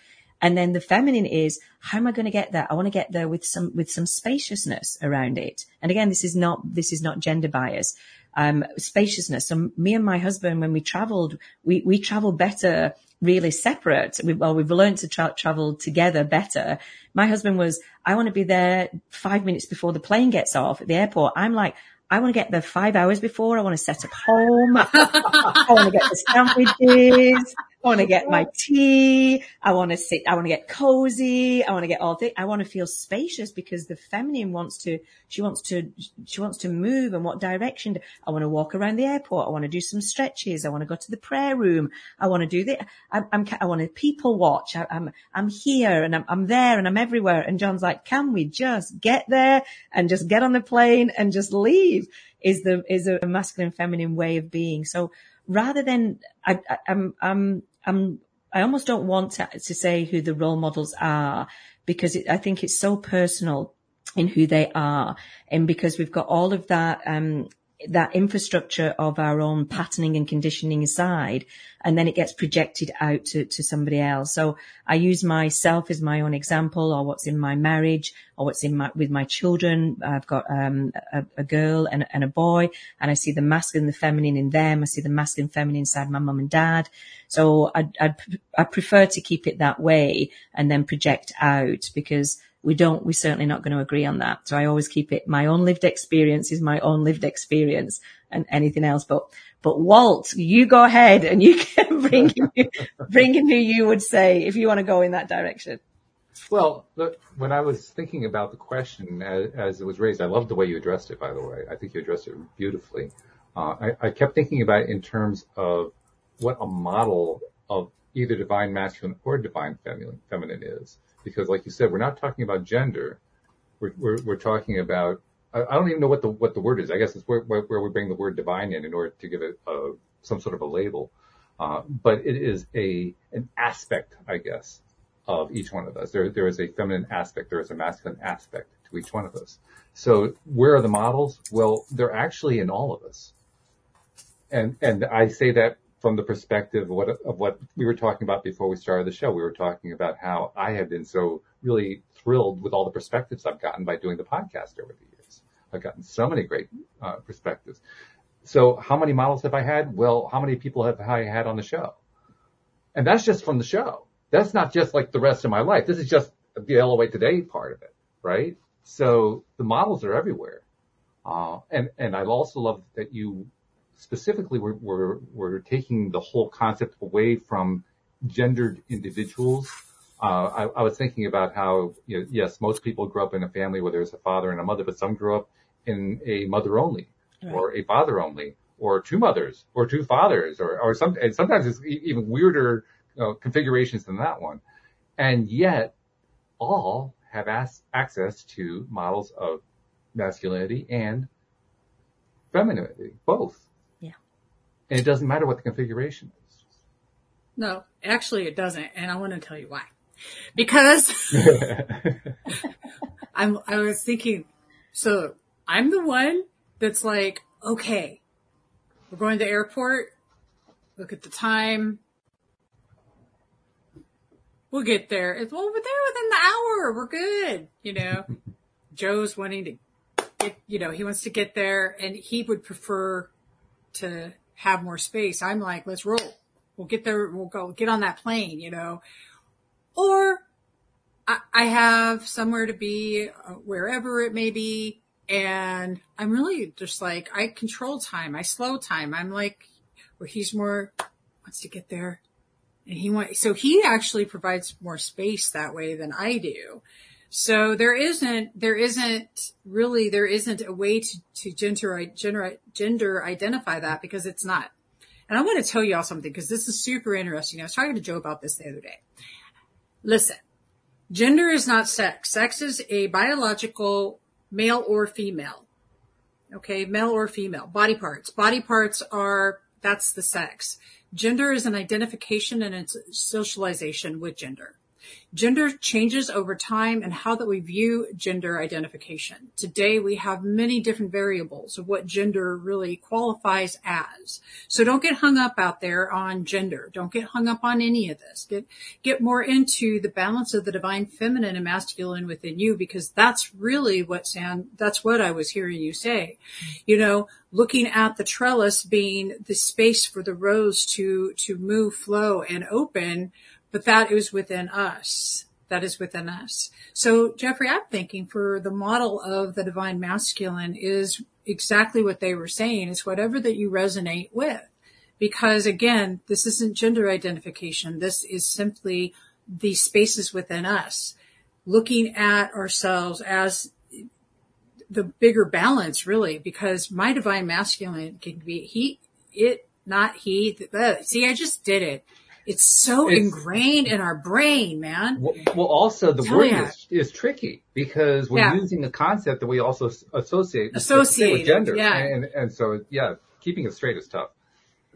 And 0.42 0.58
then 0.58 0.74
the 0.74 0.82
feminine 0.82 1.26
is, 1.26 1.60
how 1.80 1.98
am 2.00 2.08
I 2.08 2.12
going 2.12 2.26
to 2.26 2.32
get 2.32 2.52
there? 2.52 2.68
I 2.70 2.74
want 2.74 2.88
to 2.88 2.92
get 2.92 3.12
there 3.12 3.28
with 3.28 3.46
some, 3.46 3.72
with 3.76 3.92
some 3.92 4.06
spaciousness 4.06 4.98
around 5.02 5.38
it. 5.38 5.66
And 5.82 5.92
again, 5.92 6.10
this 6.10 6.24
is 6.24 6.36
not, 6.36 6.62
this 6.64 6.92
is 6.92 7.02
not 7.02 7.20
gender 7.20 7.48
bias. 7.48 7.96
Um, 8.36 8.66
spaciousness. 8.78 9.48
So 9.48 9.72
me 9.78 9.94
and 9.94 10.06
my 10.06 10.18
husband, 10.18 10.62
when 10.62 10.72
we 10.72 10.82
traveled, 10.82 11.38
we, 11.64 11.84
we 11.86 12.00
travel 12.00 12.32
better 12.32 12.94
really 13.22 13.52
separate. 13.52 14.20
We, 14.24 14.34
well, 14.34 14.56
we've 14.56 14.72
learned 14.72 15.00
to 15.00 15.08
tra- 15.08 15.34
travel 15.38 15.76
together 15.76 16.24
better. 16.24 16.80
My 17.14 17.28
husband 17.28 17.58
was, 17.58 17.80
I 18.06 18.16
want 18.16 18.28
to 18.28 18.34
be 18.34 18.44
there 18.44 18.90
five 19.10 19.46
minutes 19.46 19.66
before 19.66 19.94
the 19.94 20.00
plane 20.00 20.32
gets 20.32 20.56
off 20.56 20.82
at 20.82 20.88
the 20.88 20.96
airport. 20.96 21.34
I'm 21.36 21.54
like, 21.54 21.76
I 22.10 22.20
want 22.20 22.34
to 22.34 22.40
get 22.40 22.52
there 22.52 22.62
five 22.62 22.96
hours 22.96 23.20
before. 23.20 23.58
I 23.58 23.62
want 23.62 23.78
to 23.78 23.84
set 23.84 24.04
up 24.04 24.12
home. 24.12 24.76
I 24.78 25.66
want 25.70 25.92
to 25.94 25.98
get 25.98 26.10
the 26.10 26.26
sandwiches. 26.30 27.56
I 27.84 27.88
want 27.88 28.00
to 28.00 28.06
get 28.06 28.30
my 28.30 28.46
tea. 28.54 29.44
I 29.62 29.74
want 29.74 29.90
to 29.92 29.98
sit. 29.98 30.22
I 30.28 30.36
want 30.36 30.46
to 30.46 30.50
get 30.50 30.68
cozy. 30.68 31.64
I 31.64 31.72
want 31.72 31.84
to 31.84 31.88
get 31.88 32.00
all 32.00 32.16
things. 32.16 32.34
I 32.38 32.46
want 32.46 32.62
to 32.62 32.68
feel 32.68 32.86
spacious 32.86 33.52
because 33.52 33.88
the 33.88 33.96
feminine 33.96 34.52
wants 34.52 34.78
to, 34.84 35.00
she 35.30 35.42
wants 35.42 35.62
to, 35.64 35.92
she 36.26 36.42
wants 36.42 36.60
to 36.60 36.70
move 36.70 37.14
and 37.14 37.24
what 37.24 37.40
direction. 37.40 37.98
I 38.26 38.32
want 38.32 38.44
to 38.44 38.50
walk 38.50 38.76
around 38.76 38.98
the 38.98 39.06
airport. 39.06 39.48
I 39.48 39.52
want 39.52 39.64
to 39.64 39.68
do 39.68 39.82
some 39.82 40.00
stretches. 40.00 40.64
I 40.64 40.70
want 40.70 40.82
to 40.82 40.86
go 40.86 40.96
to 40.96 41.12
the 41.12 41.18
prayer 41.18 41.56
room. 41.56 41.90
I 42.20 42.28
want 42.28 42.42
to 42.42 42.48
do 42.48 42.64
the, 42.64 42.86
I'm, 43.12 43.26
I'm 43.32 43.48
I 43.60 43.66
want 43.66 43.82
to 43.82 43.88
people 43.88 44.38
watch. 44.38 44.76
I, 44.76 44.82
am 44.82 44.88
I'm, 45.08 45.14
I'm 45.34 45.50
here 45.50 46.04
and 46.04 46.16
I'm, 46.16 46.26
I'm 46.28 46.48
there 46.48 46.78
and 46.78 46.88
I'm 46.88 46.98
everywhere. 46.98 47.42
And 47.42 47.58
John's 47.58 47.82
like, 47.82 48.06
can 48.06 48.32
we 48.32 48.46
just 48.46 49.00
get 49.00 49.26
there 49.28 49.64
and 49.92 50.08
just 50.08 50.28
get 50.28 50.44
on 50.44 50.54
the 50.54 50.62
plane 50.62 51.12
and 51.18 51.32
just 51.32 51.52
leave? 51.52 52.08
Is 52.42 52.64
the, 52.64 52.84
is 52.90 53.08
a 53.08 53.28
masculine 53.28 53.72
feminine 53.72 54.16
way 54.16 54.38
of 54.38 54.50
being. 54.50 54.84
So 54.84 55.12
rather 55.48 55.84
than, 55.84 56.20
I, 56.46 56.60
I, 56.70 56.78
I'm, 56.88 57.14
I'm, 57.22 57.64
I'm, 57.86 58.20
I 58.54 58.62
almost 58.62 58.88
don't 58.88 59.08
want 59.08 59.34
to, 59.34 59.48
to 59.48 59.74
say 59.76 60.06
who 60.06 60.22
the 60.22 60.34
role 60.34 60.58
models 60.58 60.94
are 61.00 61.48
because 61.86 62.16
it, 62.16 62.30
I 62.30 62.38
think 62.38 62.64
it's 62.64 62.78
so 62.78 62.98
personal 62.98 63.74
in 64.16 64.28
who 64.28 64.48
they 64.48 64.72
are. 64.74 65.16
And 65.48 65.68
because 65.68 65.98
we've 65.98 66.12
got 66.12 66.28
all 66.28 66.54
of 66.54 66.68
that, 66.68 67.02
um, 67.06 67.50
that 67.90 68.16
infrastructure 68.16 68.96
of 68.98 69.20
our 69.20 69.42
own 69.42 69.66
patterning 69.66 70.16
and 70.18 70.28
conditioning 70.28 70.84
aside, 70.84 71.46
and 71.84 71.98
then 71.98 72.08
it 72.08 72.16
gets 72.16 72.34
projected 72.34 72.92
out 73.00 73.26
to, 73.26 73.46
to 73.46 73.64
somebody 73.64 74.00
else. 74.00 74.34
So 74.34 74.58
I 74.86 74.96
use 74.96 75.24
myself 75.24 75.90
as 75.90 76.02
my 76.02 76.22
own 76.22 76.34
example 76.34 76.94
or 76.94 77.04
what's 77.04 77.28
in 77.28 77.38
my 77.38 77.56
marriage 77.56 78.14
or 78.38 78.46
what's 78.46 78.64
in 78.64 78.78
my, 78.78 78.92
with 78.96 79.10
my 79.10 79.24
children. 79.24 79.98
I've 80.06 80.28
got, 80.28 80.46
um, 80.50 80.92
a, 81.12 81.26
a, 81.38 81.44
girl 81.44 81.88
and, 81.92 82.06
and, 82.12 82.24
a 82.24 82.28
boy 82.28 82.70
and 83.00 83.10
I 83.10 83.16
see 83.16 83.32
the 83.32 83.42
masculine 83.42 83.88
the 83.88 83.94
feminine 83.94 84.38
in 84.38 84.52
them. 84.52 84.82
I 84.82 84.86
see 84.86 85.02
the 85.02 85.10
masculine 85.10 85.50
feminine 85.50 85.80
inside 85.80 86.10
my 86.10 86.20
mum 86.20 86.40
and 86.40 86.50
dad. 86.50 86.90
So 87.28 87.72
I, 87.74 87.90
I, 88.00 88.16
I 88.58 88.64
prefer 88.64 89.06
to 89.08 89.22
keep 89.22 89.48
it 89.48 89.60
that 89.60 89.80
way 89.80 90.32
and 90.54 90.70
then 90.70 90.84
project 90.84 91.32
out 91.42 91.90
because 91.96 92.38
we 92.64 92.76
don't, 92.76 93.06
we're 93.06 93.12
certainly 93.14 93.46
not 93.46 93.64
going 93.64 93.76
to 93.76 93.82
agree 93.82 94.06
on 94.06 94.20
that. 94.20 94.48
So 94.48 94.58
I 94.58 94.66
always 94.66 94.88
keep 94.88 95.12
it, 95.12 95.28
my 95.28 95.48
own 95.48 95.66
lived 95.66 95.84
experience 95.84 96.52
is 96.52 96.62
my 96.62 96.80
own 96.80 97.04
lived 97.04 97.24
experience 97.24 98.00
and 98.30 98.46
anything 98.50 98.84
else. 98.84 99.04
But, 99.04 99.24
but 99.62 99.80
Walt, 99.80 100.34
you 100.34 100.66
go 100.66 100.84
ahead 100.84 101.26
and 101.26 101.42
you 101.42 101.58
can 101.58 102.02
bring 102.08 102.32
in, 102.56 102.70
bring 103.10 103.36
in 103.36 103.50
who 103.50 103.56
you 103.56 103.88
would 103.88 104.02
say 104.02 104.44
if 104.44 104.56
you 104.56 104.68
want 104.68 104.78
to 104.78 104.84
go 104.84 105.02
in 105.02 105.12
that 105.12 105.28
direction. 105.28 105.80
Well, 106.50 106.86
look, 106.96 107.20
when 107.38 107.52
I 107.52 107.62
was 107.62 107.90
thinking 107.90 108.26
about 108.26 108.52
the 108.52 108.58
question 108.58 109.22
as, 109.22 109.52
as, 109.54 109.82
it 109.82 109.86
was 109.86 110.00
raised, 110.00 110.22
I 110.22 110.26
loved 110.26 110.50
the 110.50 110.56
way 110.56 110.66
you 110.66 110.78
addressed 110.78 111.10
it, 111.12 111.20
by 111.20 111.34
the 111.34 111.42
way. 111.42 111.64
I 111.70 111.76
think 111.76 111.94
you 111.94 112.02
addressed 112.02 112.28
it 112.28 112.36
beautifully. 112.58 113.12
Uh, 113.56 113.76
I, 113.80 114.08
I 114.08 114.10
kept 114.12 114.36
thinking 114.36 114.62
about 114.62 114.84
it 114.84 114.90
in 114.90 115.02
terms 115.02 115.46
of 115.56 115.94
what 116.40 116.58
a 116.60 116.68
model 116.68 117.42
of 117.70 117.92
either 118.14 118.36
divine 118.36 118.74
masculine 118.74 119.16
or 119.24 119.38
divine 119.38 119.78
feminine, 119.84 120.20
feminine 120.30 120.64
is 120.64 120.98
because 121.24 121.50
like 121.50 121.66
you 121.66 121.72
said, 121.72 121.92
we're 121.92 121.98
not 121.98 122.18
talking 122.18 122.44
about 122.44 122.64
gender. 122.64 123.20
We're, 123.80 123.94
we're, 123.98 124.18
we're 124.24 124.36
talking 124.36 124.80
about, 124.80 125.22
I, 125.54 125.64
I, 125.64 125.76
don't 125.76 125.90
even 125.90 126.02
know 126.02 126.08
what 126.08 126.22
the, 126.22 126.30
what 126.30 126.54
the 126.54 126.62
word 126.62 126.80
is. 126.80 126.92
I 126.92 126.98
guess 126.98 127.16
it's 127.16 127.28
where, 127.28 127.42
where, 127.42 127.62
where 127.62 127.82
we 127.82 127.90
bring 127.90 128.10
the 128.10 128.16
word 128.16 128.36
divine 128.36 128.74
in 128.74 128.86
in 128.86 128.94
order 128.94 129.14
to 129.20 129.28
give 129.28 129.42
it 129.42 129.60
a, 129.68 129.92
some 130.22 130.40
sort 130.40 130.56
of 130.56 130.62
a 130.62 130.66
label. 130.66 131.12
Uh, 131.60 131.82
but 132.04 132.20
it 132.26 132.36
is 132.36 132.66
a, 132.76 133.14
an 133.32 133.48
aspect, 133.58 134.16
I 134.28 134.38
guess, 134.38 134.82
of 135.28 135.52
each 135.52 135.72
one 135.72 135.88
of 135.88 135.98
us. 135.98 136.12
There, 136.12 136.30
there 136.30 136.48
is 136.48 136.60
a 136.60 136.68
feminine 136.68 137.08
aspect. 137.12 137.50
There 137.50 137.60
is 137.60 137.72
a 137.72 137.76
masculine 137.76 138.20
aspect 138.24 138.70
to 138.90 138.98
each 138.98 139.14
one 139.14 139.26
of 139.26 139.36
us. 139.36 139.60
So 139.94 140.34
where 140.46 140.76
are 140.76 140.82
the 140.82 140.88
models? 140.88 141.40
Well, 141.52 141.86
they're 141.92 142.14
actually 142.14 142.60
in 142.60 142.70
all 142.70 142.94
of 142.94 143.04
us. 143.04 143.34
And, 144.50 144.76
and 144.82 145.06
I 145.06 145.28
say 145.28 145.52
that 145.52 145.78
from 146.02 146.16
the 146.16 146.24
perspective 146.24 146.84
of 146.84 146.90
what, 146.90 147.10
of 147.10 147.38
what 147.38 147.60
we 147.76 147.86
were 147.86 147.94
talking 147.94 148.26
about 148.26 148.44
before 148.44 148.68
we 148.68 148.76
started 148.76 149.06
the 149.06 149.12
show. 149.12 149.32
We 149.32 149.42
were 149.42 149.52
talking 149.52 149.94
about 149.94 150.18
how 150.18 150.52
I 150.56 150.72
have 150.72 150.90
been 150.90 151.06
so 151.06 151.44
really 151.62 152.02
thrilled 152.16 152.62
with 152.62 152.74
all 152.74 152.86
the 152.86 152.92
perspectives 152.92 153.46
I've 153.46 153.62
gotten 153.62 153.86
by 153.86 153.98
doing 153.98 154.18
the 154.18 154.24
podcast 154.24 154.80
over 154.82 154.96
the 155.00 155.06
years. 155.16 155.44
I've 155.72 155.84
gotten 155.84 156.02
so 156.02 156.28
many 156.28 156.44
great 156.44 156.70
uh, 157.02 157.18
perspectives. 157.18 157.80
So 158.44 158.76
how 158.78 158.98
many 158.98 159.14
models 159.14 159.44
have 159.44 159.54
I 159.54 159.62
had? 159.62 159.96
Well, 159.96 160.28
how 160.32 160.42
many 160.42 160.56
people 160.56 160.84
have 160.84 161.00
I 161.00 161.24
had 161.24 161.46
on 161.46 161.56
the 161.56 161.64
show? 161.64 161.94
And 162.96 163.06
that's 163.06 163.24
just 163.24 163.46
from 163.46 163.60
the 163.60 163.64
show. 163.64 164.08
That's 164.32 164.54
not 164.54 164.74
just 164.74 164.94
like 164.94 165.12
the 165.12 165.20
rest 165.20 165.46
of 165.46 165.52
my 165.52 165.62
life. 165.62 165.86
This 165.86 166.00
is 166.00 166.10
just 166.10 166.32
the 166.56 166.82
LOA 166.82 167.10
today 167.10 167.42
part 167.42 167.74
of 167.74 167.84
it, 167.84 167.94
right? 168.24 168.58
So 168.84 169.44
the 169.58 169.64
models 169.64 170.04
are 170.04 170.14
everywhere. 170.14 170.64
Uh, 171.24 171.60
and, 171.70 171.90
and 172.00 172.16
I 172.16 172.24
also 172.24 172.60
love 172.60 172.82
that 172.96 173.14
you 173.14 173.46
specifically 174.02 174.58
we're, 174.58 174.74
we're, 174.74 175.18
we're 175.32 175.60
taking 175.60 176.10
the 176.10 176.20
whole 176.20 176.50
concept 176.50 176.96
away 177.02 177.36
from 177.36 177.84
gendered 178.26 178.82
individuals. 178.90 179.70
Uh, 180.22 180.48
I, 180.48 180.64
I, 180.80 180.82
was 180.82 180.98
thinking 180.98 181.28
about 181.28 181.54
how, 181.54 181.94
you 182.08 182.20
know, 182.20 182.26
yes, 182.30 182.60
most 182.60 182.84
people 182.84 183.06
grew 183.06 183.24
up 183.24 183.36
in 183.36 183.44
a 183.44 183.50
family 183.50 183.80
where 183.80 183.92
there's 183.92 184.14
a 184.14 184.18
father 184.18 184.50
and 184.52 184.60
a 184.60 184.64
mother, 184.64 184.84
but 184.84 184.98
some 184.98 185.14
grew 185.14 185.36
up 185.36 185.50
in 185.86 186.20
a 186.26 186.46
mother 186.46 186.80
only 186.80 187.08
or 187.44 187.76
a 187.76 187.84
father 187.84 188.20
only 188.20 188.56
or 188.80 189.02
two 189.02 189.20
mothers 189.20 189.66
or 189.76 189.86
two 189.86 190.04
fathers 190.04 190.60
or, 190.60 190.80
or 190.80 190.96
some, 190.96 191.16
and 191.22 191.34
sometimes 191.36 191.68
it's 191.68 191.80
even 191.86 192.28
weirder 192.28 192.86
configurations 193.40 194.04
than 194.04 194.18
that 194.18 194.42
one. 194.42 194.62
And 195.18 195.48
yet 195.48 195.94
all 196.58 197.14
have 197.32 197.48
as- 197.48 197.84
access 197.94 198.44
to 198.44 198.88
models 198.90 199.32
of 199.38 199.62
masculinity 200.16 200.88
and 200.90 201.28
femininity, 202.52 203.12
both. 203.26 203.60
And 204.92 205.00
it 205.00 205.04
doesn't 205.04 205.26
matter 205.26 205.46
what 205.46 205.56
the 205.56 205.64
configuration 205.64 206.34
is. 206.50 206.58
No, 207.56 207.86
actually 208.04 208.46
it 208.46 208.58
doesn't. 208.58 208.90
And 208.94 209.10
I 209.10 209.16
want 209.16 209.32
to 209.32 209.40
tell 209.40 209.58
you 209.58 209.68
why. 209.70 209.84
Because 210.54 211.10
I'm, 213.34 213.60
I 213.68 213.78
was 213.78 214.04
thinking, 214.04 214.44
so 214.92 215.36
I'm 215.66 215.92
the 215.92 216.04
one 216.04 216.44
that's 216.80 217.06
like, 217.06 217.42
okay, 217.64 218.20
we're 219.10 219.18
going 219.18 219.40
to 219.40 219.46
the 219.46 219.50
airport. 219.50 220.10
Look 220.98 221.14
at 221.14 221.22
the 221.22 221.30
time. 221.30 222.00
We'll 224.72 224.84
get 224.84 225.08
there. 225.08 225.34
It's, 225.34 225.54
well, 225.54 225.66
we're 225.66 225.82
there 225.82 225.94
within 226.08 226.30
the 226.30 226.36
hour. 226.36 226.94
We're 226.94 227.08
good. 227.08 227.68
You 227.82 227.94
know, 227.94 228.26
Joe's 228.94 229.38
wanting 229.38 229.66
to 229.66 229.78
get, 230.40 230.58
you 230.68 230.80
know, 230.80 230.92
he 230.92 231.06
wants 231.06 231.22
to 231.22 231.30
get 231.30 231.56
there 231.56 231.96
and 231.98 232.14
he 232.14 232.44
would 232.44 232.64
prefer 232.64 233.30
to 233.94 234.34
have 234.56 234.84
more 234.84 234.98
space. 234.98 235.42
I'm 235.42 235.60
like, 235.60 235.88
let's 235.88 236.06
roll. 236.06 236.38
We'll 236.78 236.88
get 236.88 237.04
there. 237.04 237.30
We'll 237.30 237.48
go 237.48 237.72
get 237.72 237.90
on 237.90 238.02
that 238.02 238.18
plane, 238.18 238.60
you 238.60 238.72
know. 238.72 239.02
or 239.96 240.40
I, 241.28 241.40
I 241.54 241.66
have 241.66 242.28
somewhere 242.28 242.66
to 242.66 242.74
be, 242.74 243.30
uh, 243.30 243.54
wherever 243.54 244.22
it 244.22 244.34
may 244.34 244.52
be. 244.52 245.02
And 245.30 246.02
I'm 246.18 246.32
really 246.32 246.74
just 246.76 247.02
like, 247.02 247.30
I 247.36 247.48
control 247.48 248.00
time. 248.00 248.36
I 248.36 248.42
slow 248.42 248.78
time. 248.78 249.14
I'm 249.14 249.32
like, 249.32 249.68
where 250.18 250.28
he's 250.28 250.54
more 250.54 250.94
wants 251.44 251.62
to 251.62 251.70
get 251.70 251.90
there 251.90 252.22
and 252.86 252.98
he 252.98 253.10
wants, 253.10 253.40
so 253.40 253.54
he 253.54 253.82
actually 253.86 254.26
provides 254.26 254.76
more 254.82 254.98
space 254.98 255.50
that 255.52 255.74
way 255.74 255.96
than 255.96 256.12
I 256.12 256.38
do. 256.38 256.82
So 257.34 257.76
there 257.76 257.96
isn't, 257.96 258.60
there 258.60 258.76
isn't 258.76 259.54
really, 259.64 260.10
there 260.10 260.26
isn't 260.26 260.62
a 260.68 260.74
way 260.74 261.00
to, 261.00 261.18
to 261.36 261.54
gender, 261.54 262.06
gender, 262.14 262.58
gender 262.74 263.24
identify 263.24 263.80
that 263.80 264.02
because 264.02 264.26
it's 264.26 264.44
not. 264.44 264.72
And 265.30 265.40
I 265.40 265.42
want 265.42 265.64
to 265.64 265.72
tell 265.72 265.82
y'all 265.82 266.04
something 266.04 266.30
because 266.30 266.50
this 266.50 266.68
is 266.68 266.84
super 266.84 267.16
interesting. 267.16 267.62
I 267.62 267.64
was 267.64 267.74
talking 267.74 267.96
to 267.96 268.02
Joe 268.02 268.18
about 268.18 268.42
this 268.42 268.56
the 268.56 268.68
other 268.68 268.82
day. 268.82 269.00
Listen, 270.04 270.36
gender 271.10 271.48
is 271.48 271.66
not 271.66 271.88
sex. 271.88 272.32
Sex 272.32 272.62
is 272.62 272.84
a 272.90 273.08
biological 273.08 274.20
male 274.52 274.84
or 274.86 275.08
female. 275.08 275.64
Okay. 276.54 276.84
Male 276.84 277.12
or 277.12 277.30
female 277.30 277.66
body 277.66 277.96
parts. 277.96 278.30
Body 278.30 278.60
parts 278.60 279.02
are, 279.10 279.62
that's 279.80 280.12
the 280.12 280.22
sex. 280.22 280.80
Gender 281.14 281.54
is 281.54 281.66
an 281.66 281.76
identification 281.76 282.62
and 282.62 282.76
it's 282.76 282.98
socialization 283.12 284.20
with 284.20 284.36
gender. 284.36 284.76
Gender 285.34 285.72
changes 285.72 286.30
over 286.30 286.56
time 286.56 287.02
and 287.02 287.14
how 287.14 287.36
that 287.36 287.48
we 287.48 287.62
view 287.62 288.08
gender 288.18 288.62
identification. 288.62 289.48
Today 289.56 289.98
we 289.98 290.16
have 290.16 290.44
many 290.44 290.82
different 290.82 291.12
variables 291.12 291.78
of 291.78 291.88
what 291.88 292.06
gender 292.06 292.58
really 292.58 292.98
qualifies 292.98 293.80
as. 293.86 294.42
So 294.68 294.84
don't 294.84 295.02
get 295.02 295.18
hung 295.18 295.38
up 295.38 295.54
out 295.58 295.80
there 295.80 296.12
on 296.12 296.44
gender. 296.44 296.90
Don't 296.94 297.14
get 297.14 297.30
hung 297.30 297.48
up 297.48 297.64
on 297.64 297.82
any 297.82 298.10
of 298.10 298.20
this. 298.20 298.46
Get, 298.50 298.66
get 299.04 299.22
more 299.22 299.42
into 299.42 300.02
the 300.02 300.10
balance 300.10 300.54
of 300.54 300.66
the 300.66 300.72
divine 300.72 301.06
feminine 301.06 301.56
and 301.56 301.64
masculine 301.64 302.28
within 302.28 302.60
you 302.60 302.76
because 302.76 303.10
that's 303.10 303.56
really 303.56 304.04
what 304.04 304.28
Sand, 304.28 304.68
that's 304.76 305.02
what 305.02 305.22
I 305.22 305.32
was 305.32 305.52
hearing 305.52 305.80
you 305.80 305.94
say. 305.94 306.40
You 306.86 306.98
know, 306.98 307.30
looking 307.54 307.88
at 307.88 308.18
the 308.18 308.26
trellis 308.26 308.84
being 308.84 309.36
the 309.46 309.56
space 309.56 310.06
for 310.06 310.22
the 310.24 310.34
rose 310.34 310.86
to, 310.88 311.34
to 311.34 311.58
move, 311.58 311.96
flow 311.96 312.42
and 312.42 312.66
open 312.70 313.32
but 313.72 313.86
that 313.86 314.12
is 314.12 314.34
within 314.34 314.70
us. 314.70 315.46
That 315.70 315.84
is 315.84 316.00
within 316.00 316.28
us. 316.28 316.70
So 316.94 317.34
Jeffrey, 317.34 317.70
I'm 317.70 317.86
thinking 317.90 318.26
for 318.26 318.60
the 318.60 318.72
model 318.72 319.22
of 319.22 319.56
the 319.56 319.64
divine 319.64 320.00
masculine 320.00 320.76
is 320.76 321.22
exactly 321.46 322.04
what 322.04 322.20
they 322.20 322.36
were 322.36 322.48
saying. 322.48 322.90
It's 322.90 323.06
whatever 323.06 323.40
that 323.40 323.56
you 323.56 323.72
resonate 323.72 324.30
with. 324.34 324.62
Because 325.18 325.66
again, 325.66 326.20
this 326.28 326.46
isn't 326.46 326.76
gender 326.76 327.10
identification. 327.10 328.00
This 328.00 328.24
is 328.24 328.46
simply 328.46 329.14
the 329.48 329.74
spaces 329.76 330.34
within 330.34 330.66
us 330.66 331.16
looking 331.66 332.16
at 332.16 332.54
ourselves 332.54 333.22
as 333.22 333.72
the 334.90 335.04
bigger 335.04 335.46
balance 335.46 336.06
really 336.06 336.38
because 336.38 336.92
my 336.92 337.14
divine 337.14 337.46
masculine 337.46 338.18
can 338.22 338.40
be 338.40 338.62
he 338.62 339.00
it 339.32 339.68
not 339.86 340.18
he 340.18 340.58
uh, 340.74 340.96
see 341.02 341.28
i 341.28 341.34
just 341.34 341.64
did 341.64 341.82
it 341.82 342.04
it's 342.52 342.64
so 342.64 343.08
it's, 343.08 343.20
ingrained 343.20 343.88
in 343.88 344.02
our 344.02 344.16
brain, 344.16 344.80
man. 344.80 345.22
Well, 345.22 345.36
well 345.56 345.68
also 345.68 346.12
the 346.12 346.30
word 346.30 346.52
is, 346.52 346.88
is, 346.90 347.12
tricky 347.12 347.64
because 347.74 348.30
we're 348.30 348.40
yeah. 348.40 348.56
using 348.56 348.84
a 348.84 348.90
concept 348.90 349.40
that 349.40 349.48
we 349.48 349.60
also 349.60 349.90
associate, 350.14 350.76
associate 350.76 351.32
with 351.32 351.46
gender. 351.46 351.76
Yeah. 351.76 351.96
And, 351.98 352.26
and 352.26 352.54
so, 352.54 352.82
yeah, 352.90 353.16
keeping 353.40 353.66
it 353.66 353.74
straight 353.74 353.98
is 353.98 354.08
tough. 354.08 354.32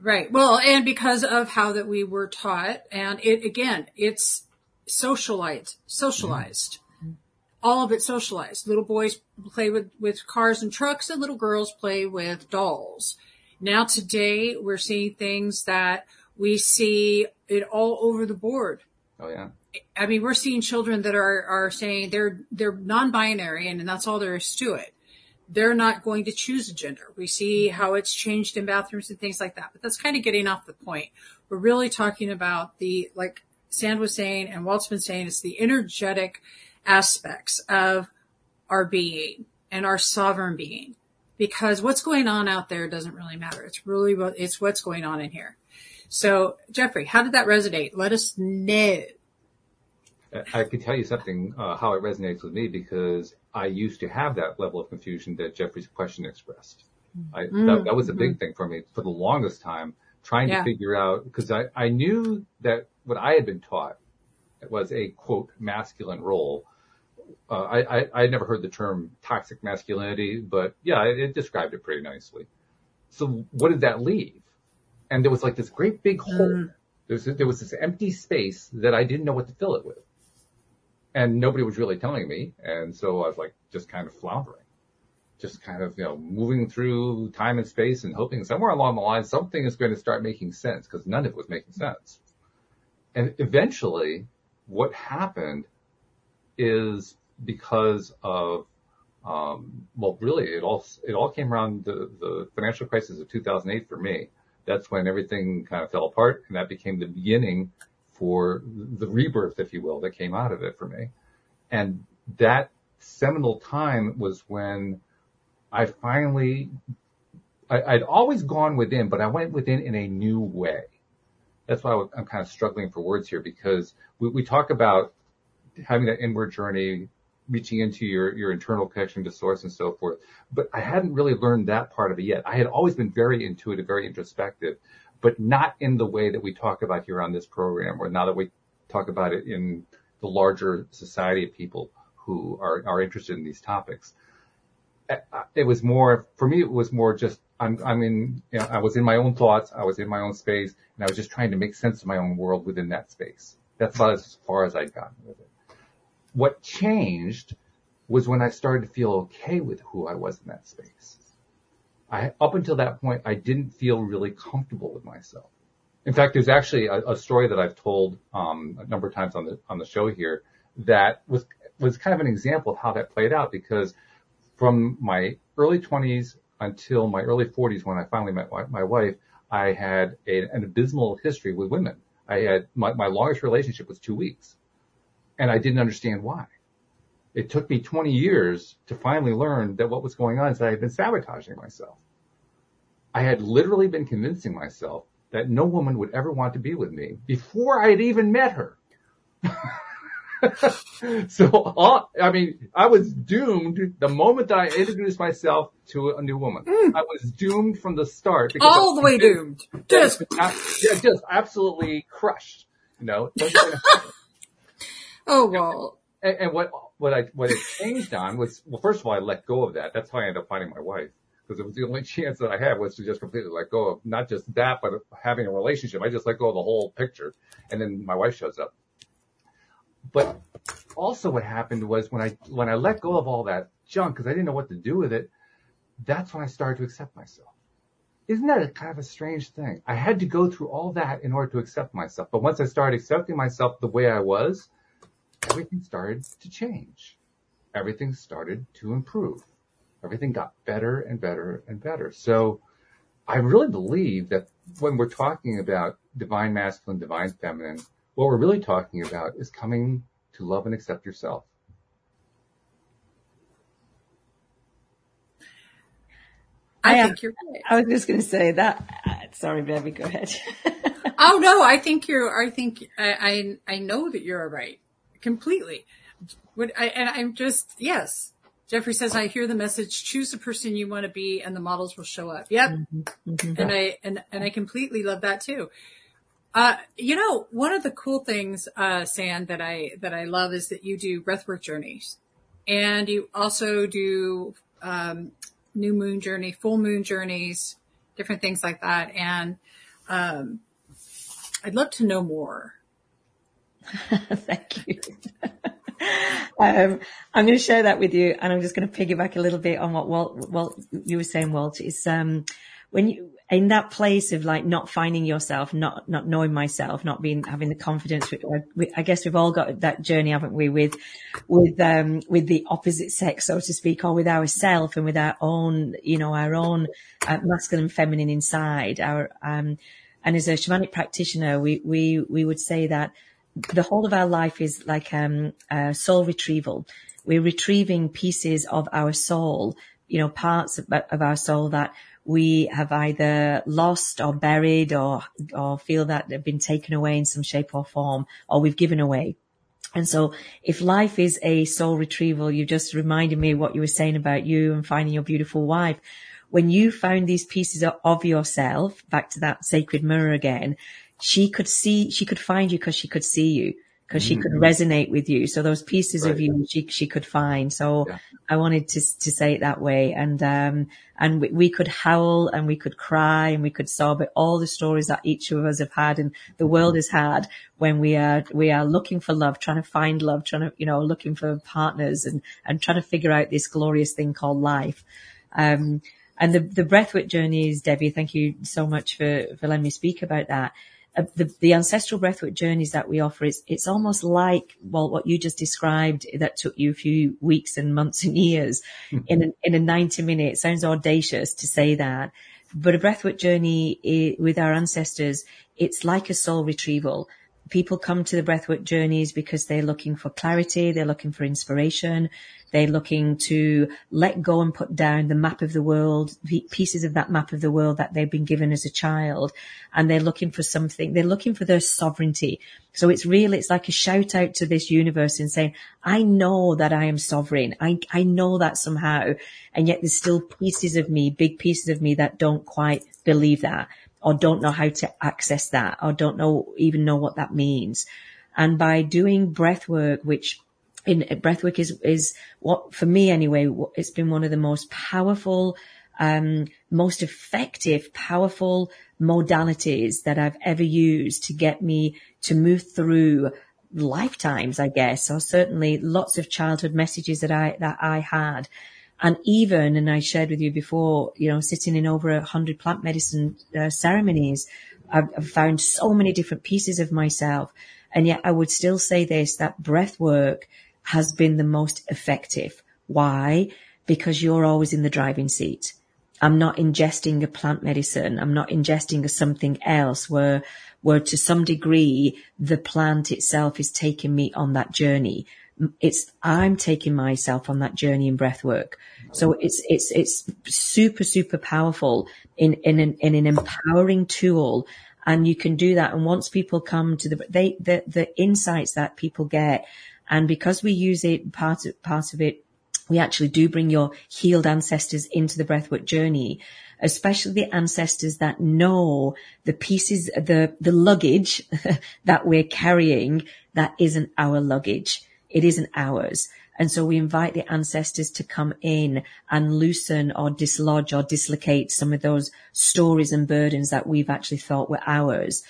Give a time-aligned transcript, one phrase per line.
[0.02, 0.30] Right.
[0.30, 4.44] Well, and because of how that we were taught and it, again, it's
[4.86, 6.80] socialized, socialized.
[7.02, 7.14] Mm-hmm.
[7.64, 8.68] All of it socialized.
[8.68, 9.22] Little boys
[9.54, 13.16] play with, with cars and trucks and little girls play with dolls.
[13.62, 16.06] Now today we're seeing things that
[16.38, 18.82] we see it all over the board.
[19.20, 19.50] Oh yeah.
[19.98, 24.08] I mean, we're seeing children that are, are saying they're, they're non-binary and, and that's
[24.08, 24.94] all there is to it.
[25.50, 27.14] They're not going to choose a gender.
[27.16, 30.24] We see how it's changed in bathrooms and things like that, but that's kind of
[30.24, 31.10] getting off the point.
[31.50, 35.60] We're really talking about the, like Sand was saying and Walt's been saying, it's the
[35.60, 36.42] energetic
[36.86, 38.08] aspects of
[38.70, 40.96] our being and our sovereign being
[41.38, 43.62] because what's going on out there doesn't really matter.
[43.64, 45.58] It's really what, it's what's going on in here.
[46.10, 47.92] So, Jeffrey, how did that resonate?
[47.94, 49.04] Let us know.
[50.54, 54.10] I can tell you something, uh, how it resonates with me because I used to
[54.10, 56.84] have that level of confusion that Jeffrey's question expressed.
[57.34, 57.66] I, mm-hmm.
[57.68, 58.40] that, that, was a big mm-hmm.
[58.40, 59.94] thing for me for the longest time,
[60.24, 60.58] trying yeah.
[60.58, 63.98] to figure out, because I, I knew that what I had been taught
[64.70, 66.66] was a quote masculine role.
[67.50, 71.74] Uh, I, I, I never heard the term toxic masculinity, but yeah, it, it described
[71.74, 72.46] it pretty nicely.
[73.10, 74.42] So what did that leave?
[75.10, 76.50] And there was like this great big hole.
[76.50, 76.74] Mm.
[77.08, 79.86] There was, there was this empty space that I didn't know what to fill it
[79.86, 80.00] with.
[81.14, 82.54] And nobody was really telling me.
[82.64, 84.66] And so I was like, just kind of floundering,
[85.40, 89.02] just kind of, you know, moving through time and space and hoping somewhere along the
[89.02, 92.20] line, something is going to start making sense because none of it was making sense.
[93.14, 94.28] And eventually
[94.68, 95.66] what happened
[96.58, 98.66] is because of
[99.26, 103.90] um, well, really, it all it all came around the, the financial crisis of 2008
[103.90, 104.28] for me
[104.66, 107.72] that's when everything kind of fell apart and that became the beginning
[108.12, 111.10] for the rebirth, if you will, that came out of it for me.
[111.72, 112.06] And
[112.38, 115.02] that seminal time was when
[115.72, 116.70] I finally,
[117.70, 120.84] I, would always gone within, but I went within in a new way.
[121.68, 125.14] That's why I'm kind of struggling for words here because we, we talk about
[125.86, 127.10] having that inward journey,
[127.50, 130.20] reaching into your, your internal connection to source and so forth.
[130.52, 132.44] But I hadn't really learned that part of it yet.
[132.46, 134.78] I had always been very intuitive, very introspective,
[135.22, 138.26] but not in the way that we talk about here on this program or now
[138.26, 138.52] that we
[138.90, 139.86] talk about it in
[140.22, 144.14] the larger society of people who are, are interested in these topics.
[145.54, 148.80] It was more, for me, it was more just, I'm, I'm in, you know, I
[148.80, 149.72] was in my own thoughts.
[149.76, 152.08] I was in my own space and I was just trying to make sense of
[152.08, 153.58] my own world within that space.
[153.78, 155.50] That's about as far as I'd gotten with it.
[156.36, 157.56] What changed
[158.10, 161.18] was when I started to feel okay with who I was in that space.
[162.12, 165.50] I, up until that point, I didn't feel really comfortable with myself.
[166.06, 169.36] In fact, there's actually a, a story that I've told um, a number of times
[169.36, 170.44] on the on the show here
[170.78, 171.46] that was
[171.80, 173.94] was kind of an example of how that played out because
[174.58, 179.16] from my early 20s until my early 40s when I finally met my, my wife,
[179.50, 181.96] I had a, an abysmal history with women.
[182.28, 184.58] I had my, my longest relationship was two weeks
[185.38, 186.46] And I didn't understand why.
[187.34, 190.68] It took me 20 years to finally learn that what was going on is that
[190.68, 191.98] I had been sabotaging myself.
[193.14, 196.92] I had literally been convincing myself that no woman would ever want to be with
[196.92, 198.78] me before I had even met her.
[201.28, 206.22] so, all, I mean, I was doomed the moment that I introduced myself to a
[206.22, 206.64] new woman.
[206.66, 206.96] Mm.
[206.96, 208.54] I was doomed from the start.
[208.62, 209.66] All the way doomed.
[209.88, 210.52] Just, yeah,
[211.02, 212.66] just absolutely crushed.
[213.00, 213.32] You know.
[215.28, 216.00] oh well.
[216.22, 219.20] And, and what what I what it changed on was well, first of all, I
[219.20, 219.94] let go of that.
[219.94, 221.10] That's how I ended up finding my wife
[221.48, 223.90] because it was the only chance that I had was to just completely let go
[223.90, 226.02] of not just that, but having a relationship.
[226.02, 227.36] I just let go of the whole picture,
[227.72, 228.74] and then my wife shows up.
[230.12, 230.40] But
[230.96, 234.28] also, what happened was when I when I let go of all that junk because
[234.28, 235.30] I didn't know what to do with it,
[236.06, 237.50] that's when I started to accept myself.
[238.28, 239.84] Isn't that a kind of a strange thing?
[239.86, 242.30] I had to go through all that in order to accept myself.
[242.32, 244.68] But once I started accepting myself the way I was,
[245.50, 247.18] everything started to change.
[247.74, 249.42] Everything started to improve.
[250.04, 252.12] Everything got better and better and better.
[252.12, 252.62] So
[253.28, 254.48] I really believe that
[254.80, 257.80] when we're talking about divine masculine, divine feminine,
[258.16, 261.44] what we're really talking about is coming to love and accept yourself.
[266.84, 267.62] I, think you're right.
[267.68, 269.02] I was just going to say that.
[269.08, 270.32] Uh, sorry, baby, go ahead.
[271.18, 272.46] oh no, I think you're.
[272.46, 274.80] I think I, I I know that you're right
[275.26, 275.86] completely.
[276.54, 278.32] What I, and I'm just yes.
[278.68, 281.60] Jeffrey says, I hear the message, choose the person you want to be and the
[281.60, 282.46] models will show up.
[282.50, 282.70] Yep.
[282.72, 283.02] Mm-hmm.
[283.32, 283.62] Mm-hmm.
[283.62, 285.70] And I, and, and I completely love that too.
[286.54, 290.54] Uh, you know, one of the cool things, uh, Sand, that I, that I love
[290.54, 292.18] is that you do breathwork journeys
[292.68, 295.32] and you also do, um,
[295.76, 297.78] new moon journey, full moon journeys,
[298.16, 299.14] different things like that.
[299.14, 299.58] And,
[300.10, 300.62] um,
[301.64, 302.75] I'd love to know more.
[304.34, 305.02] Thank you.
[306.60, 307.00] um,
[307.34, 309.60] I'm going to share that with you and I'm just going to piggyback a little
[309.60, 312.46] bit on what Walt, Walt, you were saying, Walt, is, um,
[312.92, 317.22] when you, in that place of like not finding yourself, not, not knowing myself, not
[317.22, 318.34] being, having the confidence,
[318.96, 320.96] I guess we've all got that journey, haven't we, with,
[321.48, 325.38] with, um, with the opposite sex, so to speak, or with ourself and with our
[325.42, 326.88] own, you know, our own
[327.28, 329.78] uh, masculine, feminine inside our, um,
[330.24, 333.12] and as a shamanic practitioner, we, we, we would say that
[333.56, 335.54] the whole of our life is like, um,
[335.94, 336.86] soul retrieval.
[337.24, 339.76] We're retrieving pieces of our soul,
[340.08, 341.94] you know, parts of, of our soul that
[342.26, 347.26] we have either lost or buried or, or feel that they've been taken away in
[347.26, 349.36] some shape or form or we've given away.
[349.94, 353.88] And so if life is a soul retrieval, you just reminded me what you were
[353.88, 355.98] saying about you and finding your beautiful wife.
[356.50, 360.78] When you found these pieces of yourself, back to that sacred mirror again,
[361.22, 363.74] she could see, she could find you because she could see you
[364.08, 364.64] because she could mm-hmm.
[364.64, 365.48] resonate with you.
[365.48, 366.32] So those pieces right.
[366.32, 367.74] of you she she could find.
[367.74, 368.20] So yeah.
[368.48, 370.88] I wanted to to say it that way, and um
[371.18, 374.60] and we, we, could howl and we could cry and we could sob at all
[374.60, 377.48] the stories that each of us have had and the world has had
[377.78, 380.86] when we are we are looking for love, trying to find love, trying to you
[380.86, 385.04] know looking for partners and and trying to figure out this glorious thing called life.
[385.52, 386.02] Um,
[386.38, 388.12] and the the breathwork is Debbie.
[388.12, 390.74] Thank you so much for for letting me speak about that
[391.18, 395.26] uh, the, the ancestral breathwork journeys that we offer, it's, it's almost like, well, what
[395.26, 399.26] you just described that took you a few weeks and months and years mm-hmm.
[399.28, 402.32] in, a, in a 90 minute, it sounds audacious to say that,
[402.74, 405.46] but a breathwork journey with our ancestors,
[405.78, 407.30] it's like a soul retrieval
[407.70, 412.30] people come to the breathwork journeys because they're looking for clarity, they're looking for inspiration,
[412.72, 416.32] they're looking to let go and put down the map of the world,
[416.70, 419.52] pieces of that map of the world that they've been given as a child,
[419.94, 422.60] and they're looking for something, they're looking for their sovereignty.
[422.94, 426.76] So it's really, it's like a shout out to this universe and saying, I know
[426.76, 427.76] that I am sovereign.
[427.82, 429.34] I, I know that somehow.
[429.74, 433.62] And yet there's still pieces of me, big pieces of me that don't quite believe
[433.62, 433.90] that
[434.26, 438.08] or don't know how to access that or don't know, even know what that means.
[438.58, 440.60] And by doing breath work, which
[441.06, 444.90] in breath work is, is what for me anyway, it's been one of the most
[444.90, 445.78] powerful,
[446.20, 448.90] um, most effective, powerful
[449.22, 453.52] modalities that I've ever used to get me to move through
[453.94, 458.70] lifetimes, I guess, or certainly lots of childhood messages that I, that I had
[459.22, 462.80] and even, and I shared with you before, you know, sitting in over a hundred
[462.80, 464.68] plant medicine uh, ceremonies,
[465.10, 467.74] I've, I've, found so many different pieces of myself.
[468.12, 470.68] And yet I would still say this, that breath work
[471.04, 472.82] has been the most effective.
[473.08, 473.70] Why?
[474.06, 475.94] Because you're always in the driving seat.
[476.42, 478.40] I'm not ingesting a plant medicine.
[478.40, 480.64] I'm not ingesting a something else where,
[481.02, 485.46] where to some degree the plant itself is taking me on that journey.
[486.00, 488.98] It's, I'm taking myself on that journey in breath work.
[489.34, 494.88] So it's, it's, it's super, super powerful in, in an, in an empowering tool.
[495.26, 496.14] And you can do that.
[496.14, 499.86] And once people come to the, they, the, the insights that people get,
[500.30, 502.66] and because we use it, part of, part of it
[503.08, 506.60] we actually do bring your healed ancestors into the breathwork journey,
[507.00, 511.62] especially the ancestors that know the pieces, the, the luggage
[512.26, 515.24] that we're carrying that isn't our luggage.
[515.56, 516.50] It isn't ours.
[516.78, 521.90] And so we invite the ancestors to come in and loosen or dislodge or dislocate
[521.90, 525.64] some of those stories and burdens that we've actually thought were ours.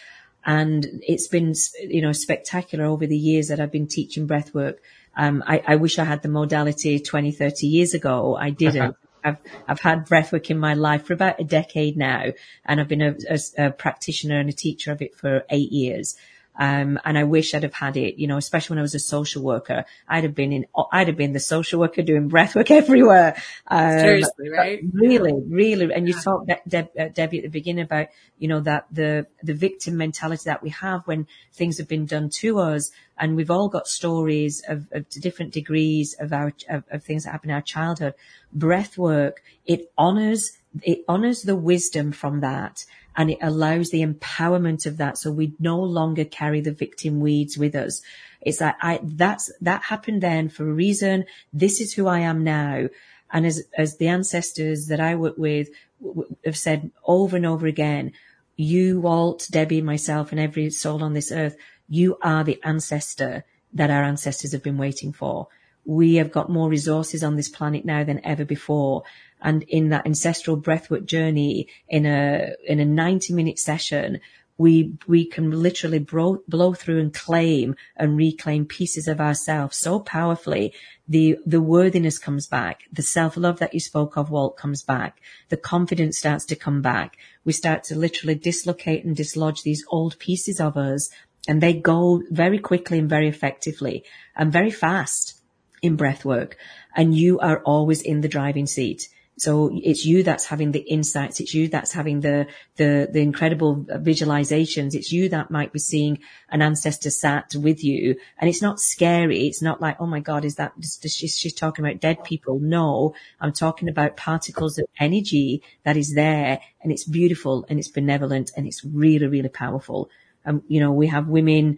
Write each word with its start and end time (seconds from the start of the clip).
And 0.43 0.85
it's 1.07 1.27
been, 1.27 1.53
you 1.79 2.01
know, 2.01 2.11
spectacular 2.11 2.85
over 2.85 3.07
the 3.07 3.17
years 3.17 3.47
that 3.47 3.59
I've 3.59 3.71
been 3.71 3.87
teaching 3.87 4.27
breathwork 4.27 4.79
um, 5.17 5.43
I, 5.47 5.63
I, 5.65 5.75
wish 5.77 5.97
I 5.97 6.03
had 6.03 6.21
the 6.21 6.29
modality 6.29 6.99
20, 6.99 7.31
30 7.31 7.67
years 7.67 7.93
ago. 7.93 8.35
I 8.35 8.49
didn't. 8.49 8.95
I've, 9.23 9.37
I've 9.67 9.79
had 9.79 10.07
breathwork 10.07 10.51
in 10.51 10.59
my 10.59 10.75
life 10.75 11.05
for 11.05 11.13
about 11.13 11.39
a 11.39 11.43
decade 11.43 11.97
now, 11.97 12.25
and 12.63 12.79
I've 12.79 12.87
been 12.87 13.01
a, 13.01 13.15
a, 13.27 13.65
a 13.65 13.71
practitioner 13.71 14.39
and 14.39 14.49
a 14.49 14.53
teacher 14.53 14.91
of 14.91 15.01
it 15.01 15.15
for 15.15 15.45
eight 15.49 15.71
years. 15.71 16.15
Um, 16.57 16.99
and 17.03 17.17
I 17.17 17.23
wish 17.23 17.53
I'd 17.53 17.63
have 17.63 17.73
had 17.73 17.97
it, 17.97 18.17
you 18.17 18.27
know, 18.27 18.37
especially 18.37 18.75
when 18.75 18.79
I 18.79 18.83
was 18.83 18.95
a 18.95 18.99
social 18.99 19.43
worker. 19.43 19.85
I'd 20.07 20.23
have 20.23 20.35
been 20.35 20.53
in, 20.53 20.65
I'd 20.91 21.07
have 21.07 21.17
been 21.17 21.33
the 21.33 21.39
social 21.39 21.79
worker 21.79 22.01
doing 22.01 22.29
breathwork 22.29 22.71
everywhere. 22.71 23.35
Um, 23.67 23.99
Seriously, 23.99 24.49
right? 24.49 24.79
Really, 24.93 25.33
really. 25.47 25.93
And 25.93 26.07
you 26.07 26.13
talked, 26.13 26.49
Deb, 26.67 26.89
uh, 26.97 27.09
Debbie, 27.09 27.39
at 27.39 27.43
the 27.43 27.49
beginning 27.49 27.83
about, 27.83 28.07
you 28.37 28.47
know, 28.47 28.61
that 28.61 28.85
the, 28.91 29.27
the 29.43 29.53
victim 29.53 29.97
mentality 29.97 30.43
that 30.45 30.63
we 30.63 30.69
have 30.69 31.01
when 31.05 31.27
things 31.53 31.77
have 31.77 31.87
been 31.87 32.05
done 32.05 32.29
to 32.29 32.59
us. 32.59 32.91
And 33.17 33.35
we've 33.35 33.51
all 33.51 33.69
got 33.69 33.87
stories 33.87 34.63
of, 34.67 34.87
of 34.91 35.09
different 35.09 35.53
degrees 35.53 36.15
of 36.19 36.33
our, 36.33 36.53
of, 36.69 36.83
of 36.89 37.03
things 37.03 37.23
that 37.23 37.31
happen 37.31 37.49
in 37.49 37.55
our 37.55 37.61
childhood. 37.61 38.13
Breathwork, 38.55 39.37
it 39.65 39.91
honors, 39.97 40.57
it 40.81 41.03
honors 41.07 41.43
the 41.43 41.55
wisdom 41.55 42.11
from 42.11 42.41
that 42.41 42.85
and 43.17 43.31
it 43.31 43.37
allows 43.41 43.89
the 43.89 44.05
empowerment 44.05 44.85
of 44.85 44.97
that. 44.97 45.17
So 45.17 45.31
we 45.31 45.53
no 45.59 45.79
longer 45.79 46.25
carry 46.25 46.61
the 46.61 46.71
victim 46.71 47.19
weeds 47.19 47.57
with 47.57 47.75
us. 47.75 48.01
It's 48.41 48.61
like, 48.61 48.75
I, 48.81 48.99
that's, 49.03 49.51
that 49.61 49.83
happened 49.83 50.21
then 50.21 50.49
for 50.49 50.69
a 50.69 50.73
reason. 50.73 51.25
This 51.53 51.79
is 51.81 51.93
who 51.93 52.07
I 52.07 52.19
am 52.19 52.43
now. 52.43 52.89
And 53.31 53.45
as, 53.45 53.63
as 53.77 53.97
the 53.97 54.07
ancestors 54.07 54.87
that 54.87 54.99
I 54.99 55.15
work 55.15 55.37
with 55.37 55.69
have 56.43 56.57
said 56.57 56.91
over 57.05 57.35
and 57.37 57.45
over 57.45 57.67
again, 57.67 58.11
you, 58.55 59.01
Walt, 59.01 59.47
Debbie, 59.49 59.81
myself, 59.81 60.31
and 60.31 60.39
every 60.39 60.69
soul 60.69 61.03
on 61.03 61.13
this 61.13 61.31
earth, 61.31 61.57
you 61.89 62.17
are 62.21 62.43
the 62.43 62.59
ancestor 62.63 63.43
that 63.73 63.91
our 63.91 64.03
ancestors 64.03 64.53
have 64.53 64.63
been 64.63 64.77
waiting 64.77 65.11
for. 65.11 65.47
We 65.85 66.15
have 66.15 66.31
got 66.31 66.49
more 66.49 66.69
resources 66.69 67.23
on 67.23 67.35
this 67.35 67.49
planet 67.49 67.85
now 67.85 68.03
than 68.03 68.25
ever 68.25 68.45
before. 68.45 69.03
And 69.41 69.63
in 69.63 69.89
that 69.89 70.05
ancestral 70.05 70.59
breathwork 70.59 71.05
journey, 71.05 71.67
in 71.87 72.05
a, 72.05 72.53
in 72.67 72.79
a 72.79 72.85
90 72.85 73.33
minute 73.33 73.59
session, 73.59 74.19
we, 74.57 74.93
we 75.05 75.25
can 75.25 75.51
literally 75.51 75.99
blow, 75.99 76.41
blow 76.47 76.73
through 76.73 76.99
and 76.99 77.13
claim 77.13 77.75
and 77.97 78.15
reclaim 78.15 78.65
pieces 78.65 79.07
of 79.07 79.19
ourselves 79.19 79.77
so 79.77 79.99
powerfully. 79.99 80.73
The, 81.07 81.37
the 81.45 81.61
worthiness 81.61 82.17
comes 82.17 82.47
back. 82.47 82.83
The 82.91 83.01
self-love 83.01 83.59
that 83.59 83.73
you 83.73 83.79
spoke 83.79 84.17
of, 84.17 84.31
Walt, 84.31 84.57
comes 84.57 84.81
back. 84.81 85.21
The 85.49 85.57
confidence 85.57 86.17
starts 86.17 86.45
to 86.45 86.55
come 86.55 86.81
back. 86.81 87.17
We 87.43 87.51
start 87.51 87.83
to 87.85 87.95
literally 87.95 88.35
dislocate 88.35 89.03
and 89.03 89.15
dislodge 89.15 89.63
these 89.63 89.85
old 89.89 90.17
pieces 90.19 90.59
of 90.59 90.77
us 90.77 91.09
and 91.47 91.61
they 91.61 91.73
go 91.73 92.23
very 92.31 92.59
quickly 92.59 92.99
and 92.99 93.09
very 93.09 93.27
effectively 93.27 94.03
and 94.35 94.51
very 94.51 94.71
fast 94.71 95.41
in 95.85 95.95
breath 95.95 96.25
work. 96.25 96.57
And 96.95 97.15
you 97.15 97.39
are 97.39 97.59
always 97.59 98.01
in 98.01 98.21
the 98.21 98.27
driving 98.27 98.67
seat. 98.67 99.09
So 99.37 99.69
it's 99.83 100.05
you 100.05 100.23
that's 100.23 100.45
having 100.45 100.71
the 100.71 100.79
insights. 100.79 101.41
It's 101.41 101.53
you 101.53 101.67
that's 101.67 101.91
having 101.91 102.21
the, 102.21 102.47
the, 102.77 103.09
the 103.11 103.19
incredible 103.19 103.75
visualizations. 103.75 104.95
It's 104.95 105.11
you 105.11 105.27
that 105.29 105.51
might 105.51 105.73
be 105.73 105.79
seeing 105.79 106.19
an 106.49 106.61
ancestor 106.61 107.09
sat 107.09 107.53
with 107.53 107.83
you. 107.83 108.15
And 108.37 108.49
it's 108.49 108.61
not 108.61 108.79
scary. 108.79 109.45
It's 109.47 109.61
not 109.61 109.81
like, 109.81 109.97
oh 109.99 110.05
my 110.05 110.21
God, 110.21 110.45
is 110.45 110.55
that, 110.55 110.71
she's, 111.05 111.53
talking 111.53 111.85
about 111.85 111.99
dead 111.99 112.23
people. 112.23 112.59
No, 112.59 113.13
I'm 113.41 113.51
talking 113.51 113.89
about 113.89 114.15
particles 114.15 114.77
of 114.77 114.85
energy 114.99 115.61
that 115.83 115.97
is 115.97 116.13
there 116.13 116.61
and 116.81 116.91
it's 116.91 117.03
beautiful 117.03 117.65
and 117.69 117.77
it's 117.77 117.89
benevolent 117.89 118.51
and 118.55 118.65
it's 118.65 118.85
really, 118.85 119.27
really 119.27 119.49
powerful. 119.49 120.09
Um, 120.45 120.63
you 120.67 120.79
know, 120.79 120.93
we 120.93 121.07
have 121.07 121.27
women 121.27 121.77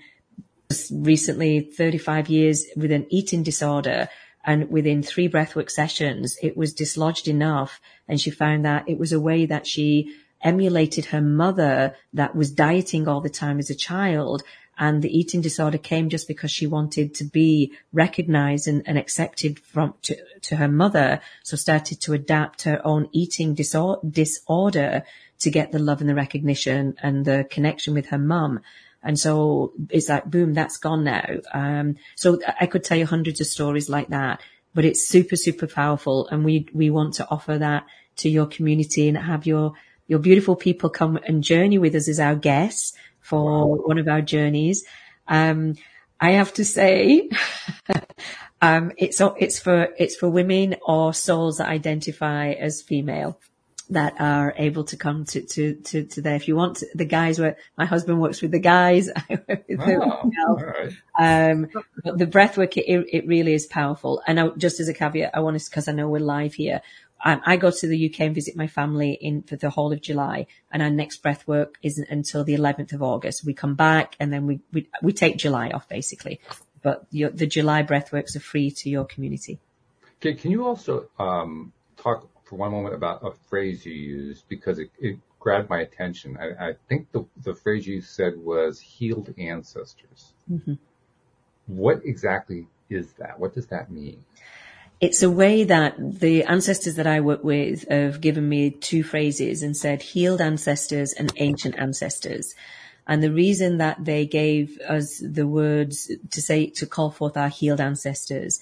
recently 0.91 1.61
35 1.61 2.29
years 2.29 2.65
with 2.75 2.91
an 2.91 3.07
eating 3.09 3.43
disorder 3.43 4.09
and 4.43 4.69
within 4.69 5.03
three 5.03 5.29
breathwork 5.29 5.69
sessions, 5.69 6.37
it 6.41 6.55
was 6.55 6.73
dislodged 6.73 7.27
enough. 7.27 7.81
And 8.07 8.19
she 8.19 8.31
found 8.31 8.65
that 8.65 8.87
it 8.87 8.97
was 8.97 9.11
a 9.11 9.19
way 9.19 9.45
that 9.45 9.67
she 9.67 10.15
emulated 10.41 11.05
her 11.05 11.21
mother 11.21 11.95
that 12.13 12.35
was 12.35 12.51
dieting 12.51 13.07
all 13.07 13.21
the 13.21 13.29
time 13.29 13.59
as 13.59 13.69
a 13.69 13.75
child. 13.75 14.43
And 14.77 15.01
the 15.01 15.17
eating 15.17 15.41
disorder 15.41 15.77
came 15.77 16.09
just 16.09 16.27
because 16.27 16.51
she 16.51 16.67
wanted 16.67 17.15
to 17.15 17.23
be 17.23 17.73
recognized 17.91 18.67
and, 18.67 18.83
and 18.85 18.97
accepted 18.97 19.59
from 19.59 19.95
to, 20.03 20.17
to, 20.43 20.57
her 20.57 20.67
mother. 20.67 21.19
So 21.43 21.57
started 21.57 21.99
to 22.01 22.13
adapt 22.13 22.61
her 22.63 22.79
own 22.85 23.09
eating 23.11 23.55
disor- 23.55 23.99
disorder 24.09 25.03
to 25.39 25.49
get 25.49 25.71
the 25.71 25.79
love 25.79 25.99
and 25.99 26.09
the 26.09 26.15
recognition 26.15 26.95
and 27.01 27.25
the 27.25 27.47
connection 27.49 27.93
with 27.93 28.07
her 28.07 28.19
mum. 28.19 28.61
And 29.03 29.19
so 29.19 29.73
it's 29.89 30.09
like, 30.09 30.25
boom, 30.25 30.53
that's 30.53 30.77
gone 30.77 31.03
now. 31.03 31.25
Um, 31.53 31.95
so 32.15 32.39
I 32.59 32.65
could 32.65 32.83
tell 32.83 32.97
you 32.97 33.05
hundreds 33.05 33.39
of 33.41 33.47
stories 33.47 33.89
like 33.89 34.09
that, 34.09 34.41
but 34.73 34.85
it's 34.85 35.07
super, 35.07 35.35
super 35.35 35.67
powerful. 35.67 36.27
And 36.29 36.43
we, 36.43 36.67
we 36.73 36.89
want 36.89 37.15
to 37.15 37.27
offer 37.29 37.57
that 37.57 37.85
to 38.17 38.29
your 38.29 38.47
community 38.47 39.07
and 39.07 39.17
have 39.17 39.45
your, 39.45 39.73
your 40.07 40.19
beautiful 40.19 40.55
people 40.55 40.89
come 40.89 41.17
and 41.27 41.43
journey 41.43 41.77
with 41.77 41.95
us 41.95 42.07
as 42.07 42.19
our 42.19 42.35
guests 42.35 42.93
for 43.21 43.77
one 43.77 43.97
of 43.97 44.07
our 44.07 44.21
journeys. 44.21 44.85
Um, 45.27 45.75
I 46.19 46.31
have 46.31 46.53
to 46.55 46.65
say, 46.65 47.29
um, 48.61 48.91
it's, 48.97 49.21
it's 49.37 49.59
for, 49.59 49.89
it's 49.97 50.15
for 50.15 50.29
women 50.29 50.75
or 50.85 51.13
souls 51.13 51.57
that 51.57 51.67
identify 51.67 52.51
as 52.51 52.81
female 52.81 53.39
that 53.89 54.19
are 54.19 54.53
able 54.57 54.83
to 54.85 54.97
come 54.97 55.25
to, 55.25 55.41
to, 55.41 55.75
to, 55.75 56.03
to 56.03 56.21
there. 56.21 56.35
If 56.35 56.47
you 56.47 56.55
want 56.55 56.77
to, 56.77 56.87
the 56.93 57.05
guys 57.05 57.39
where 57.39 57.57
my 57.77 57.85
husband 57.85 58.19
works 58.19 58.41
with 58.41 58.51
the 58.51 58.59
guys, 58.59 59.09
I 59.29 59.39
work 59.47 59.65
with 59.67 59.79
oh, 59.79 60.31
right. 60.59 60.93
um, 61.17 61.69
but 62.03 62.17
the 62.17 62.25
breath 62.25 62.57
work, 62.57 62.75
it, 62.77 63.07
it 63.11 63.27
really 63.27 63.53
is 63.53 63.65
powerful. 63.65 64.21
And 64.27 64.39
I, 64.39 64.49
just 64.49 64.79
as 64.79 64.89
a 64.89 64.93
caveat, 64.93 65.31
I 65.33 65.39
want 65.39 65.59
to, 65.59 65.71
cause 65.71 65.87
I 65.87 65.93
know 65.93 66.09
we're 66.09 66.19
live 66.19 66.53
here. 66.53 66.81
Um, 67.23 67.41
I 67.45 67.57
go 67.57 67.71
to 67.71 67.87
the 67.87 68.09
UK 68.09 68.21
and 68.21 68.35
visit 68.35 68.55
my 68.55 68.67
family 68.67 69.13
in 69.13 69.41
for 69.41 69.55
the 69.55 69.69
whole 69.69 69.91
of 69.91 70.01
July 70.01 70.47
and 70.71 70.83
our 70.83 70.89
next 70.89 71.17
breath 71.17 71.47
work 71.47 71.77
isn't 71.81 72.09
until 72.09 72.43
the 72.43 72.55
11th 72.55 72.93
of 72.93 73.01
August. 73.01 73.45
We 73.45 73.53
come 73.53 73.75
back 73.75 74.15
and 74.19 74.31
then 74.31 74.45
we, 74.45 74.59
we, 74.71 74.87
we 75.01 75.13
take 75.13 75.37
July 75.37 75.69
off 75.69 75.89
basically, 75.89 76.39
but 76.83 77.07
your, 77.09 77.31
the 77.31 77.47
July 77.47 77.81
breath 77.81 78.11
works 78.11 78.35
are 78.35 78.41
free 78.41 78.69
to 78.71 78.89
your 78.89 79.05
community. 79.05 79.59
Okay. 80.19 80.35
Can 80.35 80.51
you 80.51 80.65
also, 80.67 81.09
um, 81.17 81.71
talk 81.95 82.27
for 82.47 82.55
one 82.55 82.71
moment 82.71 82.95
about 82.95 83.25
a 83.25 83.31
phrase 83.49 83.85
you 83.85 83.93
used 83.93 84.47
because 84.47 84.79
it, 84.79 84.89
it 84.99 85.17
grabbed 85.39 85.69
my 85.69 85.79
attention. 85.79 86.37
I, 86.39 86.69
I, 86.69 86.73
think 86.87 87.11
the, 87.11 87.25
the 87.43 87.55
phrase 87.55 87.85
you 87.85 88.01
said 88.01 88.37
was 88.37 88.79
healed 88.79 89.33
ancestors. 89.37 90.33
Mm-hmm. 90.51 90.73
What 91.67 92.01
exactly 92.05 92.67
is 92.89 93.13
that? 93.13 93.39
What 93.39 93.53
does 93.53 93.67
that 93.67 93.91
mean? 93.91 94.23
It's 94.99 95.21
a 95.21 95.29
way 95.29 95.63
that 95.65 95.95
the 95.99 96.43
ancestors 96.43 96.95
that 96.95 97.05
I 97.05 97.19
work 97.19 97.43
with 97.43 97.87
have 97.89 98.19
given 98.19 98.49
me 98.49 98.71
two 98.71 99.03
phrases 99.03 99.61
and 99.61 99.77
said 99.77 100.01
healed 100.01 100.41
ancestors 100.41 101.13
and 101.13 101.31
ancient 101.37 101.77
ancestors. 101.77 102.55
And 103.05 103.21
the 103.21 103.31
reason 103.31 103.77
that 103.77 104.03
they 104.03 104.25
gave 104.25 104.79
us 104.79 105.21
the 105.23 105.47
words 105.47 106.11
to 106.31 106.41
say, 106.41 106.67
to 106.71 106.85
call 106.85 107.11
forth 107.11 107.37
our 107.37 107.49
healed 107.49 107.79
ancestors 107.79 108.59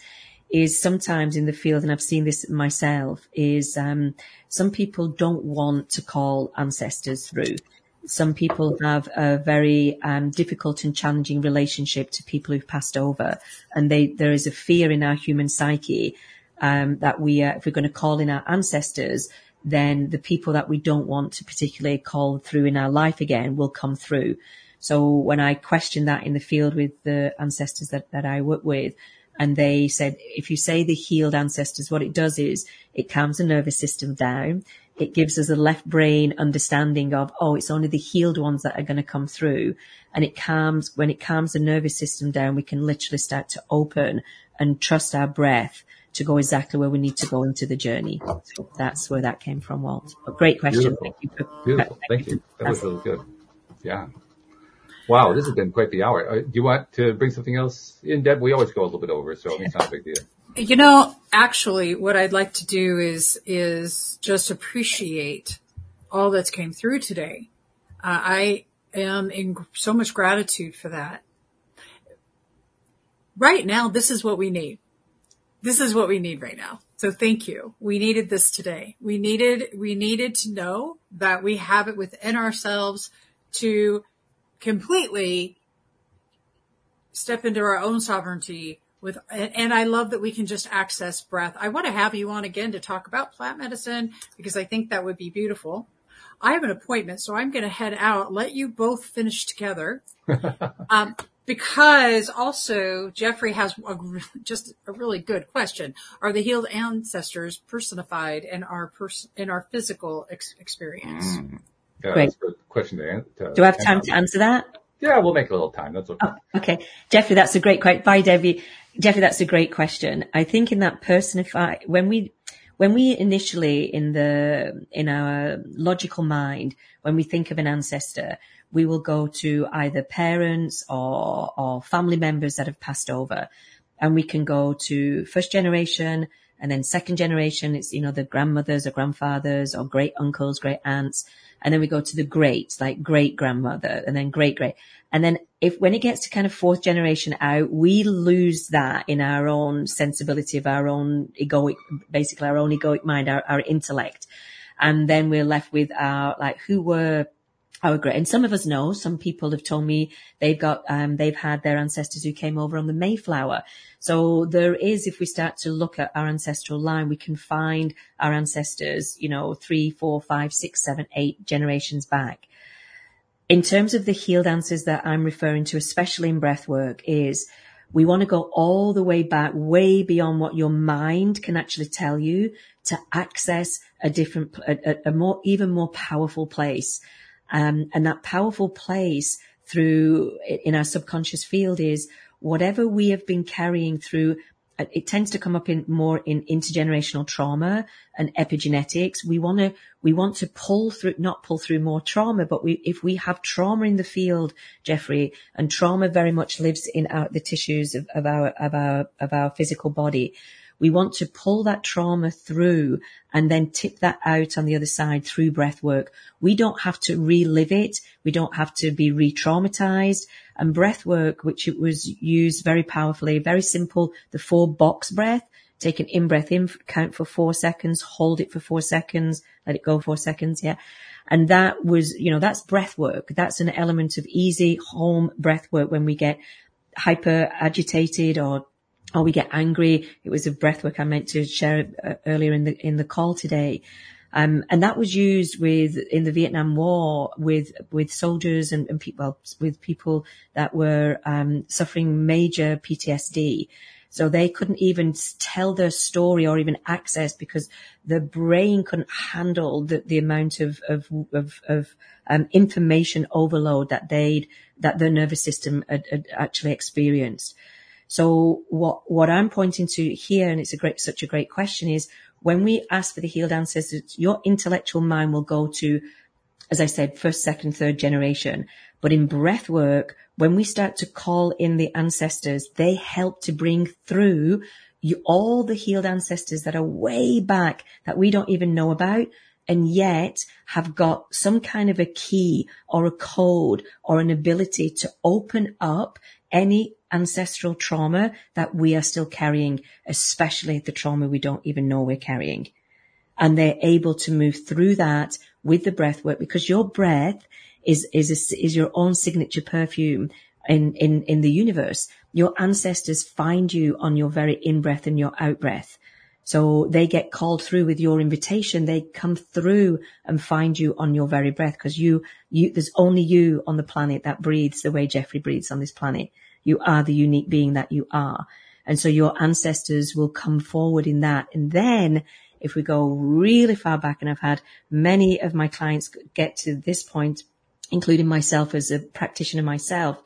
is 0.49 0.79
sometimes 0.79 1.35
in 1.35 1.45
the 1.45 1.53
field, 1.53 1.83
and 1.83 1.91
I've 1.91 2.01
seen 2.01 2.23
this 2.23 2.49
myself, 2.49 3.27
is 3.33 3.77
um, 3.77 4.15
some 4.47 4.71
people 4.71 5.07
don't 5.07 5.43
want 5.43 5.89
to 5.91 6.01
call 6.01 6.53
ancestors 6.57 7.27
through. 7.27 7.57
Some 8.05 8.33
people 8.33 8.77
have 8.81 9.09
a 9.15 9.37
very 9.37 9.99
um, 10.03 10.29
difficult 10.29 10.83
and 10.83 10.95
challenging 10.95 11.41
relationship 11.41 12.11
to 12.11 12.23
people 12.23 12.53
who've 12.53 12.67
passed 12.67 12.95
over, 12.95 13.39
and 13.73 13.89
they, 13.89 14.07
there 14.07 14.31
is 14.31 14.45
a 14.45 14.51
fear 14.51 14.91
in 14.91 15.03
our 15.03 15.15
human 15.15 15.49
psyche 15.49 16.15
um, 16.61 16.99
that 16.99 17.19
we, 17.19 17.41
uh, 17.41 17.55
if 17.55 17.65
we're 17.65 17.71
going 17.71 17.83
to 17.83 17.89
call 17.89 18.19
in 18.19 18.29
our 18.29 18.43
ancestors, 18.47 19.29
then 19.63 20.11
the 20.11 20.19
people 20.19 20.53
that 20.53 20.69
we 20.69 20.77
don't 20.77 21.07
want 21.07 21.33
to 21.33 21.43
particularly 21.43 21.97
call 21.97 22.37
through 22.37 22.65
in 22.65 22.77
our 22.77 22.89
life 22.89 23.19
again 23.19 23.55
will 23.55 23.69
come 23.69 23.95
through. 23.95 24.37
So 24.79 25.09
when 25.09 25.39
I 25.39 25.55
question 25.55 26.05
that 26.05 26.27
in 26.27 26.33
the 26.33 26.39
field 26.39 26.75
with 26.75 26.91
the 27.03 27.33
ancestors 27.39 27.89
that, 27.89 28.11
that 28.11 28.25
I 28.25 28.41
work 28.41 28.63
with, 28.63 28.93
and 29.37 29.55
they 29.55 29.87
said, 29.87 30.15
if 30.19 30.49
you 30.49 30.57
say 30.57 30.83
the 30.83 30.93
healed 30.93 31.35
ancestors, 31.35 31.91
what 31.91 32.01
it 32.01 32.13
does 32.13 32.39
is 32.39 32.65
it 32.93 33.09
calms 33.09 33.37
the 33.37 33.43
nervous 33.43 33.77
system 33.77 34.13
down. 34.13 34.63
It 34.97 35.13
gives 35.13 35.37
us 35.37 35.49
a 35.49 35.57
left 35.57 35.85
brain 35.85 36.33
understanding 36.37 37.13
of, 37.13 37.33
oh, 37.41 37.55
it's 37.55 37.69
only 37.69 37.89
the 37.89 37.97
healed 37.97 38.37
ones 38.37 38.63
that 38.63 38.79
are 38.79 38.83
going 38.83 38.95
to 38.97 39.03
come 39.03 39.27
through. 39.27 39.75
And 40.13 40.23
it 40.23 40.37
calms, 40.37 40.91
when 40.95 41.09
it 41.09 41.19
calms 41.19 41.51
the 41.51 41.59
nervous 41.59 41.97
system 41.97 42.31
down, 42.31 42.55
we 42.55 42.63
can 42.63 42.85
literally 42.85 43.17
start 43.17 43.49
to 43.49 43.63
open 43.69 44.21
and 44.57 44.79
trust 44.79 45.13
our 45.13 45.27
breath 45.27 45.83
to 46.13 46.23
go 46.23 46.37
exactly 46.37 46.79
where 46.79 46.89
we 46.89 46.97
need 46.97 47.17
to 47.17 47.27
go 47.27 47.43
into 47.43 47.65
the 47.65 47.75
journey. 47.75 48.21
So 48.55 48.69
that's 48.77 49.09
where 49.09 49.21
that 49.21 49.41
came 49.41 49.59
from, 49.59 49.81
Walt. 49.81 50.15
But 50.25 50.37
great 50.37 50.61
question. 50.61 50.95
Beautiful. 50.95 51.03
Thank 51.03 51.17
you. 51.21 51.29
For, 51.37 51.65
Beautiful. 51.65 51.99
Thank 52.07 52.27
you. 52.27 52.41
That 52.59 52.69
was 52.69 52.81
really 52.81 53.03
good. 53.03 53.19
Yeah. 53.83 54.07
Wow, 55.07 55.33
this 55.33 55.45
has 55.45 55.53
been 55.53 55.71
quite 55.71 55.91
the 55.91 56.03
hour. 56.03 56.29
Uh, 56.29 56.35
do 56.41 56.51
you 56.53 56.63
want 56.63 56.91
to 56.93 57.13
bring 57.13 57.31
something 57.31 57.55
else 57.55 57.99
in, 58.03 58.23
Deb? 58.23 58.41
We 58.41 58.53
always 58.53 58.71
go 58.71 58.81
a 58.81 58.85
little 58.85 58.99
bit 58.99 59.09
over, 59.11 59.35
so 59.35 59.61
it's 59.61 59.73
not 59.73 59.87
a 59.87 59.91
big 59.91 60.03
deal. 60.03 60.15
You 60.55 60.75
know, 60.75 61.15
actually, 61.31 61.95
what 61.95 62.15
I'd 62.15 62.33
like 62.33 62.53
to 62.53 62.65
do 62.65 62.97
is 62.97 63.39
is 63.45 64.17
just 64.21 64.49
appreciate 64.49 65.59
all 66.11 66.31
that's 66.31 66.49
came 66.49 66.73
through 66.73 66.99
today. 66.99 67.49
Uh, 68.03 68.21
I 68.23 68.65
am 68.93 69.29
in 69.29 69.55
so 69.73 69.93
much 69.93 70.13
gratitude 70.13 70.75
for 70.75 70.89
that. 70.89 71.23
Right 73.37 73.65
now, 73.65 73.89
this 73.89 74.09
is 74.09 74.23
what 74.23 74.37
we 74.37 74.49
need. 74.49 74.79
This 75.61 75.79
is 75.79 75.93
what 75.93 76.07
we 76.07 76.19
need 76.19 76.41
right 76.41 76.57
now. 76.57 76.79
So 76.97 77.11
thank 77.11 77.47
you. 77.47 77.75
We 77.79 77.99
needed 77.99 78.29
this 78.29 78.49
today. 78.49 78.95
We 79.01 79.17
needed 79.17 79.77
we 79.77 79.95
needed 79.95 80.35
to 80.35 80.51
know 80.51 80.97
that 81.17 81.43
we 81.43 81.57
have 81.57 81.87
it 81.87 81.97
within 81.97 82.35
ourselves 82.35 83.11
to 83.53 84.03
completely 84.59 85.57
step 87.11 87.45
into 87.45 87.61
our 87.61 87.77
own 87.77 88.01
sovereignty 88.01 88.79
with, 89.01 89.17
and 89.29 89.73
I 89.73 89.83
love 89.83 90.09
that 90.09 90.21
we 90.21 90.31
can 90.31 90.45
just 90.45 90.67
access 90.71 91.21
breath. 91.21 91.55
I 91.59 91.69
want 91.69 91.85
to 91.85 91.91
have 91.91 92.15
you 92.15 92.29
on 92.31 92.43
again 92.43 92.71
to 92.71 92.79
talk 92.79 93.07
about 93.07 93.33
plant 93.33 93.57
medicine 93.59 94.13
because 94.35 94.57
I 94.57 94.63
think 94.63 94.89
that 94.89 95.05
would 95.05 95.17
be 95.17 95.29
beautiful. 95.29 95.87
I 96.41 96.53
have 96.53 96.63
an 96.63 96.71
appointment, 96.71 97.21
so 97.21 97.35
I'm 97.35 97.51
going 97.51 97.63
to 97.63 97.69
head 97.69 97.95
out, 97.97 98.33
let 98.33 98.53
you 98.53 98.67
both 98.67 99.05
finish 99.05 99.45
together. 99.45 100.03
um, 100.89 101.15
because 101.45 102.29
also 102.29 103.11
Jeffrey 103.11 103.53
has 103.53 103.75
a, 103.87 103.95
just 104.43 104.73
a 104.87 104.91
really 104.91 105.19
good 105.19 105.47
question. 105.51 105.93
Are 106.21 106.33
the 106.33 106.41
healed 106.41 106.65
ancestors 106.67 107.57
personified 107.57 108.43
in 108.43 108.63
our 108.63 108.87
pers- 108.87 109.27
in 109.37 109.49
our 109.49 109.67
physical 109.71 110.27
ex- 110.29 110.55
experience? 110.59 111.25
Mm. 111.37 111.59
Yeah, 112.05 112.13
Great. 112.13 112.25
that's 112.25 112.35
a 112.35 112.39
good 112.39 112.55
question 112.69 112.97
to 112.99 113.09
answer. 113.09 113.53
Do 113.55 113.63
I 113.63 113.65
have 113.65 113.83
time 113.83 114.01
to 114.01 114.11
answer 114.11 114.39
that? 114.39 114.77
Yeah, 114.99 115.17
we'll 115.19 115.33
make 115.33 115.49
a 115.49 115.53
little 115.53 115.71
time. 115.71 115.93
That's 115.93 116.09
okay. 116.09 116.27
Oh, 116.27 116.57
okay. 116.57 116.85
Jeffrey, 117.09 117.35
that's 117.35 117.55
a 117.55 117.59
great 117.59 117.81
question. 117.81 118.03
Bye, 118.03 118.21
Debbie. 118.21 118.63
Jeffrey, 118.99 119.21
that's 119.21 119.41
a 119.41 119.45
great 119.45 119.73
question. 119.73 120.25
I 120.33 120.43
think 120.43 120.71
in 120.71 120.79
that 120.79 121.01
personify, 121.01 121.77
when 121.85 122.07
we, 122.07 122.31
when 122.77 122.93
we 122.93 123.17
initially 123.17 123.83
in 123.83 124.13
the, 124.13 124.85
in 124.91 125.09
our 125.09 125.57
logical 125.65 126.23
mind, 126.23 126.75
when 127.01 127.15
we 127.15 127.23
think 127.23 127.51
of 127.51 127.57
an 127.57 127.67
ancestor, 127.67 128.37
we 128.71 128.85
will 128.85 128.99
go 128.99 129.27
to 129.27 129.67
either 129.71 130.03
parents 130.03 130.83
or, 130.87 131.53
or 131.57 131.81
family 131.81 132.17
members 132.17 132.55
that 132.55 132.67
have 132.67 132.79
passed 132.79 133.09
over. 133.09 133.49
And 133.99 134.13
we 134.13 134.23
can 134.23 134.45
go 134.45 134.73
to 134.87 135.25
first 135.25 135.51
generation 135.51 136.27
and 136.59 136.71
then 136.71 136.83
second 136.83 137.17
generation. 137.17 137.75
It's, 137.75 137.93
you 137.93 138.01
know, 138.01 138.11
the 138.11 138.23
grandmothers 138.23 138.87
or 138.87 138.91
grandfathers 138.91 139.75
or 139.75 139.85
great 139.85 140.13
uncles, 140.17 140.59
great 140.59 140.79
aunts. 140.85 141.25
And 141.61 141.73
then 141.73 141.81
we 141.81 141.87
go 141.87 142.01
to 142.01 142.15
the 142.15 142.23
greats, 142.23 142.79
like 142.79 143.01
great 143.01 143.35
grandmother 143.35 144.03
and 144.05 144.15
then 144.15 144.29
great 144.29 144.55
great. 144.55 144.75
And 145.11 145.23
then 145.23 145.39
if, 145.61 145.79
when 145.79 145.93
it 145.93 145.99
gets 145.99 146.21
to 146.21 146.29
kind 146.29 146.45
of 146.45 146.53
fourth 146.53 146.81
generation 146.81 147.35
out, 147.39 147.71
we 147.71 148.03
lose 148.03 148.67
that 148.67 149.05
in 149.07 149.21
our 149.21 149.47
own 149.47 149.87
sensibility 149.87 150.57
of 150.57 150.67
our 150.67 150.87
own 150.87 151.29
egoic, 151.41 151.75
basically 152.11 152.47
our 152.47 152.57
own 152.57 152.71
egoic 152.71 153.03
mind, 153.05 153.29
our, 153.29 153.43
our 153.47 153.61
intellect. 153.61 154.27
And 154.79 155.09
then 155.09 155.29
we're 155.29 155.45
left 155.45 155.71
with 155.71 155.89
our, 155.97 156.35
like, 156.37 156.59
who 156.67 156.81
were 156.81 157.27
great, 157.93 158.15
and 158.15 158.27
some 158.27 158.45
of 158.45 158.53
us 158.53 158.65
know, 158.65 158.93
some 158.93 159.17
people 159.17 159.51
have 159.51 159.63
told 159.63 159.85
me 159.85 160.11
they've 160.39 160.57
got, 160.57 160.83
um, 160.89 161.17
they've 161.17 161.35
had 161.35 161.61
their 161.61 161.77
ancestors 161.77 162.23
who 162.23 162.33
came 162.33 162.57
over 162.57 162.77
on 162.77 162.87
the 162.87 162.93
Mayflower. 162.93 163.63
So 163.99 164.45
there 164.45 164.75
is, 164.75 165.07
if 165.07 165.19
we 165.19 165.25
start 165.25 165.57
to 165.57 165.71
look 165.71 165.99
at 165.99 166.11
our 166.15 166.27
ancestral 166.27 166.79
line, 166.79 167.09
we 167.09 167.15
can 167.15 167.35
find 167.35 167.93
our 168.19 168.33
ancestors, 168.33 169.15
you 169.19 169.29
know, 169.29 169.53
three, 169.53 169.89
four, 169.91 170.21
five, 170.21 170.51
six, 170.53 170.83
seven, 170.83 171.05
eight 171.15 171.45
generations 171.45 172.05
back. 172.05 172.47
In 173.47 173.61
terms 173.61 173.93
of 173.93 174.05
the 174.05 174.11
healed 174.11 174.47
answers 174.47 174.85
that 174.85 175.05
I'm 175.05 175.23
referring 175.23 175.65
to, 175.65 175.77
especially 175.77 176.29
in 176.29 176.39
breath 176.39 176.67
work, 176.67 177.03
is 177.05 177.47
we 177.93 178.03
want 178.03 178.21
to 178.21 178.25
go 178.25 178.49
all 178.53 178.93
the 178.93 179.03
way 179.03 179.21
back, 179.23 179.51
way 179.53 180.01
beyond 180.01 180.39
what 180.39 180.55
your 180.55 180.71
mind 180.71 181.43
can 181.43 181.55
actually 181.55 181.89
tell 181.89 182.17
you 182.17 182.53
to 182.85 182.97
access 183.11 183.79
a 184.01 184.09
different, 184.09 184.57
a, 184.67 185.09
a 185.09 185.11
more, 185.11 185.41
even 185.43 185.69
more 185.69 185.89
powerful 185.89 186.47
place. 186.47 187.01
Um, 187.51 187.89
and 187.93 188.05
that 188.05 188.23
powerful 188.23 188.69
place 188.69 189.39
through 189.65 190.37
in 190.63 190.75
our 190.75 190.83
subconscious 190.83 191.43
field 191.43 191.79
is 191.79 192.09
whatever 192.39 192.87
we 192.87 193.09
have 193.09 193.25
been 193.25 193.43
carrying 193.43 193.97
through. 193.97 194.37
It 194.77 195.07
tends 195.07 195.31
to 195.31 195.39
come 195.39 195.55
up 195.55 195.69
in 195.69 195.85
more 195.87 196.17
in 196.17 196.43
intergenerational 196.43 197.25
trauma 197.25 197.85
and 198.17 198.35
epigenetics. 198.35 199.25
We 199.25 199.39
want 199.39 199.59
to, 199.59 199.73
we 200.01 200.11
want 200.11 200.35
to 200.37 200.47
pull 200.47 200.91
through, 200.91 201.15
not 201.17 201.43
pull 201.43 201.57
through 201.57 201.79
more 201.79 202.01
trauma, 202.01 202.45
but 202.45 202.61
we, 202.61 202.73
if 202.83 203.01
we 203.01 203.15
have 203.15 203.41
trauma 203.41 203.85
in 203.85 203.95
the 203.95 204.03
field, 204.03 204.53
Jeffrey, 204.83 205.31
and 205.55 205.71
trauma 205.71 206.09
very 206.09 206.33
much 206.33 206.59
lives 206.59 206.89
in 206.93 207.07
our, 207.07 207.29
the 207.29 207.39
tissues 207.39 207.95
of, 207.95 208.07
of 208.13 208.25
our, 208.25 208.49
of 208.49 208.73
our, 208.73 209.09
of 209.19 209.31
our 209.31 209.49
physical 209.51 209.89
body, 209.89 210.33
we 210.79 210.89
want 210.89 211.13
to 211.13 211.25
pull 211.25 211.63
that 211.63 211.83
trauma 211.83 212.31
through 212.31 212.99
and 213.33 213.49
then 213.49 213.69
tip 213.69 213.99
that 213.99 214.19
out 214.25 214.57
on 214.57 214.65
the 214.65 214.75
other 214.75 214.85
side 214.85 215.25
through 215.25 215.51
breath 215.51 215.81
work. 215.81 216.11
We 216.41 216.55
don't 216.55 216.81
have 216.81 216.99
to 217.01 217.19
relive 217.19 217.71
it. 217.71 217.99
We 218.23 218.31
don't 218.31 218.55
have 218.55 218.73
to 218.75 218.91
be 218.91 219.11
re-traumatized. 219.11 220.27
And 220.55 220.73
breath 220.73 221.05
work, 221.05 221.43
which 221.43 221.67
it 221.67 221.79
was 221.79 222.07
used 222.07 222.63
very 222.63 222.83
powerfully, 222.83 223.39
very 223.39 223.61
simple, 223.61 224.13
the 224.31 224.39
four 224.39 224.67
box 224.67 225.11
breath, 225.11 225.43
take 225.79 225.99
an 225.99 226.07
in 226.07 226.27
breath 226.27 226.51
in, 226.51 226.67
count 226.87 227.15
for 227.15 227.25
four 227.25 227.53
seconds, 227.53 228.01
hold 228.01 228.39
it 228.39 228.51
for 228.51 228.59
four 228.59 228.81
seconds, 228.81 229.43
let 229.65 229.75
it 229.75 229.83
go 229.83 229.99
four 229.99 230.17
seconds. 230.17 230.63
Yeah. 230.63 230.75
And 231.27 231.47
that 231.47 231.83
was, 231.83 232.17
you 232.19 232.31
know, 232.31 232.39
that's 232.39 232.61
breath 232.61 232.97
work. 232.97 233.29
That's 233.29 233.59
an 233.59 233.69
element 233.69 234.17
of 234.17 234.25
easy 234.27 234.79
home 234.91 235.31
breath 235.37 235.67
work 235.71 235.91
when 235.91 236.05
we 236.05 236.15
get 236.15 236.39
hyper 236.97 237.49
agitated 237.53 238.37
or 238.37 238.65
or 239.15 239.23
we 239.23 239.31
get 239.31 239.49
angry. 239.51 240.09
It 240.23 240.29
was 240.29 240.45
a 240.45 240.51
breath 240.51 240.83
work 240.83 240.99
I 240.99 241.05
meant 241.05 241.29
to 241.29 241.45
share 241.45 241.87
uh, 242.03 242.13
earlier 242.25 242.53
in 242.53 242.65
the, 242.65 242.77
in 242.85 242.97
the 242.97 243.03
call 243.03 243.33
today. 243.33 243.81
Um, 244.33 244.65
and 244.69 244.83
that 244.83 244.97
was 244.97 245.15
used 245.15 245.61
with, 245.61 245.97
in 245.97 246.25
the 246.25 246.31
Vietnam 246.33 246.75
War 246.75 247.31
with, 247.37 247.71
with 247.91 248.11
soldiers 248.11 248.73
and, 248.73 248.89
and 248.89 248.99
people, 248.99 249.25
well, 249.25 249.37
with 249.61 249.79
people 249.79 250.25
that 250.53 250.75
were, 250.75 251.19
um, 251.25 251.63
suffering 251.69 252.25
major 252.25 252.75
PTSD. 252.75 253.69
So 254.09 254.27
they 254.27 254.49
couldn't 254.49 254.81
even 254.81 255.13
tell 255.39 255.73
their 255.73 255.91
story 255.91 256.47
or 256.47 256.57
even 256.57 256.77
access 256.85 257.33
because 257.33 257.69
the 258.05 258.19
brain 258.19 258.83
couldn't 258.83 259.09
handle 259.09 259.85
the, 259.85 260.03
the 260.05 260.17
amount 260.17 260.59
of, 260.59 260.81
of, 260.87 261.07
of, 261.33 261.61
of 261.67 261.95
um, 262.27 262.47
information 262.51 263.27
overload 263.31 263.89
that 263.89 264.09
they'd, 264.09 264.47
that 264.79 264.99
their 264.99 265.09
nervous 265.09 265.43
system 265.43 265.83
had, 265.87 266.05
had 266.11 266.27
actually 266.33 266.73
experienced. 266.73 267.55
So 268.07 268.63
what, 268.69 269.09
what 269.11 269.29
I'm 269.29 269.49
pointing 269.49 269.87
to 269.93 270.13
here, 270.13 270.49
and 270.49 270.59
it's 270.59 270.73
a 270.73 270.77
great, 270.77 270.99
such 270.99 271.23
a 271.23 271.27
great 271.27 271.49
question 271.49 271.89
is 271.89 272.07
when 272.41 272.63
we 272.63 272.85
ask 272.91 273.15
for 273.15 273.21
the 273.21 273.27
healed 273.27 273.51
ancestors, 273.51 274.17
your 274.17 274.41
intellectual 274.45 275.01
mind 275.01 275.33
will 275.33 275.41
go 275.41 275.67
to, 275.67 276.01
as 276.69 276.79
I 276.79 276.85
said, 276.85 277.17
first, 277.17 277.43
second, 277.43 277.75
third 277.75 277.97
generation. 277.97 278.67
But 279.01 279.11
in 279.11 279.25
breath 279.25 279.69
work, 279.69 280.15
when 280.37 280.55
we 280.55 280.63
start 280.63 280.97
to 280.97 281.05
call 281.05 281.51
in 281.51 281.77
the 281.77 281.93
ancestors, 281.95 282.69
they 282.75 282.95
help 282.95 283.41
to 283.43 283.51
bring 283.51 283.87
through 284.05 284.61
you, 285.01 285.21
all 285.25 285.63
the 285.63 285.75
healed 285.75 286.05
ancestors 286.05 286.63
that 286.63 286.75
are 286.75 286.83
way 286.83 287.39
back 287.39 287.83
that 288.05 288.17
we 288.17 288.31
don't 288.31 288.49
even 288.49 288.73
know 288.73 288.91
about 288.91 289.27
and 289.67 289.87
yet 289.87 290.45
have 290.65 290.95
got 290.95 291.33
some 291.33 291.59
kind 291.59 291.89
of 291.89 291.99
a 291.99 292.05
key 292.05 292.67
or 292.87 293.05
a 293.05 293.11
code 293.11 293.83
or 294.03 294.19
an 294.19 294.29
ability 294.29 294.89
to 294.89 295.11
open 295.23 295.75
up 295.79 296.19
any 296.51 296.95
ancestral 297.11 297.75
trauma 297.75 298.33
that 298.55 298.75
we 298.75 298.95
are 298.95 299.01
still 299.01 299.25
carrying, 299.25 299.81
especially 300.05 300.79
the 300.79 300.91
trauma 300.91 301.27
we 301.27 301.39
don't 301.39 301.65
even 301.65 301.87
know 301.87 302.01
we're 302.01 302.17
carrying. 302.17 302.67
And 303.37 303.57
they're 303.57 303.77
able 303.81 304.15
to 304.15 304.31
move 304.31 304.65
through 304.65 304.95
that 304.95 305.37
with 305.63 305.83
the 305.83 305.91
breath 305.91 306.23
work 306.23 306.39
because 306.39 306.69
your 306.69 306.87
breath 306.87 307.45
is, 307.83 308.07
is, 308.13 308.31
a, 308.31 308.65
is 308.65 308.75
your 308.75 308.91
own 308.93 309.13
signature 309.13 309.61
perfume 309.61 310.29
in, 310.67 310.93
in, 310.95 311.23
in 311.23 311.41
the 311.41 311.51
universe. 311.51 312.07
Your 312.33 312.53
ancestors 312.57 313.23
find 313.23 313.71
you 313.71 313.97
on 313.99 314.17
your 314.17 314.29
very 314.29 314.53
in 314.53 314.81
breath 314.81 315.07
and 315.07 315.19
your 315.19 315.33
out 315.39 315.59
breath. 315.59 315.97
So 316.43 316.87
they 316.91 317.07
get 317.07 317.31
called 317.31 317.63
through 317.63 317.85
with 317.85 317.99
your 317.99 318.21
invitation. 318.21 318.85
They 318.85 319.01
come 319.01 319.35
through 319.35 319.99
and 320.23 320.41
find 320.41 320.77
you 320.77 320.93
on 320.97 321.15
your 321.15 321.27
very 321.27 321.49
breath 321.49 321.73
because 321.73 321.97
you, 321.97 322.21
you, 322.51 322.71
there's 322.71 322.91
only 322.95 323.21
you 323.21 323.63
on 323.65 323.77
the 323.77 323.83
planet 323.83 324.23
that 324.23 324.43
breathes 324.43 324.83
the 324.83 324.91
way 324.91 325.07
Jeffrey 325.07 325.39
breathes 325.39 325.71
on 325.71 325.79
this 325.79 325.91
planet. 325.91 326.29
You 326.65 326.79
are 326.79 327.03
the 327.03 327.13
unique 327.13 327.47
being 327.47 327.73
that 327.73 327.93
you 327.93 328.07
are. 328.11 328.45
And 328.85 328.99
so 328.99 329.07
your 329.07 329.41
ancestors 329.41 330.13
will 330.15 330.29
come 330.29 330.59
forward 330.59 331.07
in 331.07 331.21
that. 331.21 331.47
And 331.53 331.71
then 331.71 332.23
if 332.59 332.75
we 332.75 332.81
go 332.81 333.07
really 333.07 333.75
far 333.75 333.97
back, 333.97 334.17
and 334.21 334.29
I've 334.29 334.39
had 334.39 334.61
many 334.89 335.39
of 335.39 335.53
my 335.53 335.67
clients 335.67 336.09
get 336.33 336.57
to 336.57 336.75
this 336.75 337.03
point, 337.03 337.43
including 337.91 338.27
myself 338.27 338.75
as 338.75 338.91
a 338.91 338.99
practitioner 338.99 339.63
myself, 339.63 340.21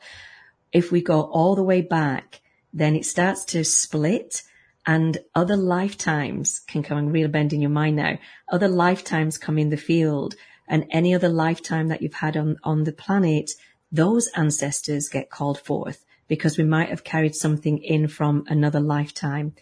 if 0.72 0.90
we 0.90 1.02
go 1.02 1.22
all 1.22 1.54
the 1.54 1.62
way 1.62 1.80
back, 1.80 2.40
then 2.72 2.96
it 2.96 3.04
starts 3.04 3.44
to 3.46 3.64
split 3.64 4.42
and 4.86 5.18
other 5.34 5.56
lifetimes 5.56 6.60
can 6.60 6.82
come 6.82 6.96
and 6.96 7.12
really 7.12 7.28
bend 7.28 7.52
in 7.52 7.60
your 7.60 7.70
mind 7.70 7.96
now. 7.96 8.18
Other 8.50 8.68
lifetimes 8.68 9.36
come 9.36 9.58
in 9.58 9.70
the 9.70 9.76
field 9.76 10.34
and 10.68 10.86
any 10.90 11.14
other 11.14 11.28
lifetime 11.28 11.88
that 11.88 12.00
you've 12.00 12.14
had 12.14 12.36
on, 12.36 12.56
on 12.62 12.84
the 12.84 12.92
planet, 12.92 13.50
those 13.92 14.28
ancestors 14.28 15.08
get 15.08 15.30
called 15.30 15.60
forth 15.60 16.04
because 16.30 16.56
we 16.56 16.64
might 16.64 16.88
have 16.88 17.04
carried 17.04 17.34
something 17.34 17.76
in 17.78 18.08
from 18.08 18.44
another 18.46 18.80
lifetime. 18.80 19.52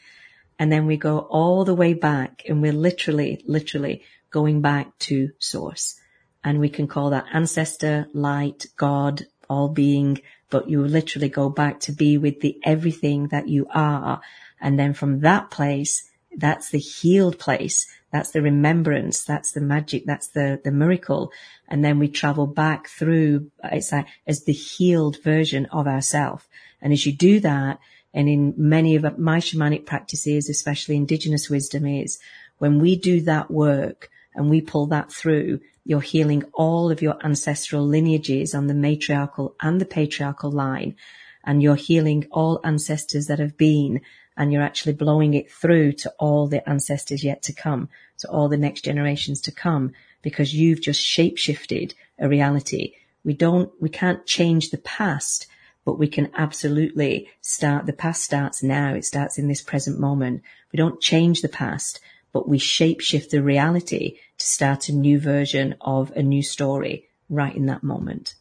And 0.60 0.70
then 0.70 0.86
we 0.86 0.96
go 0.96 1.18
all 1.18 1.64
the 1.64 1.74
way 1.74 1.94
back 1.94 2.42
and 2.46 2.62
we're 2.62 2.72
literally, 2.88 3.42
literally 3.46 4.04
going 4.30 4.60
back 4.60 4.96
to 5.00 5.30
source. 5.40 5.98
And 6.44 6.60
we 6.60 6.68
can 6.68 6.86
call 6.86 7.10
that 7.10 7.26
ancestor, 7.32 8.06
light, 8.12 8.66
God, 8.76 9.26
all 9.48 9.70
being, 9.70 10.20
but 10.50 10.68
you 10.70 10.86
literally 10.86 11.28
go 11.28 11.48
back 11.48 11.80
to 11.80 11.92
be 11.92 12.18
with 12.18 12.40
the 12.40 12.60
everything 12.64 13.28
that 13.28 13.48
you 13.48 13.66
are 13.74 14.20
and 14.60 14.78
then 14.78 14.94
from 14.94 15.20
that 15.20 15.50
place, 15.50 16.08
that's 16.36 16.70
the 16.70 16.78
healed 16.78 17.38
place. 17.38 17.86
That's 18.12 18.30
the 18.30 18.42
remembrance. 18.42 19.24
That's 19.24 19.52
the 19.52 19.60
magic. 19.60 20.04
That's 20.06 20.28
the, 20.28 20.60
the 20.62 20.70
miracle. 20.70 21.32
And 21.68 21.84
then 21.84 21.98
we 21.98 22.08
travel 22.08 22.46
back 22.46 22.88
through, 22.88 23.50
it's 23.64 23.92
like, 23.92 24.06
as 24.26 24.44
the 24.44 24.52
healed 24.52 25.22
version 25.22 25.66
of 25.66 25.86
ourself. 25.86 26.47
And 26.80 26.92
as 26.92 27.04
you 27.06 27.12
do 27.12 27.40
that, 27.40 27.78
and 28.14 28.28
in 28.28 28.54
many 28.56 28.96
of 28.96 29.18
my 29.18 29.38
shamanic 29.38 29.86
practices, 29.86 30.48
especially 30.48 30.96
indigenous 30.96 31.50
wisdom 31.50 31.86
is 31.86 32.18
when 32.58 32.78
we 32.78 32.96
do 32.96 33.20
that 33.22 33.50
work 33.50 34.10
and 34.34 34.48
we 34.48 34.60
pull 34.60 34.86
that 34.86 35.12
through, 35.12 35.60
you're 35.84 36.00
healing 36.00 36.44
all 36.54 36.90
of 36.90 37.02
your 37.02 37.16
ancestral 37.24 37.86
lineages 37.86 38.54
on 38.54 38.66
the 38.66 38.74
matriarchal 38.74 39.54
and 39.60 39.80
the 39.80 39.86
patriarchal 39.86 40.50
line. 40.50 40.96
And 41.44 41.62
you're 41.62 41.76
healing 41.76 42.26
all 42.30 42.60
ancestors 42.64 43.26
that 43.26 43.38
have 43.38 43.56
been 43.56 44.00
and 44.36 44.52
you're 44.52 44.62
actually 44.62 44.92
blowing 44.92 45.34
it 45.34 45.50
through 45.50 45.92
to 45.92 46.12
all 46.18 46.46
the 46.46 46.66
ancestors 46.68 47.24
yet 47.24 47.42
to 47.42 47.52
come, 47.52 47.88
to 48.18 48.28
all 48.28 48.48
the 48.48 48.56
next 48.56 48.82
generations 48.82 49.40
to 49.42 49.52
come, 49.52 49.92
because 50.22 50.54
you've 50.54 50.80
just 50.80 51.00
shapeshifted 51.00 51.94
a 52.18 52.28
reality. 52.28 52.94
We 53.24 53.34
don't, 53.34 53.70
we 53.80 53.88
can't 53.88 54.24
change 54.26 54.70
the 54.70 54.78
past, 54.78 55.48
but 55.88 55.98
we 55.98 56.06
can 56.06 56.30
absolutely 56.34 57.30
start, 57.40 57.86
the 57.86 57.94
past 57.94 58.22
starts 58.22 58.62
now. 58.62 58.92
It 58.92 59.06
starts 59.06 59.38
in 59.38 59.48
this 59.48 59.62
present 59.62 59.98
moment. 59.98 60.42
We 60.70 60.76
don't 60.76 61.00
change 61.00 61.40
the 61.40 61.48
past, 61.48 61.98
but 62.30 62.46
we 62.46 62.58
shapeshift 62.58 63.30
the 63.30 63.42
reality 63.42 64.18
to 64.36 64.46
start 64.46 64.90
a 64.90 64.92
new 64.92 65.18
version 65.18 65.76
of 65.80 66.10
a 66.10 66.22
new 66.22 66.42
story 66.42 67.08
right 67.30 67.56
in 67.56 67.64
that 67.64 67.82
moment. 67.82 68.34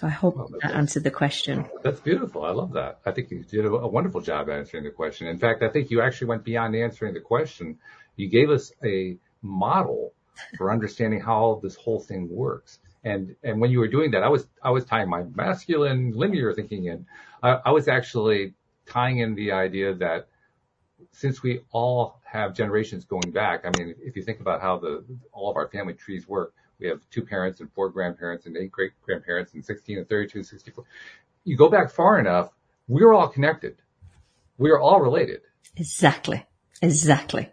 So 0.00 0.08
I 0.08 0.10
hope 0.10 0.34
Walt, 0.34 0.52
that 0.62 0.72
answered 0.72 1.04
the 1.04 1.12
question. 1.12 1.64
That's 1.84 2.00
beautiful. 2.00 2.44
I 2.44 2.50
love 2.50 2.72
that. 2.72 2.98
I 3.06 3.12
think 3.12 3.30
you 3.30 3.44
did 3.44 3.66
a, 3.66 3.68
a 3.68 3.86
wonderful 3.86 4.20
job 4.20 4.48
answering 4.50 4.82
the 4.82 4.90
question. 4.90 5.28
In 5.28 5.38
fact, 5.38 5.62
I 5.62 5.68
think 5.68 5.92
you 5.92 6.02
actually 6.02 6.26
went 6.26 6.42
beyond 6.42 6.74
answering 6.74 7.14
the 7.14 7.20
question. 7.20 7.78
You 8.16 8.28
gave 8.28 8.50
us 8.50 8.72
a 8.84 9.16
model 9.42 10.12
for 10.58 10.72
understanding 10.72 11.20
how 11.20 11.60
this 11.62 11.76
whole 11.76 12.00
thing 12.00 12.28
works. 12.28 12.80
And 13.04 13.34
and 13.42 13.60
when 13.60 13.70
you 13.70 13.78
were 13.78 13.88
doing 13.88 14.10
that, 14.12 14.22
I 14.22 14.28
was 14.28 14.46
I 14.62 14.70
was 14.70 14.84
tying 14.84 15.08
my 15.08 15.24
masculine 15.34 16.12
linear 16.12 16.52
thinking 16.52 16.84
in. 16.84 17.06
I, 17.42 17.58
I 17.66 17.70
was 17.70 17.88
actually 17.88 18.54
tying 18.86 19.18
in 19.18 19.34
the 19.34 19.52
idea 19.52 19.94
that 19.94 20.28
since 21.12 21.42
we 21.42 21.60
all 21.70 22.20
have 22.24 22.54
generations 22.54 23.04
going 23.04 23.30
back, 23.30 23.64
I 23.64 23.70
mean, 23.78 23.94
if 24.02 24.16
you 24.16 24.22
think 24.22 24.40
about 24.40 24.60
how 24.60 24.78
the 24.78 25.04
all 25.32 25.50
of 25.50 25.56
our 25.56 25.68
family 25.68 25.94
trees 25.94 26.28
work, 26.28 26.52
we 26.78 26.88
have 26.88 27.00
two 27.10 27.22
parents 27.22 27.60
and 27.60 27.72
four 27.72 27.88
grandparents 27.88 28.46
and 28.46 28.56
eight 28.56 28.70
great 28.70 28.92
grandparents 29.02 29.54
and 29.54 29.64
16 29.64 29.98
and 29.98 30.08
32 30.08 30.38
and 30.38 30.46
64. 30.46 30.84
You 31.44 31.56
go 31.56 31.68
back 31.68 31.90
far 31.90 32.18
enough, 32.18 32.50
we're 32.88 33.12
all 33.14 33.28
connected. 33.28 33.76
We 34.58 34.70
are 34.70 34.78
all 34.78 35.00
related. 35.00 35.40
Exactly. 35.76 36.46
Exactly. 36.82 37.50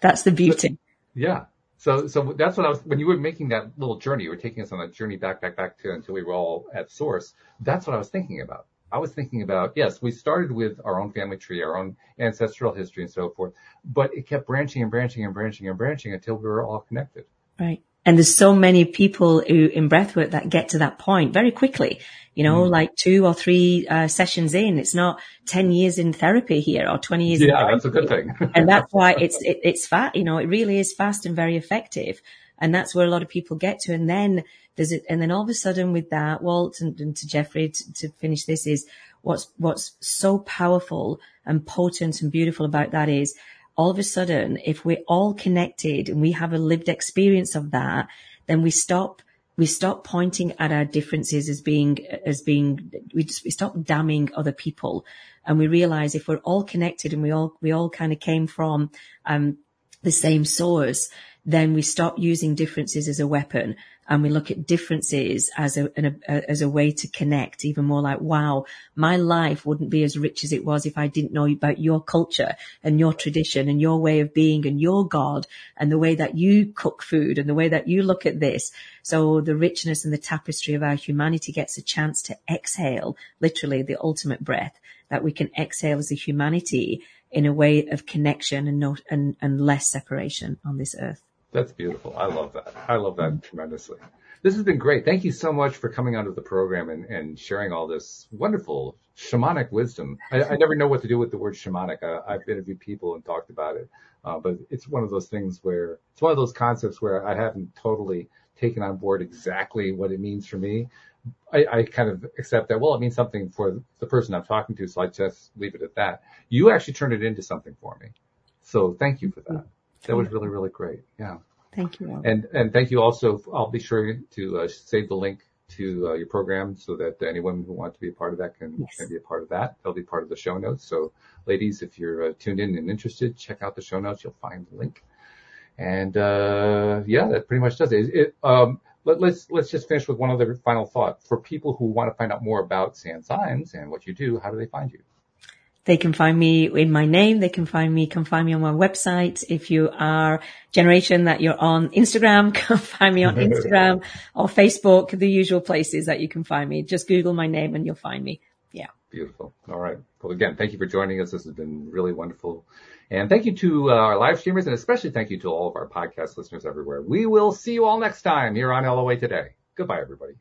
That's 0.00 0.22
the 0.22 0.30
beauty. 0.30 0.78
yeah. 1.14 1.46
So, 1.86 2.08
so 2.08 2.34
that's 2.36 2.56
what 2.56 2.66
I 2.66 2.68
was, 2.68 2.84
when 2.84 2.98
you 2.98 3.06
were 3.06 3.16
making 3.16 3.50
that 3.50 3.70
little 3.78 3.96
journey, 3.96 4.24
you 4.24 4.30
were 4.30 4.34
taking 4.34 4.60
us 4.60 4.72
on 4.72 4.80
a 4.80 4.88
journey 4.88 5.16
back, 5.16 5.40
back, 5.40 5.56
back 5.56 5.78
to 5.82 5.92
until 5.92 6.14
we 6.14 6.24
were 6.24 6.32
all 6.32 6.66
at 6.74 6.90
source. 6.90 7.34
That's 7.60 7.86
what 7.86 7.94
I 7.94 7.96
was 7.96 8.08
thinking 8.08 8.40
about. 8.40 8.66
I 8.90 8.98
was 8.98 9.12
thinking 9.12 9.42
about, 9.42 9.72
yes, 9.76 10.02
we 10.02 10.10
started 10.10 10.50
with 10.50 10.80
our 10.84 11.00
own 11.00 11.12
family 11.12 11.36
tree, 11.36 11.62
our 11.62 11.76
own 11.76 11.96
ancestral 12.18 12.74
history 12.74 13.04
and 13.04 13.12
so 13.12 13.30
forth, 13.30 13.52
but 13.84 14.12
it 14.12 14.26
kept 14.26 14.48
branching 14.48 14.82
and 14.82 14.90
branching 14.90 15.24
and 15.24 15.32
branching 15.32 15.68
and 15.68 15.78
branching 15.78 16.12
until 16.12 16.34
we 16.34 16.48
were 16.48 16.66
all 16.66 16.80
connected. 16.80 17.24
Right. 17.60 17.80
And 18.06 18.16
there's 18.16 18.34
so 18.34 18.54
many 18.54 18.84
people 18.84 19.40
who 19.40 19.66
in 19.66 19.88
breathwork 19.88 20.30
that 20.30 20.48
get 20.48 20.70
to 20.70 20.78
that 20.78 20.96
point 20.96 21.32
very 21.32 21.50
quickly, 21.50 21.98
you 22.36 22.44
know, 22.44 22.62
mm. 22.62 22.70
like 22.70 22.94
two 22.94 23.26
or 23.26 23.34
three 23.34 23.84
uh, 23.88 24.06
sessions 24.06 24.54
in. 24.54 24.78
It's 24.78 24.94
not 24.94 25.20
10 25.46 25.72
years 25.72 25.98
in 25.98 26.12
therapy 26.12 26.60
here 26.60 26.88
or 26.88 26.98
20 26.98 27.26
years. 27.26 27.40
Yeah, 27.42 27.68
that's 27.68 27.84
a 27.84 27.90
good 27.90 28.08
thing. 28.08 28.32
and 28.54 28.68
that's 28.68 28.92
why 28.92 29.16
it's, 29.20 29.42
it, 29.42 29.58
it's 29.64 29.88
fast, 29.88 30.14
you 30.14 30.22
know, 30.22 30.38
it 30.38 30.46
really 30.46 30.78
is 30.78 30.94
fast 30.94 31.26
and 31.26 31.34
very 31.34 31.56
effective. 31.56 32.22
And 32.58 32.72
that's 32.72 32.94
where 32.94 33.04
a 33.04 33.10
lot 33.10 33.22
of 33.22 33.28
people 33.28 33.56
get 33.56 33.80
to. 33.80 33.92
And 33.92 34.08
then 34.08 34.44
there's 34.76 34.92
it, 34.92 35.04
and 35.10 35.20
then 35.20 35.32
all 35.32 35.42
of 35.42 35.48
a 35.48 35.54
sudden 35.54 35.92
with 35.92 36.10
that, 36.10 36.42
Walt 36.42 36.80
and, 36.80 36.98
and 37.00 37.16
to 37.16 37.26
Jeffrey 37.26 37.70
to, 37.70 37.92
to 37.94 38.08
finish 38.10 38.44
this 38.44 38.68
is 38.68 38.86
what's, 39.22 39.48
what's 39.56 39.96
so 39.98 40.38
powerful 40.38 41.18
and 41.44 41.66
potent 41.66 42.22
and 42.22 42.30
beautiful 42.30 42.66
about 42.66 42.92
that 42.92 43.08
is 43.08 43.34
all 43.76 43.90
of 43.90 43.98
a 43.98 44.02
sudden, 44.02 44.58
if 44.64 44.84
we're 44.84 45.04
all 45.06 45.34
connected 45.34 46.08
and 46.08 46.20
we 46.20 46.32
have 46.32 46.52
a 46.52 46.58
lived 46.58 46.88
experience 46.88 47.54
of 47.54 47.70
that, 47.72 48.08
then 48.46 48.62
we 48.62 48.70
stop, 48.70 49.22
we 49.56 49.66
stop 49.66 50.04
pointing 50.04 50.52
at 50.58 50.72
our 50.72 50.84
differences 50.84 51.48
as 51.48 51.60
being, 51.60 51.98
as 52.24 52.40
being, 52.40 52.90
we 53.14 53.24
just, 53.24 53.44
we 53.44 53.50
stop 53.50 53.74
damning 53.82 54.30
other 54.34 54.52
people. 54.52 55.04
And 55.44 55.58
we 55.58 55.66
realize 55.66 56.14
if 56.14 56.26
we're 56.26 56.38
all 56.38 56.64
connected 56.64 57.12
and 57.12 57.22
we 57.22 57.30
all, 57.30 57.54
we 57.60 57.72
all 57.72 57.90
kind 57.90 58.12
of 58.12 58.20
came 58.20 58.46
from, 58.46 58.90
um, 59.24 59.58
the 60.02 60.12
same 60.12 60.44
source, 60.44 61.08
then 61.44 61.74
we 61.74 61.82
stop 61.82 62.18
using 62.18 62.54
differences 62.54 63.08
as 63.08 63.20
a 63.20 63.26
weapon 63.26 63.76
and 64.08 64.22
we 64.22 64.28
look 64.28 64.50
at 64.50 64.66
differences 64.66 65.50
as 65.56 65.76
a, 65.76 65.90
a, 65.96 66.50
as 66.50 66.62
a 66.62 66.68
way 66.68 66.92
to 66.92 67.08
connect 67.08 67.64
even 67.64 67.84
more 67.84 68.00
like, 68.00 68.20
wow, 68.20 68.64
my 68.94 69.16
life 69.16 69.66
wouldn't 69.66 69.90
be 69.90 70.02
as 70.04 70.16
rich 70.16 70.44
as 70.44 70.52
it 70.52 70.64
was 70.64 70.86
if 70.86 70.96
I 70.96 71.08
didn't 71.08 71.32
know 71.32 71.46
about 71.46 71.78
your 71.78 72.02
culture 72.02 72.54
and 72.82 73.00
your 73.00 73.12
tradition 73.12 73.68
and 73.68 73.80
your 73.80 73.98
way 73.98 74.20
of 74.20 74.32
being 74.32 74.66
and 74.66 74.80
your 74.80 75.06
God 75.06 75.46
and 75.76 75.90
the 75.90 75.98
way 75.98 76.14
that 76.14 76.36
you 76.36 76.72
cook 76.74 77.02
food 77.02 77.38
and 77.38 77.48
the 77.48 77.54
way 77.54 77.68
that 77.68 77.88
you 77.88 78.02
look 78.02 78.26
at 78.26 78.40
this. 78.40 78.70
So 79.02 79.40
the 79.40 79.56
richness 79.56 80.04
and 80.04 80.12
the 80.12 80.18
tapestry 80.18 80.74
of 80.74 80.82
our 80.82 80.94
humanity 80.94 81.52
gets 81.52 81.76
a 81.76 81.82
chance 81.82 82.22
to 82.22 82.36
exhale, 82.50 83.16
literally 83.40 83.82
the 83.82 83.96
ultimate 84.00 84.42
breath 84.42 84.78
that 85.08 85.24
we 85.24 85.32
can 85.32 85.50
exhale 85.58 85.98
as 85.98 86.12
a 86.12 86.16
humanity 86.16 87.02
in 87.30 87.46
a 87.46 87.52
way 87.52 87.86
of 87.88 88.06
connection 88.06 88.68
and 88.68 88.78
not, 88.78 89.00
and, 89.10 89.36
and 89.40 89.60
less 89.60 89.88
separation 89.88 90.58
on 90.64 90.78
this 90.78 90.94
earth. 91.00 91.25
That's 91.56 91.72
beautiful. 91.72 92.14
I 92.18 92.26
love 92.26 92.52
that. 92.52 92.74
I 92.86 92.96
love 92.96 93.16
that 93.16 93.42
tremendously. 93.42 93.96
This 94.42 94.54
has 94.56 94.62
been 94.62 94.76
great. 94.76 95.06
Thank 95.06 95.24
you 95.24 95.32
so 95.32 95.54
much 95.54 95.76
for 95.76 95.88
coming 95.88 96.14
onto 96.14 96.34
the 96.34 96.42
program 96.42 96.90
and, 96.90 97.06
and 97.06 97.38
sharing 97.38 97.72
all 97.72 97.86
this 97.86 98.28
wonderful 98.30 98.98
shamanic 99.16 99.72
wisdom. 99.72 100.18
I, 100.30 100.42
I 100.42 100.56
never 100.58 100.74
know 100.74 100.86
what 100.86 101.00
to 101.00 101.08
do 101.08 101.16
with 101.16 101.30
the 101.30 101.38
word 101.38 101.54
shamanic. 101.54 102.02
I, 102.02 102.32
have 102.32 102.42
interviewed 102.46 102.78
people 102.78 103.14
and 103.14 103.24
talked 103.24 103.48
about 103.48 103.76
it, 103.76 103.88
uh, 104.22 104.38
but 104.38 104.58
it's 104.68 104.86
one 104.86 105.02
of 105.02 105.08
those 105.08 105.28
things 105.28 105.60
where 105.62 105.98
it's 106.12 106.20
one 106.20 106.30
of 106.30 106.36
those 106.36 106.52
concepts 106.52 107.00
where 107.00 107.26
I 107.26 107.34
haven't 107.34 107.74
totally 107.74 108.28
taken 108.60 108.82
on 108.82 108.98
board 108.98 109.22
exactly 109.22 109.92
what 109.92 110.12
it 110.12 110.20
means 110.20 110.46
for 110.46 110.58
me. 110.58 110.88
I, 111.54 111.64
I 111.72 111.82
kind 111.84 112.10
of 112.10 112.26
accept 112.38 112.68
that, 112.68 112.78
well, 112.78 112.94
it 112.94 113.00
means 113.00 113.14
something 113.14 113.48
for 113.48 113.82
the 114.00 114.06
person 114.06 114.34
I'm 114.34 114.44
talking 114.44 114.76
to, 114.76 114.86
so 114.88 115.00
I 115.00 115.06
just 115.06 115.52
leave 115.56 115.74
it 115.74 115.80
at 115.80 115.94
that. 115.94 116.22
You 116.50 116.70
actually 116.70 116.92
turned 116.92 117.14
it 117.14 117.24
into 117.24 117.40
something 117.40 117.74
for 117.80 117.96
me. 118.02 118.08
So 118.60 118.94
thank 118.98 119.22
you 119.22 119.30
for 119.30 119.40
that. 119.48 119.64
That 120.06 120.16
was 120.16 120.30
really, 120.30 120.48
really 120.48 120.70
great. 120.70 121.00
Yeah. 121.18 121.38
Thank 121.74 122.00
you. 122.00 122.22
And, 122.24 122.46
and 122.54 122.72
thank 122.72 122.90
you 122.90 123.02
also. 123.02 123.40
I'll 123.52 123.70
be 123.70 123.78
sure 123.78 124.14
to 124.14 124.60
uh, 124.60 124.68
save 124.68 125.08
the 125.08 125.14
link 125.14 125.40
to 125.68 126.08
uh, 126.08 126.14
your 126.14 126.26
program 126.28 126.76
so 126.76 126.96
that 126.96 127.20
anyone 127.22 127.64
who 127.66 127.72
wants 127.72 127.96
to 127.96 128.00
be 128.00 128.08
a 128.08 128.12
part 128.12 128.32
of 128.32 128.38
that 128.38 128.56
can, 128.58 128.74
yes. 128.78 128.96
can 128.96 129.08
be 129.08 129.16
a 129.16 129.20
part 129.20 129.42
of 129.42 129.48
that. 129.50 129.76
They'll 129.82 129.92
be 129.92 130.02
part 130.02 130.22
of 130.22 130.28
the 130.28 130.36
show 130.36 130.56
notes. 130.58 130.84
So 130.84 131.12
ladies, 131.44 131.82
if 131.82 131.98
you're 131.98 132.30
uh, 132.30 132.32
tuned 132.38 132.60
in 132.60 132.78
and 132.78 132.88
interested, 132.88 133.36
check 133.36 133.62
out 133.62 133.74
the 133.76 133.82
show 133.82 134.00
notes. 134.00 134.24
You'll 134.24 134.36
find 134.40 134.66
the 134.70 134.78
link. 134.78 135.02
And, 135.76 136.16
uh, 136.16 137.02
yeah, 137.06 137.28
that 137.28 137.48
pretty 137.48 137.60
much 137.60 137.76
does 137.76 137.92
it. 137.92 138.14
it 138.14 138.36
um, 138.42 138.80
let, 139.04 139.16
us 139.16 139.20
let's, 139.20 139.50
let's 139.50 139.70
just 139.70 139.88
finish 139.88 140.08
with 140.08 140.18
one 140.18 140.30
other 140.30 140.54
final 140.54 140.86
thought. 140.86 141.22
For 141.22 141.36
people 141.36 141.74
who 141.74 141.86
want 141.86 142.10
to 142.10 142.14
find 142.14 142.32
out 142.32 142.42
more 142.42 142.60
about 142.60 142.96
Sand 142.96 143.24
Symes 143.26 143.74
and 143.74 143.90
what 143.90 144.06
you 144.06 144.14
do, 144.14 144.38
how 144.38 144.50
do 144.50 144.56
they 144.56 144.66
find 144.66 144.90
you? 144.90 145.00
They 145.86 145.96
can 145.96 146.12
find 146.12 146.36
me 146.38 146.66
in 146.66 146.90
my 146.90 147.06
name. 147.06 147.38
They 147.38 147.48
can 147.48 147.64
find 147.64 147.94
me, 147.94 148.06
can 148.08 148.24
find 148.24 148.44
me 148.44 148.52
on 148.52 148.60
my 148.60 148.72
website. 148.72 149.44
If 149.48 149.70
you 149.70 149.88
are 149.92 150.40
generation 150.72 151.24
that 151.24 151.40
you're 151.40 151.58
on 151.58 151.88
Instagram, 151.90 152.52
can 152.54 152.76
find 152.76 153.14
me 153.14 153.24
on 153.24 153.36
Instagram 153.48 154.02
or 154.34 154.46
Facebook, 154.46 155.16
the 155.16 155.30
usual 155.30 155.60
places 155.60 156.06
that 156.06 156.20
you 156.20 156.28
can 156.28 156.44
find 156.44 156.68
me. 156.68 156.82
Just 156.82 157.08
Google 157.08 157.32
my 157.32 157.46
name 157.46 157.74
and 157.74 157.86
you'll 157.86 157.94
find 157.94 158.22
me. 158.22 158.40
Yeah. 158.72 158.88
Beautiful. 159.10 159.54
All 159.68 159.78
right. 159.78 159.98
Well, 160.20 160.32
again, 160.32 160.56
thank 160.56 160.72
you 160.72 160.78
for 160.78 160.86
joining 160.86 161.20
us. 161.20 161.30
This 161.30 161.44
has 161.44 161.54
been 161.54 161.88
really 161.90 162.12
wonderful. 162.12 162.64
And 163.08 163.28
thank 163.28 163.46
you 163.46 163.54
to 163.58 163.92
uh, 163.92 163.94
our 163.94 164.18
live 164.18 164.40
streamers 164.40 164.66
and 164.66 164.74
especially 164.74 165.10
thank 165.10 165.30
you 165.30 165.38
to 165.40 165.48
all 165.50 165.68
of 165.68 165.76
our 165.76 165.88
podcast 165.88 166.36
listeners 166.36 166.66
everywhere. 166.66 167.00
We 167.00 167.26
will 167.26 167.52
see 167.52 167.74
you 167.74 167.84
all 167.84 168.00
next 168.00 168.22
time 168.22 168.56
here 168.56 168.72
on 168.72 168.84
LOA 168.84 169.16
Today. 169.16 169.50
Goodbye, 169.76 170.00
everybody. 170.00 170.34